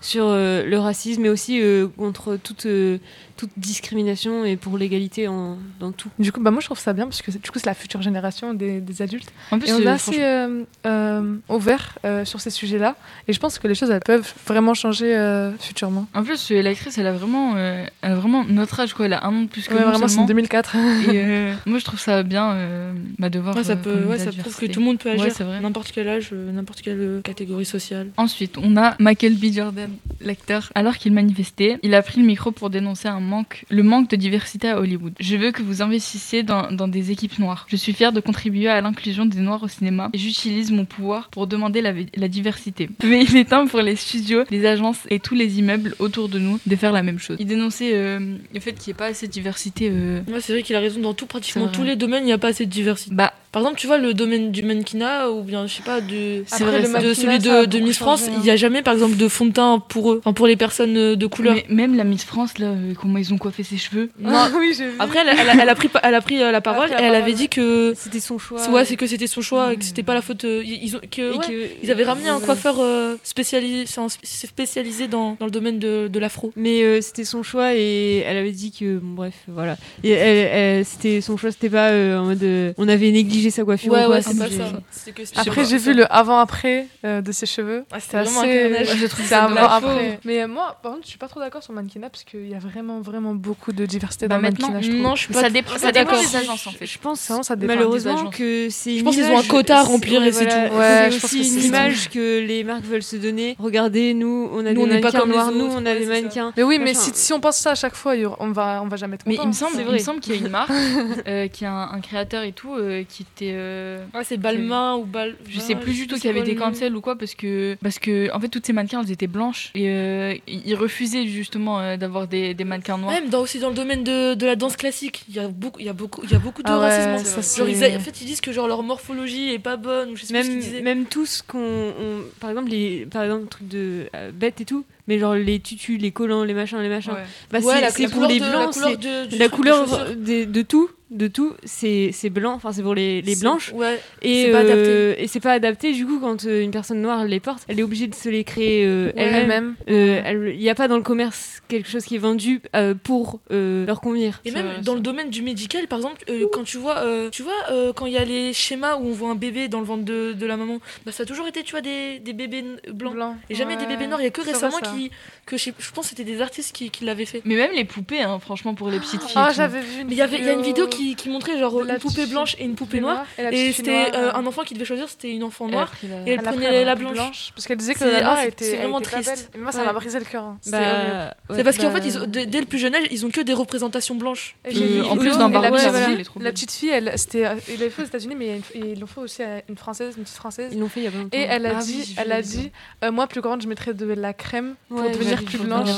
Sur 0.00 0.24
euh, 0.26 0.64
le 0.64 0.78
racisme, 0.78 1.22
mais 1.22 1.28
aussi 1.28 1.60
euh, 1.60 1.86
contre 1.96 2.36
toute, 2.36 2.66
euh, 2.66 2.98
toute 3.36 3.50
discrimination 3.56 4.44
et 4.44 4.56
pour 4.56 4.76
l'égalité 4.78 5.28
en- 5.28 5.58
dans 5.78 5.92
tout. 5.92 6.08
Du 6.18 6.30
coup, 6.32 6.40
bah 6.40 6.50
moi 6.50 6.60
je 6.60 6.66
trouve 6.66 6.78
ça 6.78 6.92
bien 6.92 7.04
parce 7.06 7.22
que 7.22 7.30
c'est- 7.32 7.42
du 7.42 7.50
coup 7.50 7.58
c'est 7.58 7.66
la 7.66 7.74
future 7.74 8.02
génération 8.02 8.52
des, 8.54 8.80
des 8.80 9.02
adultes 9.02 9.32
En 9.50 9.58
plus, 9.58 9.68
et 9.68 9.72
on 9.72 9.78
est 9.80 9.86
assez 9.86 10.12
franchement- 10.12 10.24
euh, 10.24 10.64
euh, 10.86 11.36
ouvert 11.48 11.98
euh, 12.04 12.24
sur 12.24 12.40
ces 12.40 12.50
sujets-là 12.50 12.96
et 13.28 13.32
je 13.32 13.40
pense 13.40 13.58
que 13.58 13.66
les 13.68 13.74
choses 13.74 13.90
elles 13.90 14.00
peuvent 14.00 14.30
vraiment 14.46 14.74
changer 14.74 15.16
euh, 15.16 15.52
futurement. 15.58 16.06
En 16.14 16.22
plus, 16.22 16.50
l'actrice, 16.50 16.98
elle 16.98 17.06
a 17.06 17.12
vraiment, 17.12 17.54
euh, 17.56 17.84
elle 18.02 18.12
a 18.12 18.14
vraiment 18.14 18.44
notre 18.44 18.80
âge, 18.80 18.94
quoi. 18.94 19.06
Elle 19.06 19.12
a 19.14 19.24
un 19.24 19.34
an 19.34 19.42
de 19.42 19.48
plus 19.48 19.68
que 19.68 19.74
Ouais, 19.74 19.80
nous 19.80 19.86
vraiment 19.86 19.98
c'est 19.98 20.04
en 20.04 20.08
seulement. 20.08 20.26
2004. 20.26 20.76
Et 20.76 20.78
euh, 21.14 21.54
moi, 21.66 21.78
je 21.78 21.84
trouve 21.84 22.00
ça 22.00 22.22
bien 22.22 22.52
euh, 22.52 22.92
bah, 23.18 23.30
de 23.30 23.38
voir. 23.38 23.56
Ouais, 23.56 23.64
ça, 23.64 23.76
peut, 23.76 24.04
ouais, 24.04 24.16
prouve 24.38 24.56
que 24.58 24.66
tout 24.66 24.80
le 24.80 24.86
monde 24.86 24.98
peut 24.98 25.10
agir, 25.10 25.24
Ouais, 25.24 25.30
c'est 25.30 25.44
vrai. 25.44 25.60
n'importe 25.60 25.92
quel 25.92 26.08
âge, 26.08 26.32
n'importe 26.32 26.82
quelle 26.82 27.20
catégorie 27.24 27.64
sociale. 27.64 28.08
Ensuite, 28.16 28.56
on 28.58 28.76
a 28.76 28.96
Michael 28.98 29.34
B. 29.34 29.46
Jordan, 29.52 29.89
l'acteur. 30.20 30.70
Alors 30.74 30.96
qu'il 30.96 31.12
manifestait, 31.12 31.78
il 31.82 31.94
a 31.94 32.02
pris 32.02 32.20
le 32.20 32.26
micro 32.26 32.50
pour 32.52 32.70
dénoncer 32.70 33.08
un 33.08 33.20
manque, 33.20 33.64
le 33.70 33.82
manque 33.82 34.10
de 34.10 34.16
diversité 34.16 34.68
à 34.68 34.78
Hollywood. 34.80 35.14
Je 35.20 35.36
veux 35.36 35.50
que 35.52 35.62
vous 35.62 35.82
investissiez 35.82 36.42
dans, 36.42 36.70
dans 36.72 36.88
des 36.88 37.10
équipes 37.10 37.38
noires. 37.38 37.66
Je 37.68 37.76
suis 37.76 37.92
fier 37.92 38.12
de 38.12 38.20
contribuer 38.20 38.68
à 38.68 38.80
l'inclusion 38.80 39.26
des 39.26 39.40
noirs 39.40 39.62
au 39.62 39.68
cinéma 39.68 40.10
et 40.12 40.18
j'utilise 40.18 40.70
mon 40.72 40.84
pouvoir 40.84 41.28
pour 41.30 41.46
demander 41.46 41.80
la, 41.80 41.92
la 42.14 42.28
diversité. 42.28 42.88
Mais 43.04 43.22
il 43.24 43.36
est 43.36 43.44
temps 43.50 43.66
pour 43.66 43.80
les 43.80 43.96
studios, 43.96 44.44
les 44.50 44.66
agences 44.66 44.98
et 45.10 45.18
tous 45.20 45.34
les 45.34 45.58
immeubles 45.58 45.94
autour 45.98 46.28
de 46.28 46.38
nous 46.38 46.58
de 46.66 46.76
faire 46.76 46.92
la 46.92 47.02
même 47.02 47.18
chose. 47.18 47.36
Il 47.40 47.46
dénonçait 47.46 47.92
euh, 47.94 48.36
le 48.54 48.60
fait 48.60 48.72
qu'il 48.72 48.90
n'y 48.92 48.96
ait 48.96 48.98
pas 48.98 49.06
assez 49.06 49.26
de 49.26 49.32
diversité. 49.32 49.88
euh, 49.90 50.20
Ouais, 50.28 50.40
c'est 50.40 50.52
vrai 50.52 50.62
qu'il 50.62 50.76
a 50.76 50.80
raison 50.80 51.00
dans 51.00 51.14
tout, 51.14 51.26
pratiquement 51.26 51.68
tous 51.68 51.82
les 51.84 51.96
domaines, 51.96 52.22
il 52.24 52.26
n'y 52.26 52.32
a 52.32 52.38
pas 52.38 52.48
assez 52.48 52.66
de 52.66 52.70
diversité. 52.70 53.14
Bah, 53.14 53.32
Par 53.52 53.62
exemple, 53.62 53.78
tu 53.80 53.86
vois, 53.88 53.98
le 53.98 54.14
domaine 54.14 54.52
du 54.52 54.62
mannequinat, 54.62 55.30
ou 55.30 55.42
bien, 55.42 55.66
je 55.66 55.74
sais 55.74 55.82
pas, 55.82 56.00
de, 56.00 56.44
Après, 56.52 56.82
vrai, 56.82 57.14
celui 57.14 57.38
de, 57.40 57.64
de 57.64 57.78
Miss 57.80 57.98
France, 57.98 58.28
il 58.32 58.38
n'y 58.40 58.50
a 58.50 58.54
jamais, 58.56 58.80
par 58.82 58.94
exemple, 58.94 59.16
de 59.16 59.26
fond 59.28 59.46
de 59.46 59.52
teint 59.52 59.80
pour 59.88 60.12
eux, 60.12 60.18
enfin, 60.22 60.32
pour 60.32 60.46
les 60.46 60.54
personnes 60.56 60.96
euh, 60.96 61.16
de 61.16 61.26
couleur. 61.26 61.54
mais 61.56 61.64
même 61.68 61.96
la 61.96 62.04
Miss 62.04 62.24
France, 62.24 62.58
là, 62.58 62.66
euh, 62.68 62.92
comment 63.00 63.18
ils 63.18 63.34
ont 63.34 63.38
coiffé 63.38 63.64
ses 63.64 63.76
cheveux. 63.76 64.08
Non, 64.20 64.46
oui, 64.56 64.72
j'ai 64.78 64.86
vu. 64.86 64.94
Après, 65.00 65.18
elle, 65.20 65.36
elle 65.36 65.48
a, 65.48 65.62
elle 65.62 65.68
a 65.68 65.74
pris, 65.74 65.88
elle 66.02 66.14
a 66.14 66.20
pris 66.20 66.40
euh, 66.40 66.52
la 66.52 66.60
parole 66.60 66.90
et 66.90 66.94
elle 67.02 67.14
avait 67.16 67.32
dit 67.32 67.48
que, 67.48 67.92
C'était 67.96 68.20
son 68.20 68.38
choix. 68.38 68.60
ouais, 68.70 68.84
c'est 68.84 68.96
que 68.96 69.06
c'était 69.08 69.26
son 69.26 69.40
choix 69.40 69.72
et 69.72 69.76
que 69.76 69.84
c'était 69.84 70.04
pas 70.04 70.14
la 70.14 70.22
faute. 70.22 70.44
ils 70.44 70.94
ont, 70.96 71.00
que, 71.10 71.36
ouais, 71.36 71.70
ils 71.82 71.90
avaient 71.90 72.04
ramené 72.04 72.28
un 72.28 72.38
coiffeur 72.40 72.76
euh, 72.78 73.16
spécialisé, 73.24 73.84
spécialisé 74.22 75.08
dans, 75.08 75.36
dans 75.38 75.46
le 75.46 75.50
domaine 75.50 75.78
de, 75.78 76.08
de 76.08 76.18
l'afro. 76.18 76.52
Mais 76.56 76.82
euh, 76.82 77.00
c'était 77.00 77.24
son 77.24 77.42
choix 77.42 77.74
et 77.74 78.18
elle 78.18 78.36
avait 78.36 78.52
dit 78.52 78.70
que 78.72 78.98
bon, 78.98 79.14
bref 79.14 79.34
voilà 79.48 79.76
et 80.04 80.10
elle, 80.10 80.78
elle- 80.78 80.84
c'était 80.84 81.20
son 81.20 81.36
choix 81.36 81.50
c'était 81.50 81.70
pas 81.70 81.88
euh, 81.90 82.18
en 82.18 82.24
mode 82.26 82.42
euh, 82.42 82.72
on 82.78 82.88
avait 82.88 83.10
négligé 83.10 83.39
sa 83.48 83.64
coiffure 83.64 83.90
Ouais, 83.92 84.04
ou 84.04 84.10
ouais, 84.10 84.20
c'est 84.20 84.36
pas 84.36 84.50
ça. 84.50 85.12
Que- 85.12 85.40
Après, 85.40 85.64
j'ai 85.64 85.78
vu 85.78 85.94
le 85.94 86.04
avant-après 86.12 86.86
euh, 87.06 87.22
de 87.22 87.32
ses 87.32 87.46
cheveux. 87.46 87.84
Ah, 87.90 87.98
C'était 88.00 88.22
vraiment 88.22 88.40
un 88.42 88.44
assez. 88.82 88.96
Je 88.98 89.06
trouve 89.06 89.24
C'est 89.24 89.30
ça 89.30 89.44
avant 89.44 89.54
dommage. 89.54 89.70
après. 89.72 90.20
Mais 90.26 90.42
euh, 90.42 90.48
moi, 90.48 90.76
par 90.82 90.92
contre, 90.92 91.04
je 91.04 91.08
suis 91.10 91.18
pas 91.18 91.28
trop 91.28 91.40
d'accord 91.40 91.62
sur 91.62 91.72
le 91.72 91.76
mannequinat 91.76 92.10
parce 92.10 92.24
qu'il 92.24 92.46
y 92.48 92.54
a 92.54 92.58
vraiment, 92.58 93.00
vraiment 93.00 93.34
beaucoup 93.34 93.72
de 93.72 93.86
diversité 93.86 94.28
Bah, 94.28 94.34
dans 94.36 94.42
mannequinat. 94.42 94.80
Non, 94.98 95.14
je 95.14 95.22
suis 95.22 95.32
pas. 95.32 95.40
Ça, 95.40 95.48
dépend, 95.48 95.72
des 96.20 96.36
agences, 96.36 96.66
en 96.66 96.72
fait. 96.72 96.84
je 96.86 96.98
pense 96.98 97.26
Vraiment, 97.28 97.42
ça 97.42 97.56
dépend 97.56 97.74
malheureusement 97.74 98.14
des 98.14 98.20
agences. 98.20 98.36
que 98.36 98.68
c'est 98.70 98.98
Je 98.98 99.04
pense 99.04 99.14
qu'ils 99.14 99.24
ont 99.30 99.38
un 99.38 99.42
quota 99.44 99.78
à 99.78 99.82
remplir 99.82 100.22
et 100.24 100.32
c'est 100.32 100.46
tout. 100.46 100.74
Ouais, 100.76 101.08
c'est 101.10 101.12
je 101.12 101.20
pense 101.20 101.32
une 101.32 101.64
image 101.64 102.10
que 102.10 102.40
les 102.44 102.64
marques 102.64 102.84
veulent 102.84 103.02
se 103.02 103.16
donner 103.16 103.56
regardez 103.58 104.14
nous 104.14 104.50
on 104.52 104.60
a 104.66 104.72
des 104.72 104.74
n'est 104.74 105.00
pas 105.00 105.10
mannequins 105.12 105.26
noirs 105.26 105.52
nous 105.52 105.66
on 105.66 105.86
a 105.86 105.94
des 105.94 106.06
mannequins 106.06 106.52
Mais 106.56 106.62
oui, 106.62 106.78
mais 106.80 106.94
si, 106.94 107.32
on 107.32 107.40
pense 107.40 107.56
ça 107.58 107.70
à 107.72 107.74
chaque 107.74 107.94
fois, 107.94 108.14
on 108.40 108.50
va, 108.50 108.80
on 108.82 108.88
va 108.88 108.96
jamais 108.96 109.14
être 109.14 109.26
Mais 109.26 109.36
content. 109.36 109.44
il 109.44 109.48
me 109.48 109.52
semble, 109.54 109.72
c'est 109.76 109.82
il 109.82 109.92
me 109.92 109.98
semble 109.98 110.20
qu'il 110.20 110.34
y 110.34 110.38
a 110.38 110.40
une 110.40 110.48
marque 110.48 110.70
euh, 111.28 111.46
qui 111.48 111.64
a 111.64 111.72
un, 111.72 111.92
un 111.92 112.00
créateur 112.00 112.42
et 112.42 112.52
tout 112.52 112.74
euh, 112.74 113.04
qui 113.08 113.24
était 113.34 113.52
euh, 113.54 114.04
Ah, 114.14 114.24
c'est 114.24 114.36
Balmain 114.36 114.96
ou 114.96 115.04
Bal. 115.04 115.36
je 115.48 115.60
sais 115.60 115.74
plus 115.74 115.92
du 115.94 116.06
tout 116.06 116.14
c'est 116.16 116.22
qui 116.22 116.28
avait 116.28 116.40
quoi 116.40 116.44
été 116.48 116.54
le 116.54 116.60
nom 116.60 116.66
cancel 116.66 116.96
ou 116.96 117.00
quoi 117.00 117.16
parce 117.16 117.34
que 117.34 117.76
parce 117.82 117.98
que 117.98 118.32
en 118.34 118.40
fait 118.40 118.48
toutes 118.48 118.66
ces 118.66 118.72
mannequins 118.72 119.02
elles 119.02 119.10
étaient 119.12 119.26
blanches 119.26 119.70
et 119.74 119.88
euh, 119.88 120.34
ils 120.46 120.74
refusaient 120.74 121.26
justement 121.26 121.80
euh, 121.80 121.96
d'avoir 121.96 122.26
des, 122.26 122.54
des 122.54 122.64
mannequins 122.64 122.98
noirs. 122.98 123.12
Même 123.12 123.28
dans, 123.30 123.40
aussi 123.40 123.58
dans 123.58 123.68
le 123.70 123.74
domaine 123.74 124.04
de, 124.04 124.34
de 124.34 124.46
la 124.46 124.56
danse 124.56 124.76
classique, 124.76 125.24
il 125.28 125.34
y 125.36 125.38
a 125.38 125.48
beaucoup, 125.48 125.78
il 125.80 125.86
y 125.86 125.88
a 125.88 125.92
beaucoup, 125.92 126.22
il 126.24 126.30
y 126.30 126.34
a 126.34 126.38
beaucoup 126.38 126.62
de 126.62 126.68
Ah 126.70 126.78
ouais, 126.78 127.06
racisme. 127.06 127.40
ça, 127.40 127.58
Genre, 127.58 127.68
ils 127.68 127.84
a- 127.84 127.96
en 127.96 128.00
fait, 128.00 128.20
ils 128.20 128.26
disent 128.26 128.40
que 128.40 128.52
genre 128.52 128.68
leur 128.68 128.82
morphologie 128.82 129.52
est 129.52 129.58
pas 129.58 129.76
bonne 129.76 130.10
ou 130.10 130.16
je 130.16 130.24
sais 130.24 130.32
pas 130.34 130.42
ce 130.42 130.48
qu'ils 130.48 130.74
même 130.82 130.98
même 131.00 131.06
ce 131.26 131.42
qu'on 131.42 131.58
on- 131.58 132.22
par 132.40 132.50
exemple 132.50 132.70
les 132.70 133.06
par 133.06 133.22
exemple 133.24 133.46
trucs 133.48 133.68
de 133.68 134.06
euh, 134.14 134.30
bêtes 134.32 134.60
et 134.60 134.64
tout 134.64 134.84
mais 135.06 135.18
genre 135.18 135.34
les 135.34 135.60
tutus 135.60 136.00
les 136.00 136.10
collants 136.12 136.44
les 136.44 136.54
machins 136.54 136.78
les 136.80 136.88
machins 136.88 137.12
Ouais. 137.12 137.24
bah 137.50 137.58
Ouais, 137.60 137.88
c'est 137.90 138.08
pour 138.10 138.24
les 138.26 138.38
de- 138.40 138.44
la 138.44 138.66
couleur 138.68 138.96
de- 138.96 139.08
la 139.08 139.28
truc, 139.28 139.38
des 139.38 139.48
couleur 139.48 140.14
de, 140.16 140.44
de 140.44 140.62
tout 140.62 140.88
de 141.10 141.26
tout 141.28 141.54
c'est 141.64 142.10
c'est 142.12 142.30
blanc 142.30 142.52
enfin 142.54 142.72
c'est 142.72 142.82
pour 142.82 142.94
les, 142.94 143.20
les 143.22 143.34
blanches 143.36 143.72
Ouais. 143.72 144.00
et 144.22 144.44
c'est 144.46 144.52
pas 144.52 144.62
euh, 144.62 145.14
et 145.18 145.26
c'est 145.26 145.40
pas 145.40 145.52
adapté 145.52 145.92
du 145.92 146.06
coup 146.06 146.20
quand 146.20 146.44
euh, 146.46 146.62
une 146.62 146.70
personne 146.70 147.00
noire 147.02 147.24
les 147.24 147.40
porte 147.40 147.64
elle 147.68 147.80
est 147.80 147.82
obligée 147.82 148.06
de 148.06 148.14
se 148.14 148.28
les 148.28 148.44
créer 148.44 148.84
euh, 148.86 149.10
elle-même 149.16 149.40
elle-même. 149.40 149.74
Euh, 149.88 150.22
elle- 150.24 150.52
il 150.54 150.60
n'y 150.60 150.70
a 150.70 150.74
pas 150.74 150.86
dans 150.88 150.96
le 150.96 151.02
commerce 151.02 151.62
quelque 151.68 151.88
chose 151.88 152.04
qui 152.04 152.14
est 152.14 152.18
vendu 152.18 152.60
euh, 152.76 152.94
pour 152.94 153.40
euh, 153.50 153.84
leur 153.86 154.00
convenir 154.00 154.40
Et 154.44 154.50
même 154.52 154.66
vrai, 154.66 154.80
dans 154.82 154.94
le 154.94 155.00
domaine 155.00 155.30
du 155.30 155.42
médical, 155.42 155.86
par 155.88 155.98
exemple, 155.98 156.22
euh, 156.28 156.46
quand 156.52 156.64
tu 156.64 156.78
vois, 156.78 156.98
euh, 156.98 157.30
tu 157.30 157.42
vois, 157.42 157.52
euh, 157.70 157.92
quand 157.92 158.06
il 158.06 158.12
y 158.12 158.16
a 158.18 158.24
les 158.24 158.52
schémas 158.52 158.96
où 158.96 159.06
on 159.06 159.12
voit 159.12 159.30
un 159.30 159.34
bébé 159.36 159.68
dans 159.68 159.78
le 159.80 159.86
ventre 159.86 160.04
de, 160.04 160.32
de 160.32 160.46
la 160.46 160.56
maman, 160.56 160.78
bah 161.06 161.12
ça 161.12 161.22
a 161.22 161.26
toujours 161.26 161.46
été, 161.46 161.62
tu 161.62 161.70
vois, 161.72 161.80
des, 161.80 162.18
des 162.18 162.32
bébés 162.32 162.64
blancs. 162.92 163.14
Blanc. 163.14 163.36
Et 163.48 163.54
jamais 163.54 163.76
des 163.76 163.86
bébés 163.86 164.06
noirs. 164.06 164.20
Il 164.20 164.24
y 164.24 164.26
a 164.26 164.30
que 164.30 164.42
récemment 164.42 164.78
vrai, 164.78 164.88
qui, 164.96 165.10
que 165.46 165.56
je, 165.56 165.70
pense 165.94 166.04
que 166.06 166.10
c'était 166.10 166.24
des 166.24 166.40
artistes 166.40 166.74
qui, 166.74 166.90
qui 166.90 167.04
l'avaient 167.04 167.24
fait. 167.24 167.42
Mais 167.44 167.56
même 167.56 167.72
les 167.72 167.84
poupées 167.84 168.20
hein, 168.22 168.38
franchement 168.40 168.74
pour 168.74 168.88
les 168.90 168.98
petites 168.98 169.22
filles. 169.22 169.32
Ah, 169.36 169.46
et 169.46 169.50
tout. 169.50 169.56
j'avais 169.56 169.80
vu 169.80 170.00
une 170.02 170.08
Mais 170.08 170.14
il 170.14 170.18
y 170.18 170.22
avait, 170.22 170.40
y 170.40 170.48
a 170.48 170.52
une 170.52 170.62
vidéo 170.62 170.86
qui, 170.88 170.99
qui 171.16 171.28
montrait 171.28 171.58
genre 171.58 171.82
la 171.84 171.94
une 171.94 172.00
poupée 172.00 172.26
blanche 172.26 172.56
et 172.58 172.64
une 172.64 172.74
poupée 172.74 173.00
noire. 173.00 173.24
et, 173.38 173.72
c'était 173.72 173.90
euh, 174.14 174.30
euh, 174.30 174.32
un 174.34 174.46
enfant 174.46 174.62
qui 174.62 174.74
devait 174.74 174.84
choisir, 174.84 175.08
c'était 175.08 175.30
une 175.32 175.42
enfant 175.44 175.66
Elle 175.66 175.72
noire. 175.74 175.92
la- 176.02 176.08
Et 176.08 176.20
elle 176.26 176.28
elle 176.28 176.42
prenait 176.42 176.84
la 176.84 176.94
blanche. 176.94 177.52
parce 177.54 177.66
qu'elle 177.66 177.76
disait 177.78 177.94
que 177.94 178.04
la 178.04 178.18
ah, 178.18 178.22
noire 178.22 178.38
c'est- 178.40 178.48
était, 178.48 178.64
c'est 178.64 178.70
elle 178.72 178.78
vraiment 178.82 179.00
triste. 179.00 179.50
Et 179.54 179.58
moi, 179.58 179.72
ça 179.72 179.84
m'a 179.84 179.92
brisé 179.92 180.18
le 180.18 180.24
cœur. 180.24 180.44
hein. 180.44 180.58
Bah, 180.70 181.34
C'est 181.54 181.64
parce 181.64 181.78
qu'en 181.78 181.90
bah, 181.90 182.00
fait, 182.00 182.46
dès, 182.46 182.60
le 182.60 182.66
plus 182.66 182.78
jeune 182.78 182.94
âge, 182.94 183.04
ils 183.10 183.24
ont 183.26 183.30
que 183.30 183.40
des 183.40 183.54
représentations 183.54 184.14
blanches. 184.14 184.56
Euh, 184.66 185.02
en 185.04 185.16
plus 185.16 185.30
et 185.30 186.42
la 186.42 186.52
petite 186.52 186.70
fille- 186.72 186.88
elle 186.90 187.08
elle, 187.08 187.78
l'avait 187.78 187.90
fait 187.90 188.02
aux 188.02 188.06
États-Unis, 188.06 188.34
mais 188.36 188.60
ils 188.74 188.98
l'ont 189.00 189.06
fait 189.06 189.20
aussi 189.20 189.42
à 189.42 189.62
une 189.68 189.76
française, 189.76 190.14
une 190.16 190.24
petite 190.24 190.36
française. 190.36 190.70
ils 190.72 190.78
l'ont 190.78 190.88
fait 190.88 191.00
il 191.00 191.04
y 191.04 191.06
a 191.06 191.10
pas 191.10 191.18
longtemps 191.18 191.36
Et 191.36 191.42
elle 191.42 191.66
a 191.66 191.72
Ah 191.78 191.82
dit, 191.82 192.14
elle 192.18 192.32
a 192.32 192.42
dit, 192.42 192.70
moi 193.12 193.26
plus 193.26 193.40
grande, 193.40 193.62
je 193.62 193.68
mettrais 193.68 193.94
de 193.94 194.06
la 194.06 194.32
crème 194.32 194.74
pour 194.88 195.00
Ouais, 195.00 195.10
devenir 195.10 195.42
plus 195.44 195.58
blanche. 195.58 195.88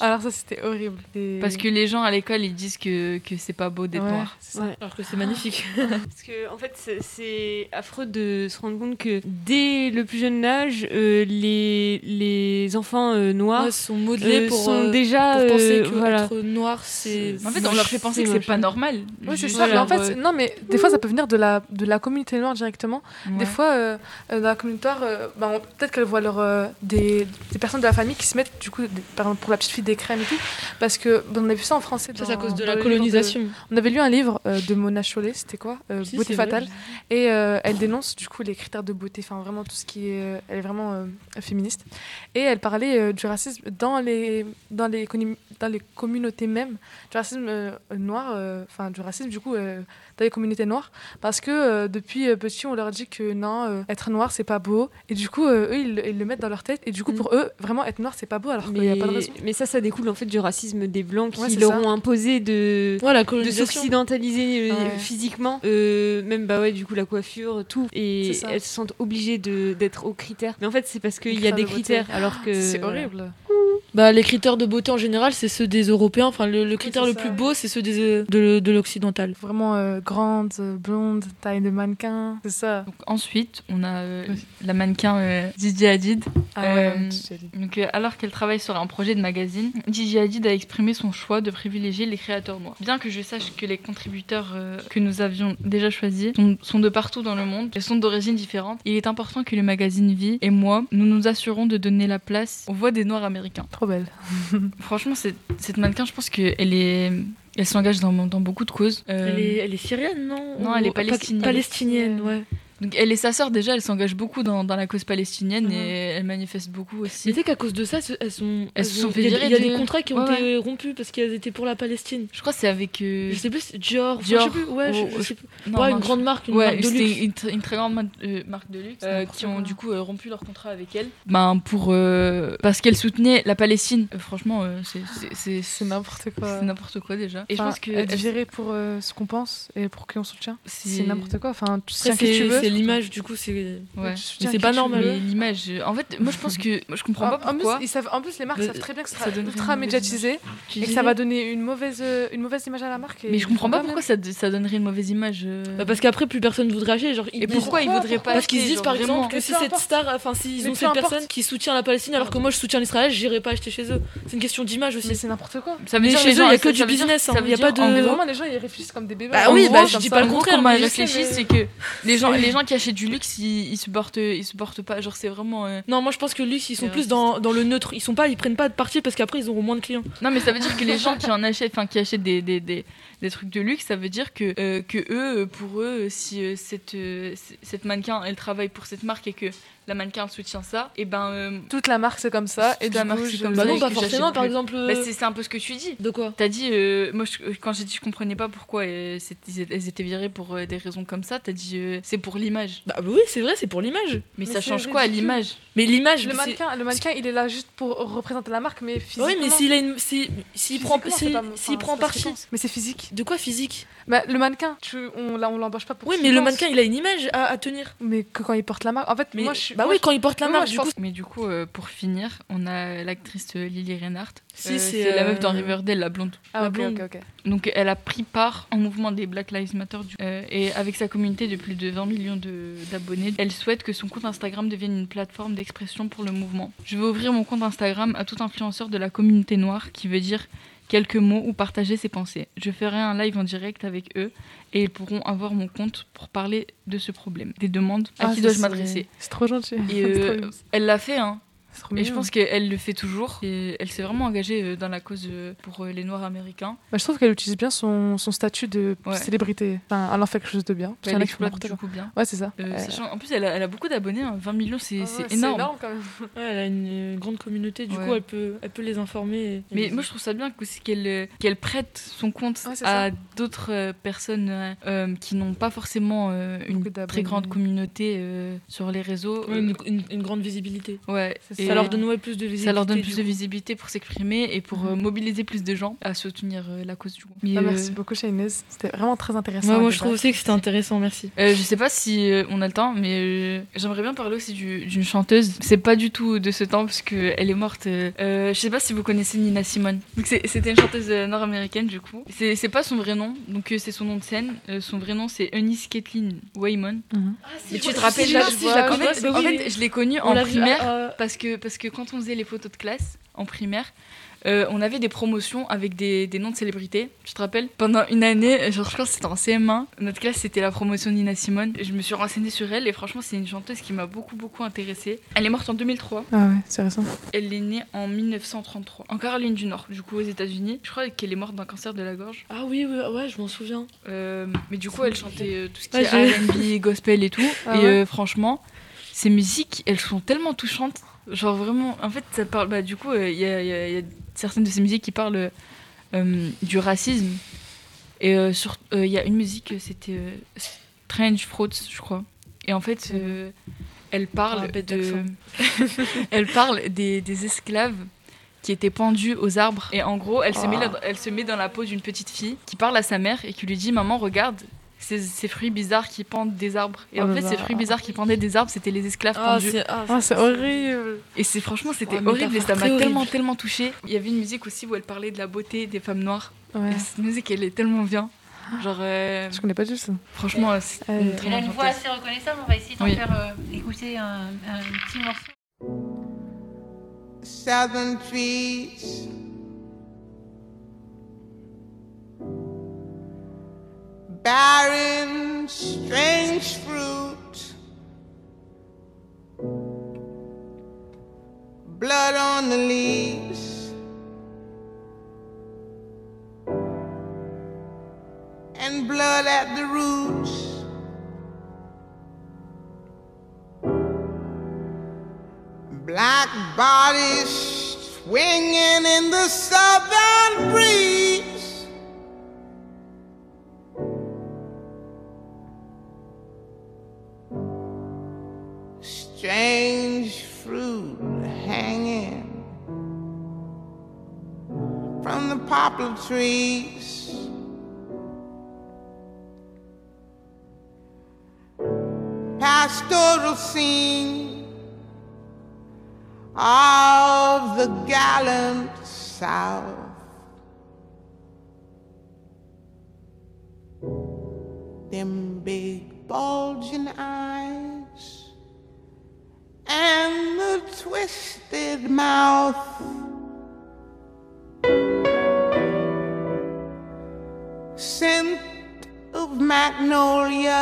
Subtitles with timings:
[0.00, 0.98] Alors ça, c'était horrible.
[1.40, 4.36] Parce que les gens à l'école ils disent que, c'est pas beau d'être noir.
[4.50, 4.64] C'est ça.
[4.64, 4.76] Ouais.
[4.80, 5.64] Alors que c'est magnifique.
[5.76, 10.44] Parce que en fait, c'est- affreux de se rendre compte que dès le plus jeune
[10.44, 15.36] âge, euh, les, les enfants euh, noirs Ouais, sont modelés euh, pour, sont euh, déjà
[15.38, 16.24] pour penser euh, que voilà.
[16.24, 17.36] être noir, c'est.
[17.46, 19.00] En fait on leur fait penser que c'est pas normal.
[19.26, 19.66] Oui, c'est ça.
[19.66, 22.38] Mais en fait, non, mais des fois, ça peut venir de la, de la communauté
[22.38, 23.02] noire directement.
[23.38, 23.96] Des fois,
[24.30, 27.86] dans la communauté noire, euh, ben, peut-être qu'elles voient leur, euh, des, des personnes de
[27.86, 29.96] la famille qui se mettent, du coup, des- par exemple, pour la petite fille, des
[29.96, 30.38] crèmes et tout.
[30.78, 32.12] Parce que ben, on a vu ça en français.
[32.16, 33.42] Ça, c'est à cause de la colonisation.
[33.70, 36.44] On avait lu un livre euh, de Mona Chollet, c'était quoi Euh, Si, Beauté vrai,
[36.44, 36.68] fatale.
[37.10, 40.08] Et euh, elle dénonce du coup les critères de beauté, enfin vraiment tout ce qui
[40.08, 40.40] est.
[40.48, 41.06] elle est vraiment
[41.40, 41.84] féministe.
[42.34, 45.06] Et elle parlait du racisme dans les, dans les,
[45.58, 46.76] dans les communautés même,
[47.10, 48.34] du racisme noir,
[48.68, 49.84] enfin du racisme du coup dans
[50.24, 50.90] les communautés noires.
[51.20, 54.90] Parce que depuis petit, on leur dit que non, être noir c'est pas beau.
[55.08, 56.80] Et du coup, eux ils, ils le mettent dans leur tête.
[56.86, 57.16] Et du coup, Mm.
[57.16, 59.32] pour eux, vraiment être noir c'est pas beau alors qu'il n'y a pas de raison.
[59.42, 61.80] mais ça, ça découle en fait du racisme des blancs qui Ouais, leur ça.
[61.80, 64.98] ont imposé de, Ouais, la de s'occidentaliser euh, Ouais.
[64.98, 69.38] physiquement, Euh, même bah ouais, du coup la coiffure, tout, et elles se sentent obligées
[69.38, 70.54] de d'être aux critères.
[70.60, 71.72] Mais en fait, c'est parce qu'il y a des beauté.
[71.74, 73.32] critères, alors que C'est horrible.
[73.92, 76.26] Bah, les critères de beauté en général, c'est ceux des Européens.
[76.26, 77.18] Enfin, le, le critère le ça.
[77.20, 79.34] plus beau, c'est ceux des, euh, de, de l'occidental.
[79.40, 82.82] Vraiment euh, grande, blonde, taille de mannequin, c'est ça.
[82.82, 84.26] Donc, ensuite, on a euh,
[84.64, 86.24] la mannequin euh, Gigi Hadid.
[86.54, 87.38] Ah ouais, Euh, dit.
[87.54, 91.10] Donc, euh, alors qu'elle travaille sur un projet de magazine, Gigi Hadid a exprimé son
[91.10, 92.76] choix de privilégier les créateurs noirs.
[92.80, 93.78] Bien que je sache que les
[94.20, 97.80] contributeurs euh, que nous avions déjà choisis sont, sont de partout dans le monde et
[97.80, 101.66] sont d'origines différentes, il est important que le magazine Vie et moi, nous nous assurons
[101.66, 103.66] de donner la place aux voix des Noirs américains.
[103.70, 104.06] Trop belle.
[104.80, 107.12] Franchement, cette, mannequin, je pense qu'elle est...
[107.56, 109.04] Elle s'engage dans, dans beaucoup de causes.
[109.08, 110.56] Euh, Elle, est, elle est syrienne, non?
[110.60, 111.42] Non, elle est palestinienne.
[111.42, 112.44] Palestinienne, ouais.
[112.80, 115.72] Donc elle et sa sœur déjà, elles s'engagent beaucoup dans, dans la cause palestinienne Mhm.
[115.72, 117.28] et elles manifestent beaucoup Mais aussi.
[117.28, 118.66] tu sais qu'à cause de ça, elles sont.
[118.74, 120.14] Elles se sont ont- fait Il y a, virer il y a des contrats qui
[120.14, 122.26] ont Ouais, été rompus parce qu'elles étaient pour la Palestine.
[122.32, 123.00] Je crois que c'est avec.
[123.02, 124.16] euh, Je sais plus, Dior.
[124.16, 125.46] enfin, Dior je sais plus, ouais, je- ou- je sais plus.
[125.66, 127.42] non, ouais, non, une je- grande marque, une ouais, marque de c'était luxe.
[127.44, 130.00] une, une très grande ma- euh, marque de luxe euh, qui ont du coup euh,
[130.00, 131.08] rompu leur contrat avec elle.
[131.26, 134.06] Ben pour euh, parce qu'elle soutenait la Palestine.
[134.14, 134.80] Euh, franchement, euh,
[135.34, 136.58] c'est n'importe quoi.
[136.58, 137.44] c'est n'importe quoi déjà.
[137.48, 140.58] Et je pense que être pour euh, ce qu'on pense et pour qui on soutient,
[140.64, 141.50] c'est n'importe quoi.
[141.50, 142.69] Enfin, tu soutiens qui tu veux.
[142.70, 143.52] L'image, du coup, c'est.
[143.96, 144.14] Ouais.
[144.16, 145.02] C'est pas normal.
[145.04, 147.58] Mais l'image, en fait, moi je pense que moi, je comprends En, pas en plus,
[147.62, 147.78] pourquoi.
[147.82, 150.38] ils savent, en plus, les marques Mais savent très bien que ça sera ultra médiatisé
[150.76, 153.26] et que ça va donner une mauvaise, euh, une mauvaise image à la marque.
[153.30, 155.42] Mais je comprends pas pourquoi ça, ça donnerait une mauvaise image.
[155.44, 155.64] euh.
[155.78, 157.14] Bah, parce qu'après, plus personne voudrait acheter.
[157.14, 159.76] Genre, ils Et pourquoi ils voudraient pas Parce qu'ils disent par exemple que si cette
[159.76, 162.80] star, enfin s'ils ont cette personne qui soutient la Palestine alors que moi je soutiens
[162.80, 164.00] l'Israël, j'irai pas acheter chez eux.
[164.26, 165.14] C'est une question d'image Mais aussi.
[165.16, 165.76] c'est n'importe quoi.
[165.86, 167.32] Ça veut dire chez eux, il y a que du business, hein.
[167.34, 169.14] ça veut Il y a dire, pas de- vraiment, les gens ils réfléchissent comme des
[169.14, 169.32] bébés.
[169.32, 171.66] Bah oui, bah, je dis pas le contraire, comment mais ils réfléchissent, c'est que
[172.04, 174.82] les gens, les gens qui achètent du luxe, ils, ils se portent, ils se portent
[174.82, 175.00] pas.
[175.00, 175.66] Genre, c'est vraiment.
[175.66, 177.92] euh, Non, moi je pense que luxe, ils sont plus dans, dans le neutre.
[177.94, 180.02] Ils sont pas, ils prennent pas de parti parce qu'après ils auront moins de clients.
[180.22, 182.42] Non, mais ça veut dire que les gens qui en achètent, enfin, qui achètent des,
[182.42, 182.84] des, des,
[183.22, 186.42] des trucs de luxe, ça veut dire que, euh, que eux, euh, pour eux, si
[186.44, 189.46] euh, cette, euh, c- cette mannequin, elle travaille pour cette marque et que
[189.86, 191.30] la mannequin soutient ça, et ben.
[191.32, 193.54] euh, Toute la marque c'est comme ça et Toute du la coup, marque, c'est comme
[193.54, 194.30] Bah ça, non, pas forcément.
[194.32, 194.72] Par exemple.
[194.72, 195.96] bah, c'est c'est un peu ce que tu dis.
[195.98, 199.18] De quoi T'as dit, euh, moi je- quand j'ai dit je comprenais pas pourquoi euh,
[199.70, 202.82] elles étaient virées pour euh, des raisons comme ça, t'as dit euh, c'est pour l'image.
[202.86, 204.14] Bah oui, c'est vrai, c'est pour l'image.
[204.14, 205.22] Mais, Mais ça change quoi à ridicule.
[205.22, 205.56] l'image?
[205.76, 209.00] Mais l'image, Le mannequin, le mannequin, il est là juste pour représenter la marque, mais
[209.00, 209.26] physiquement.
[209.26, 211.42] Oui, mais s'il a une, si- s'il prend, enfin, prend c'est pas
[211.96, 212.18] ce parti.
[212.22, 212.48] qu'il pense.
[212.52, 213.09] Mais c'est physique.
[213.12, 216.08] De quoi physique Bah, le mannequin, tu, on, là, on l'embauche pas pour.
[216.08, 217.94] Oui, mais le mannequin, il a une image à, à tenir.
[218.00, 219.10] Mais que quand il porte la marque.
[219.10, 219.74] En fait, Mais moi je suis.
[219.74, 221.00] bah moi, oui, je- quand il porte la marque, je du pense- coup.
[221.00, 224.34] Mais du coup, euh, pour finir, on a l'actrice euh, Lily Reinhardt.
[224.54, 226.36] Si, Euh, c'est, la meuf euh, dans Riverdale, la blonde.
[226.54, 227.00] Ah, la blonde.
[227.00, 227.20] ok, ok.
[227.46, 230.96] Donc elle a pris part au mouvement des Black Lives Matter du- euh, et avec
[230.96, 232.38] sa communauté de plus de 20 millions
[232.90, 236.72] d'abonnés, elle souhaite que son compte Instagram devienne une plateforme d'expression pour le mouvement.
[236.84, 240.20] Je vais ouvrir mon compte Instagram à tout influenceur de la communauté noire qui veut
[240.20, 240.46] dire
[240.90, 242.48] quelques mots ou partager ses pensées.
[242.56, 244.32] Je ferai un live en direct avec eux
[244.72, 247.52] et ils pourront avoir mon compte pour parler de ce problème.
[247.60, 249.76] Des demandes à Ah, qui dois-je m'adresser C'est trop gentil.
[249.76, 250.50] Et C'est trop euh, mignon.
[250.72, 251.40] elle l'a fait, hein.
[251.80, 253.38] Trop Et je pense qu'elle le fait toujours.
[253.42, 256.76] Et elle s'est vraiment engagée euh, dans la cause euh, pour euh, les Noirs américains.
[256.92, 259.16] Bah, je trouve qu'elle utilise bien son, son statut de Ouais.
[259.16, 259.80] célébrité.
[259.86, 260.96] Enfin, elle en fait quelque chose de bien.
[261.06, 262.12] Elle exploite du coup bien.
[262.16, 262.52] Ouais, c'est ça.
[262.60, 264.98] Euh, Euh, sachant- en plus, elle a, elle a beaucoup d'abonnés, hein, 20 millions, c'est
[264.98, 265.76] ah ouais, c'est énorme.
[265.80, 266.00] quand même.
[266.36, 268.06] Ouais, elle a une, grande communauté, du Ouais.
[268.06, 269.38] coup, elle peut, elle peut les informer.
[269.38, 270.50] et- Mais moi, je trouve ça bien
[270.84, 276.82] qu'elle qu'elle prête son compte à d'autres personnes euh, qui n'ont pas forcément euh, une
[277.06, 279.46] très grande communauté euh, sur les réseaux.
[279.48, 280.98] Ouais, une, une- une grande visibilité.
[281.08, 282.64] Ouais, C'est et Ça leur donne ouais, plus de visibilité.
[282.64, 283.18] ça leur donne du plus coup.
[283.18, 286.96] de visibilité pour s'exprimer et pour euh, mobiliser plus de gens à soutenir euh, la
[286.96, 287.36] cause du groupe.
[287.44, 288.48] Ah, euh, merci beaucoup, Shainez.
[288.68, 289.74] C'était vraiment très intéressant.
[289.74, 291.30] Ouais, moi je trouve aussi que c'était intéressant, merci.
[291.38, 294.36] Euh, je sais pas si euh, on a le temps, mais euh, j'aimerais bien parler
[294.36, 295.52] aussi du- d'une chanteuse.
[295.60, 297.86] C'est pas du tout de ce temps parce que elle est morte.
[297.86, 300.00] euh, euh, je sais pas si vous connaissez Nina Simone.
[300.24, 302.24] C'était une chanteuse euh, nord-américaine du coup.
[302.30, 304.54] C'est pas son vrai nom, donc euh, c'est son nom de scène.
[304.68, 307.00] Euh, son vrai nom c'est Eunice Kathleen Waymon.
[307.14, 307.34] Mhm.
[307.72, 309.70] Mais tu vois- te rappelles si, là je- si, je la En connais, fait, en
[309.70, 312.34] je l'ai connue On en primaire ah, ah, parce que parce que quand on faisait
[312.34, 313.92] les photos de classe en primaire.
[314.46, 317.10] euh, on avait des promotions avec des, des noms de célébrités.
[317.24, 317.68] Tu te rappelles?
[317.78, 321.10] Pendant une année, genre je pense que c'était en CM1, notre classe c'était la promotion
[321.10, 321.74] Nina Simone.
[321.80, 324.64] Je me suis renseignée sur elle et franchement c'est une chanteuse qui m'a beaucoup beaucoup
[324.64, 325.20] intéressée.
[325.36, 326.24] Elle est morte en 2003.
[326.32, 327.04] Ah ouais, c'est récent.
[327.32, 330.80] Elle est née en 1933 en Caroline du Nord, du coup aux États-Unis.
[330.82, 332.46] Je crois qu'elle est morte d'un cancer de la gorge.
[332.50, 333.86] Ah oui, oui, ouais, je m'en souviens.
[334.08, 337.30] Euh, mais du coup elle chantait euh, tout ce qui Ouais, est R&B, gospel et
[337.30, 337.42] tout.
[337.66, 338.62] Ah et ouais euh, franchement,
[339.12, 341.00] ces musiques, elles sont tellement touchantes.
[341.30, 342.68] Genre vraiment, en fait, ça parle.
[342.68, 344.02] Bah, du coup, euh, il y, a, il y a- il y a
[344.34, 345.50] certaines de ces musiques qui parlent
[346.14, 347.28] euh, du racisme.
[348.20, 350.30] Et euh, sur- euh, il y a une musique, c'était euh,
[351.08, 352.24] Strange Fruits, je crois.
[352.66, 353.50] Et en fait, euh,
[354.10, 355.14] elle parle Ah, de.
[356.30, 357.94] elle parle des, des esclaves
[358.62, 359.88] qui étaient pendus aux arbres.
[359.92, 360.86] Et en gros, elle, se, met Ah.
[360.86, 363.42] là- elle se met dans la peau d'une petite fille qui parle à sa mère
[363.44, 364.60] et qui lui dit Maman, regarde.
[365.02, 367.00] Ces, ces fruits bizarres qui pendent des arbres.
[367.12, 369.54] Et Oh en fait, ces fruits bizarres qui pendaient des arbres, c'était les esclaves Ah,
[369.54, 369.70] pendus.
[369.72, 371.18] c'est ah, Ah, c'est horrible.
[371.36, 373.92] Et c'est franchement, c'était horrible et ça m'a tellement, tellement touchée.
[374.06, 376.52] Il y avait une musique aussi où elle parlait de la beauté des femmes noires.
[376.74, 376.92] Ouais.
[376.94, 378.28] Et cette musique, elle est tellement bien.
[378.84, 380.12] Genre, euh, Je connais pas du tout ça.
[380.34, 383.04] franchement, c'est Euh, une très Elle a une voix assez reconnaissable, on va essayer d'en
[383.06, 383.16] Oui.
[383.16, 384.78] faire euh, écouter un, un
[385.08, 385.50] petit morceau.
[387.42, 388.90] Southern trees.
[394.50, 397.56] Barren, strange fruit.
[402.00, 403.92] Blood on the leaves.
[408.74, 410.54] And blood at the roots.
[416.10, 417.52] Black bodies
[418.24, 421.29] swinging in the southern breeze.
[431.70, 432.64] Hanging
[435.22, 437.36] from the poplar trees.
[442.58, 444.66] Pastoral scene
[446.56, 449.96] of the gallant South.
[455.12, 457.99] Them big bulging eyes
[459.90, 462.76] and the twisted mouth.
[467.96, 468.60] Scent
[469.34, 470.78] of magnolia,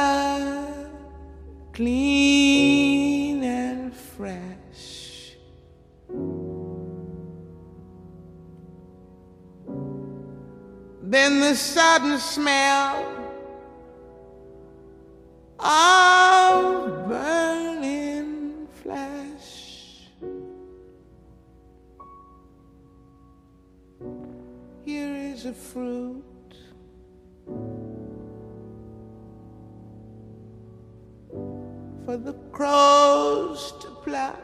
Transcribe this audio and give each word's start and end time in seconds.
clean 1.72 3.42
and 3.42 3.94
fresh. 3.94 5.32
Then 11.02 11.40
the 11.40 11.54
sudden 11.54 12.18
smell 12.18 13.06
of 15.58 17.08
burning 17.08 17.97
is 25.38 25.44
a 25.46 25.52
fruit. 25.52 26.24
For 32.04 32.16
the 32.16 32.32
crows 32.50 33.72
to 33.80 33.88
pluck. 34.04 34.42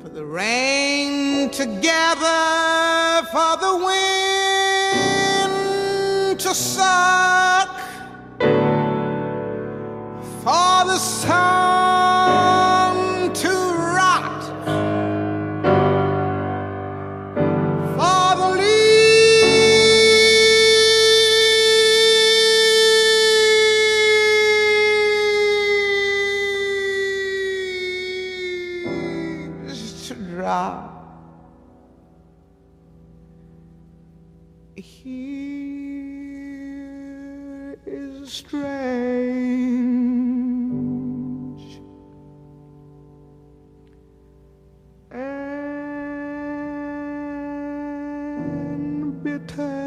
for 0.00 0.08
the 0.08 0.24
rain 0.24 1.50
to 1.50 1.66
gather, 1.82 3.26
for 3.34 3.56
the 3.64 3.74
wind 4.96 5.52
to 6.40 6.54
suck, 6.54 7.80
for 10.42 10.84
the 10.86 10.98
sun 10.98 12.19
return. 49.50 49.79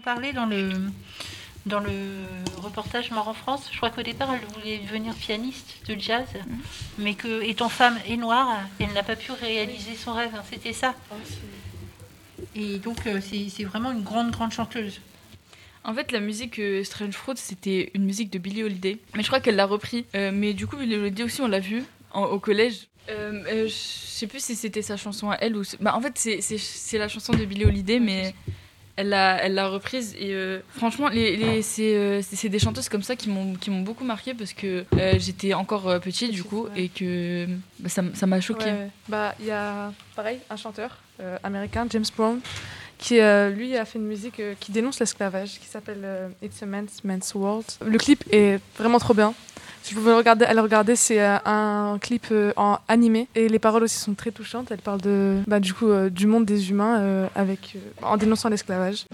En 0.00 0.14
parlé 0.14 0.32
dans 0.32 0.46
le, 0.46 0.70
dans 1.66 1.80
le 1.80 1.90
reportage 2.56 3.10
Mort 3.10 3.28
en 3.28 3.34
France. 3.34 3.68
Je 3.70 3.76
crois 3.76 3.90
qu'au 3.90 4.02
départ, 4.02 4.30
elle 4.32 4.46
voulait 4.60 4.78
devenir 4.78 5.14
pianiste 5.14 5.76
de 5.86 5.98
jazz, 5.98 6.26
mais 6.98 7.14
que, 7.14 7.42
étant 7.42 7.68
femme 7.68 7.98
et 8.06 8.16
noire, 8.16 8.60
elle 8.78 8.92
n'a 8.92 9.02
pas 9.02 9.16
pu 9.16 9.32
réaliser 9.32 9.94
son 9.96 10.14
rêve. 10.14 10.30
hein, 10.34 10.42
C'était 10.50 10.72
ça. 10.72 10.94
Et 12.56 12.78
donc, 12.78 13.06
euh, 13.06 13.20
c'est 13.20 13.48
c'est 13.48 13.64
vraiment 13.64 13.92
une 13.92 14.02
grande, 14.02 14.30
grande 14.30 14.52
chanteuse. 14.52 15.00
En 15.84 15.94
fait, 15.94 16.12
la 16.12 16.20
musique 16.20 16.58
euh, 16.58 16.82
Strange 16.84 17.12
Fruit, 17.14 17.36
c'était 17.36 17.90
une 17.94 18.04
musique 18.04 18.30
de 18.30 18.38
Billie 18.38 18.62
Holiday. 18.64 18.98
Mais 19.14 19.22
je 19.22 19.28
crois 19.28 19.40
qu'elle 19.40 19.56
l'a 19.56 19.66
repris. 19.66 20.04
Euh, 20.14 20.30
mais 20.32 20.52
du 20.52 20.66
coup, 20.66 20.76
Billie 20.76 20.96
Holiday 20.96 21.22
aussi, 21.22 21.40
on 21.42 21.48
l'a 21.48 21.60
vu. 21.60 21.84
en- 22.12 22.24
au 22.24 22.40
collège. 22.40 22.88
Euh, 23.08 23.44
euh, 23.46 23.68
je 23.68 23.72
sais 23.72 24.26
plus 24.26 24.42
si 24.42 24.56
c'était 24.56 24.82
sa 24.82 24.96
chanson 24.96 25.30
à 25.30 25.36
elle 25.40 25.56
ou. 25.56 25.62
Bah, 25.80 25.94
en 25.94 26.00
fait, 26.00 26.12
c'est- 26.16 26.40
c'est 26.40 26.58
c'est 26.58 26.98
la 26.98 27.08
chanson 27.08 27.32
de 27.32 27.44
Billie 27.44 27.64
Holiday, 27.64 28.00
mais 28.00 28.34
elle 29.00 29.08
l'a 29.10 29.36
elle 29.44 29.54
l'a 29.54 29.68
reprise. 29.68 30.14
Et 30.18 30.32
euh, 30.34 30.60
franchement, 30.76 31.08
les, 31.08 31.36
les- 31.36 31.62
c'est 31.62 31.94
euh, 31.96 32.20
c'est- 32.22 32.48
des 32.48 32.58
chanteuses 32.58 32.88
comme 32.88 33.02
ça 33.02 33.16
qui 33.16 33.28
m'ont 33.28 33.54
qui 33.54 33.70
m'ont 33.70 33.82
beaucoup 33.82 34.04
marqué 34.04 34.34
parce 34.34 34.52
que 34.52 34.84
euh, 34.96 35.14
j'étais 35.18 35.54
encore 35.54 36.00
petite 36.00 36.30
du 36.32 36.44
coup 36.44 36.68
et 36.76 36.88
que 36.88 37.46
bah, 37.78 37.88
ça 37.88 38.26
m'a 38.26 38.40
choqué. 38.40 38.66
Ouais. 38.66 38.88
Bah, 39.08 39.34
il 39.40 39.46
y 39.46 39.50
a, 39.50 39.92
pareil, 40.16 40.38
un 40.50 40.56
chanteur 40.56 40.98
américain, 41.42 41.86
James 41.90 42.04
Brown, 42.16 42.40
qui, 42.96 43.14
lui, 43.56 43.76
a 43.76 43.84
fait 43.84 43.98
une 43.98 44.06
musique 44.06 44.40
qui 44.58 44.72
dénonce 44.72 44.98
l'esclavage, 45.00 45.58
qui 45.60 45.66
s'appelle 45.66 46.02
It's 46.42 46.62
a 46.62 46.66
Man's, 46.66 47.04
Man's 47.04 47.34
World. 47.34 47.66
Le 47.84 47.98
clip 47.98 48.24
est 48.32 48.58
vraiment 48.78 48.98
trop 48.98 49.12
bien. 49.14 49.34
Si 49.82 49.94
vous 49.94 50.00
pouvez 50.00 50.12
le 50.12 50.18
regarder, 50.18 50.44
aller 50.44 50.60
regarder, 50.60 50.94
c'est 50.96 51.20
euh, 51.20 51.38
un 51.44 51.98
clip 52.00 52.26
euh, 52.30 52.52
en 52.56 52.78
animé 52.88 53.28
et 53.34 53.48
les 53.48 53.58
paroles 53.58 53.82
aussi 53.82 53.98
sont 53.98 54.14
très 54.14 54.30
touchantes. 54.30 54.70
Elle 54.70 54.78
parle 54.78 55.00
de, 55.00 55.38
bah, 55.46 55.60
du 55.60 55.74
coup, 55.74 55.88
euh, 55.88 56.10
du 56.10 56.26
monde 56.26 56.44
des 56.44 56.70
humains 56.70 57.28
avec, 57.34 57.76
en 58.02 58.16
dénonçant 58.16 58.48
l'esclavage. 58.48 59.06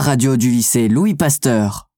Radio 0.00 0.36
du 0.36 0.50
lycée 0.50 0.88
Louis 0.88 1.14
Pasteur. 1.14 1.88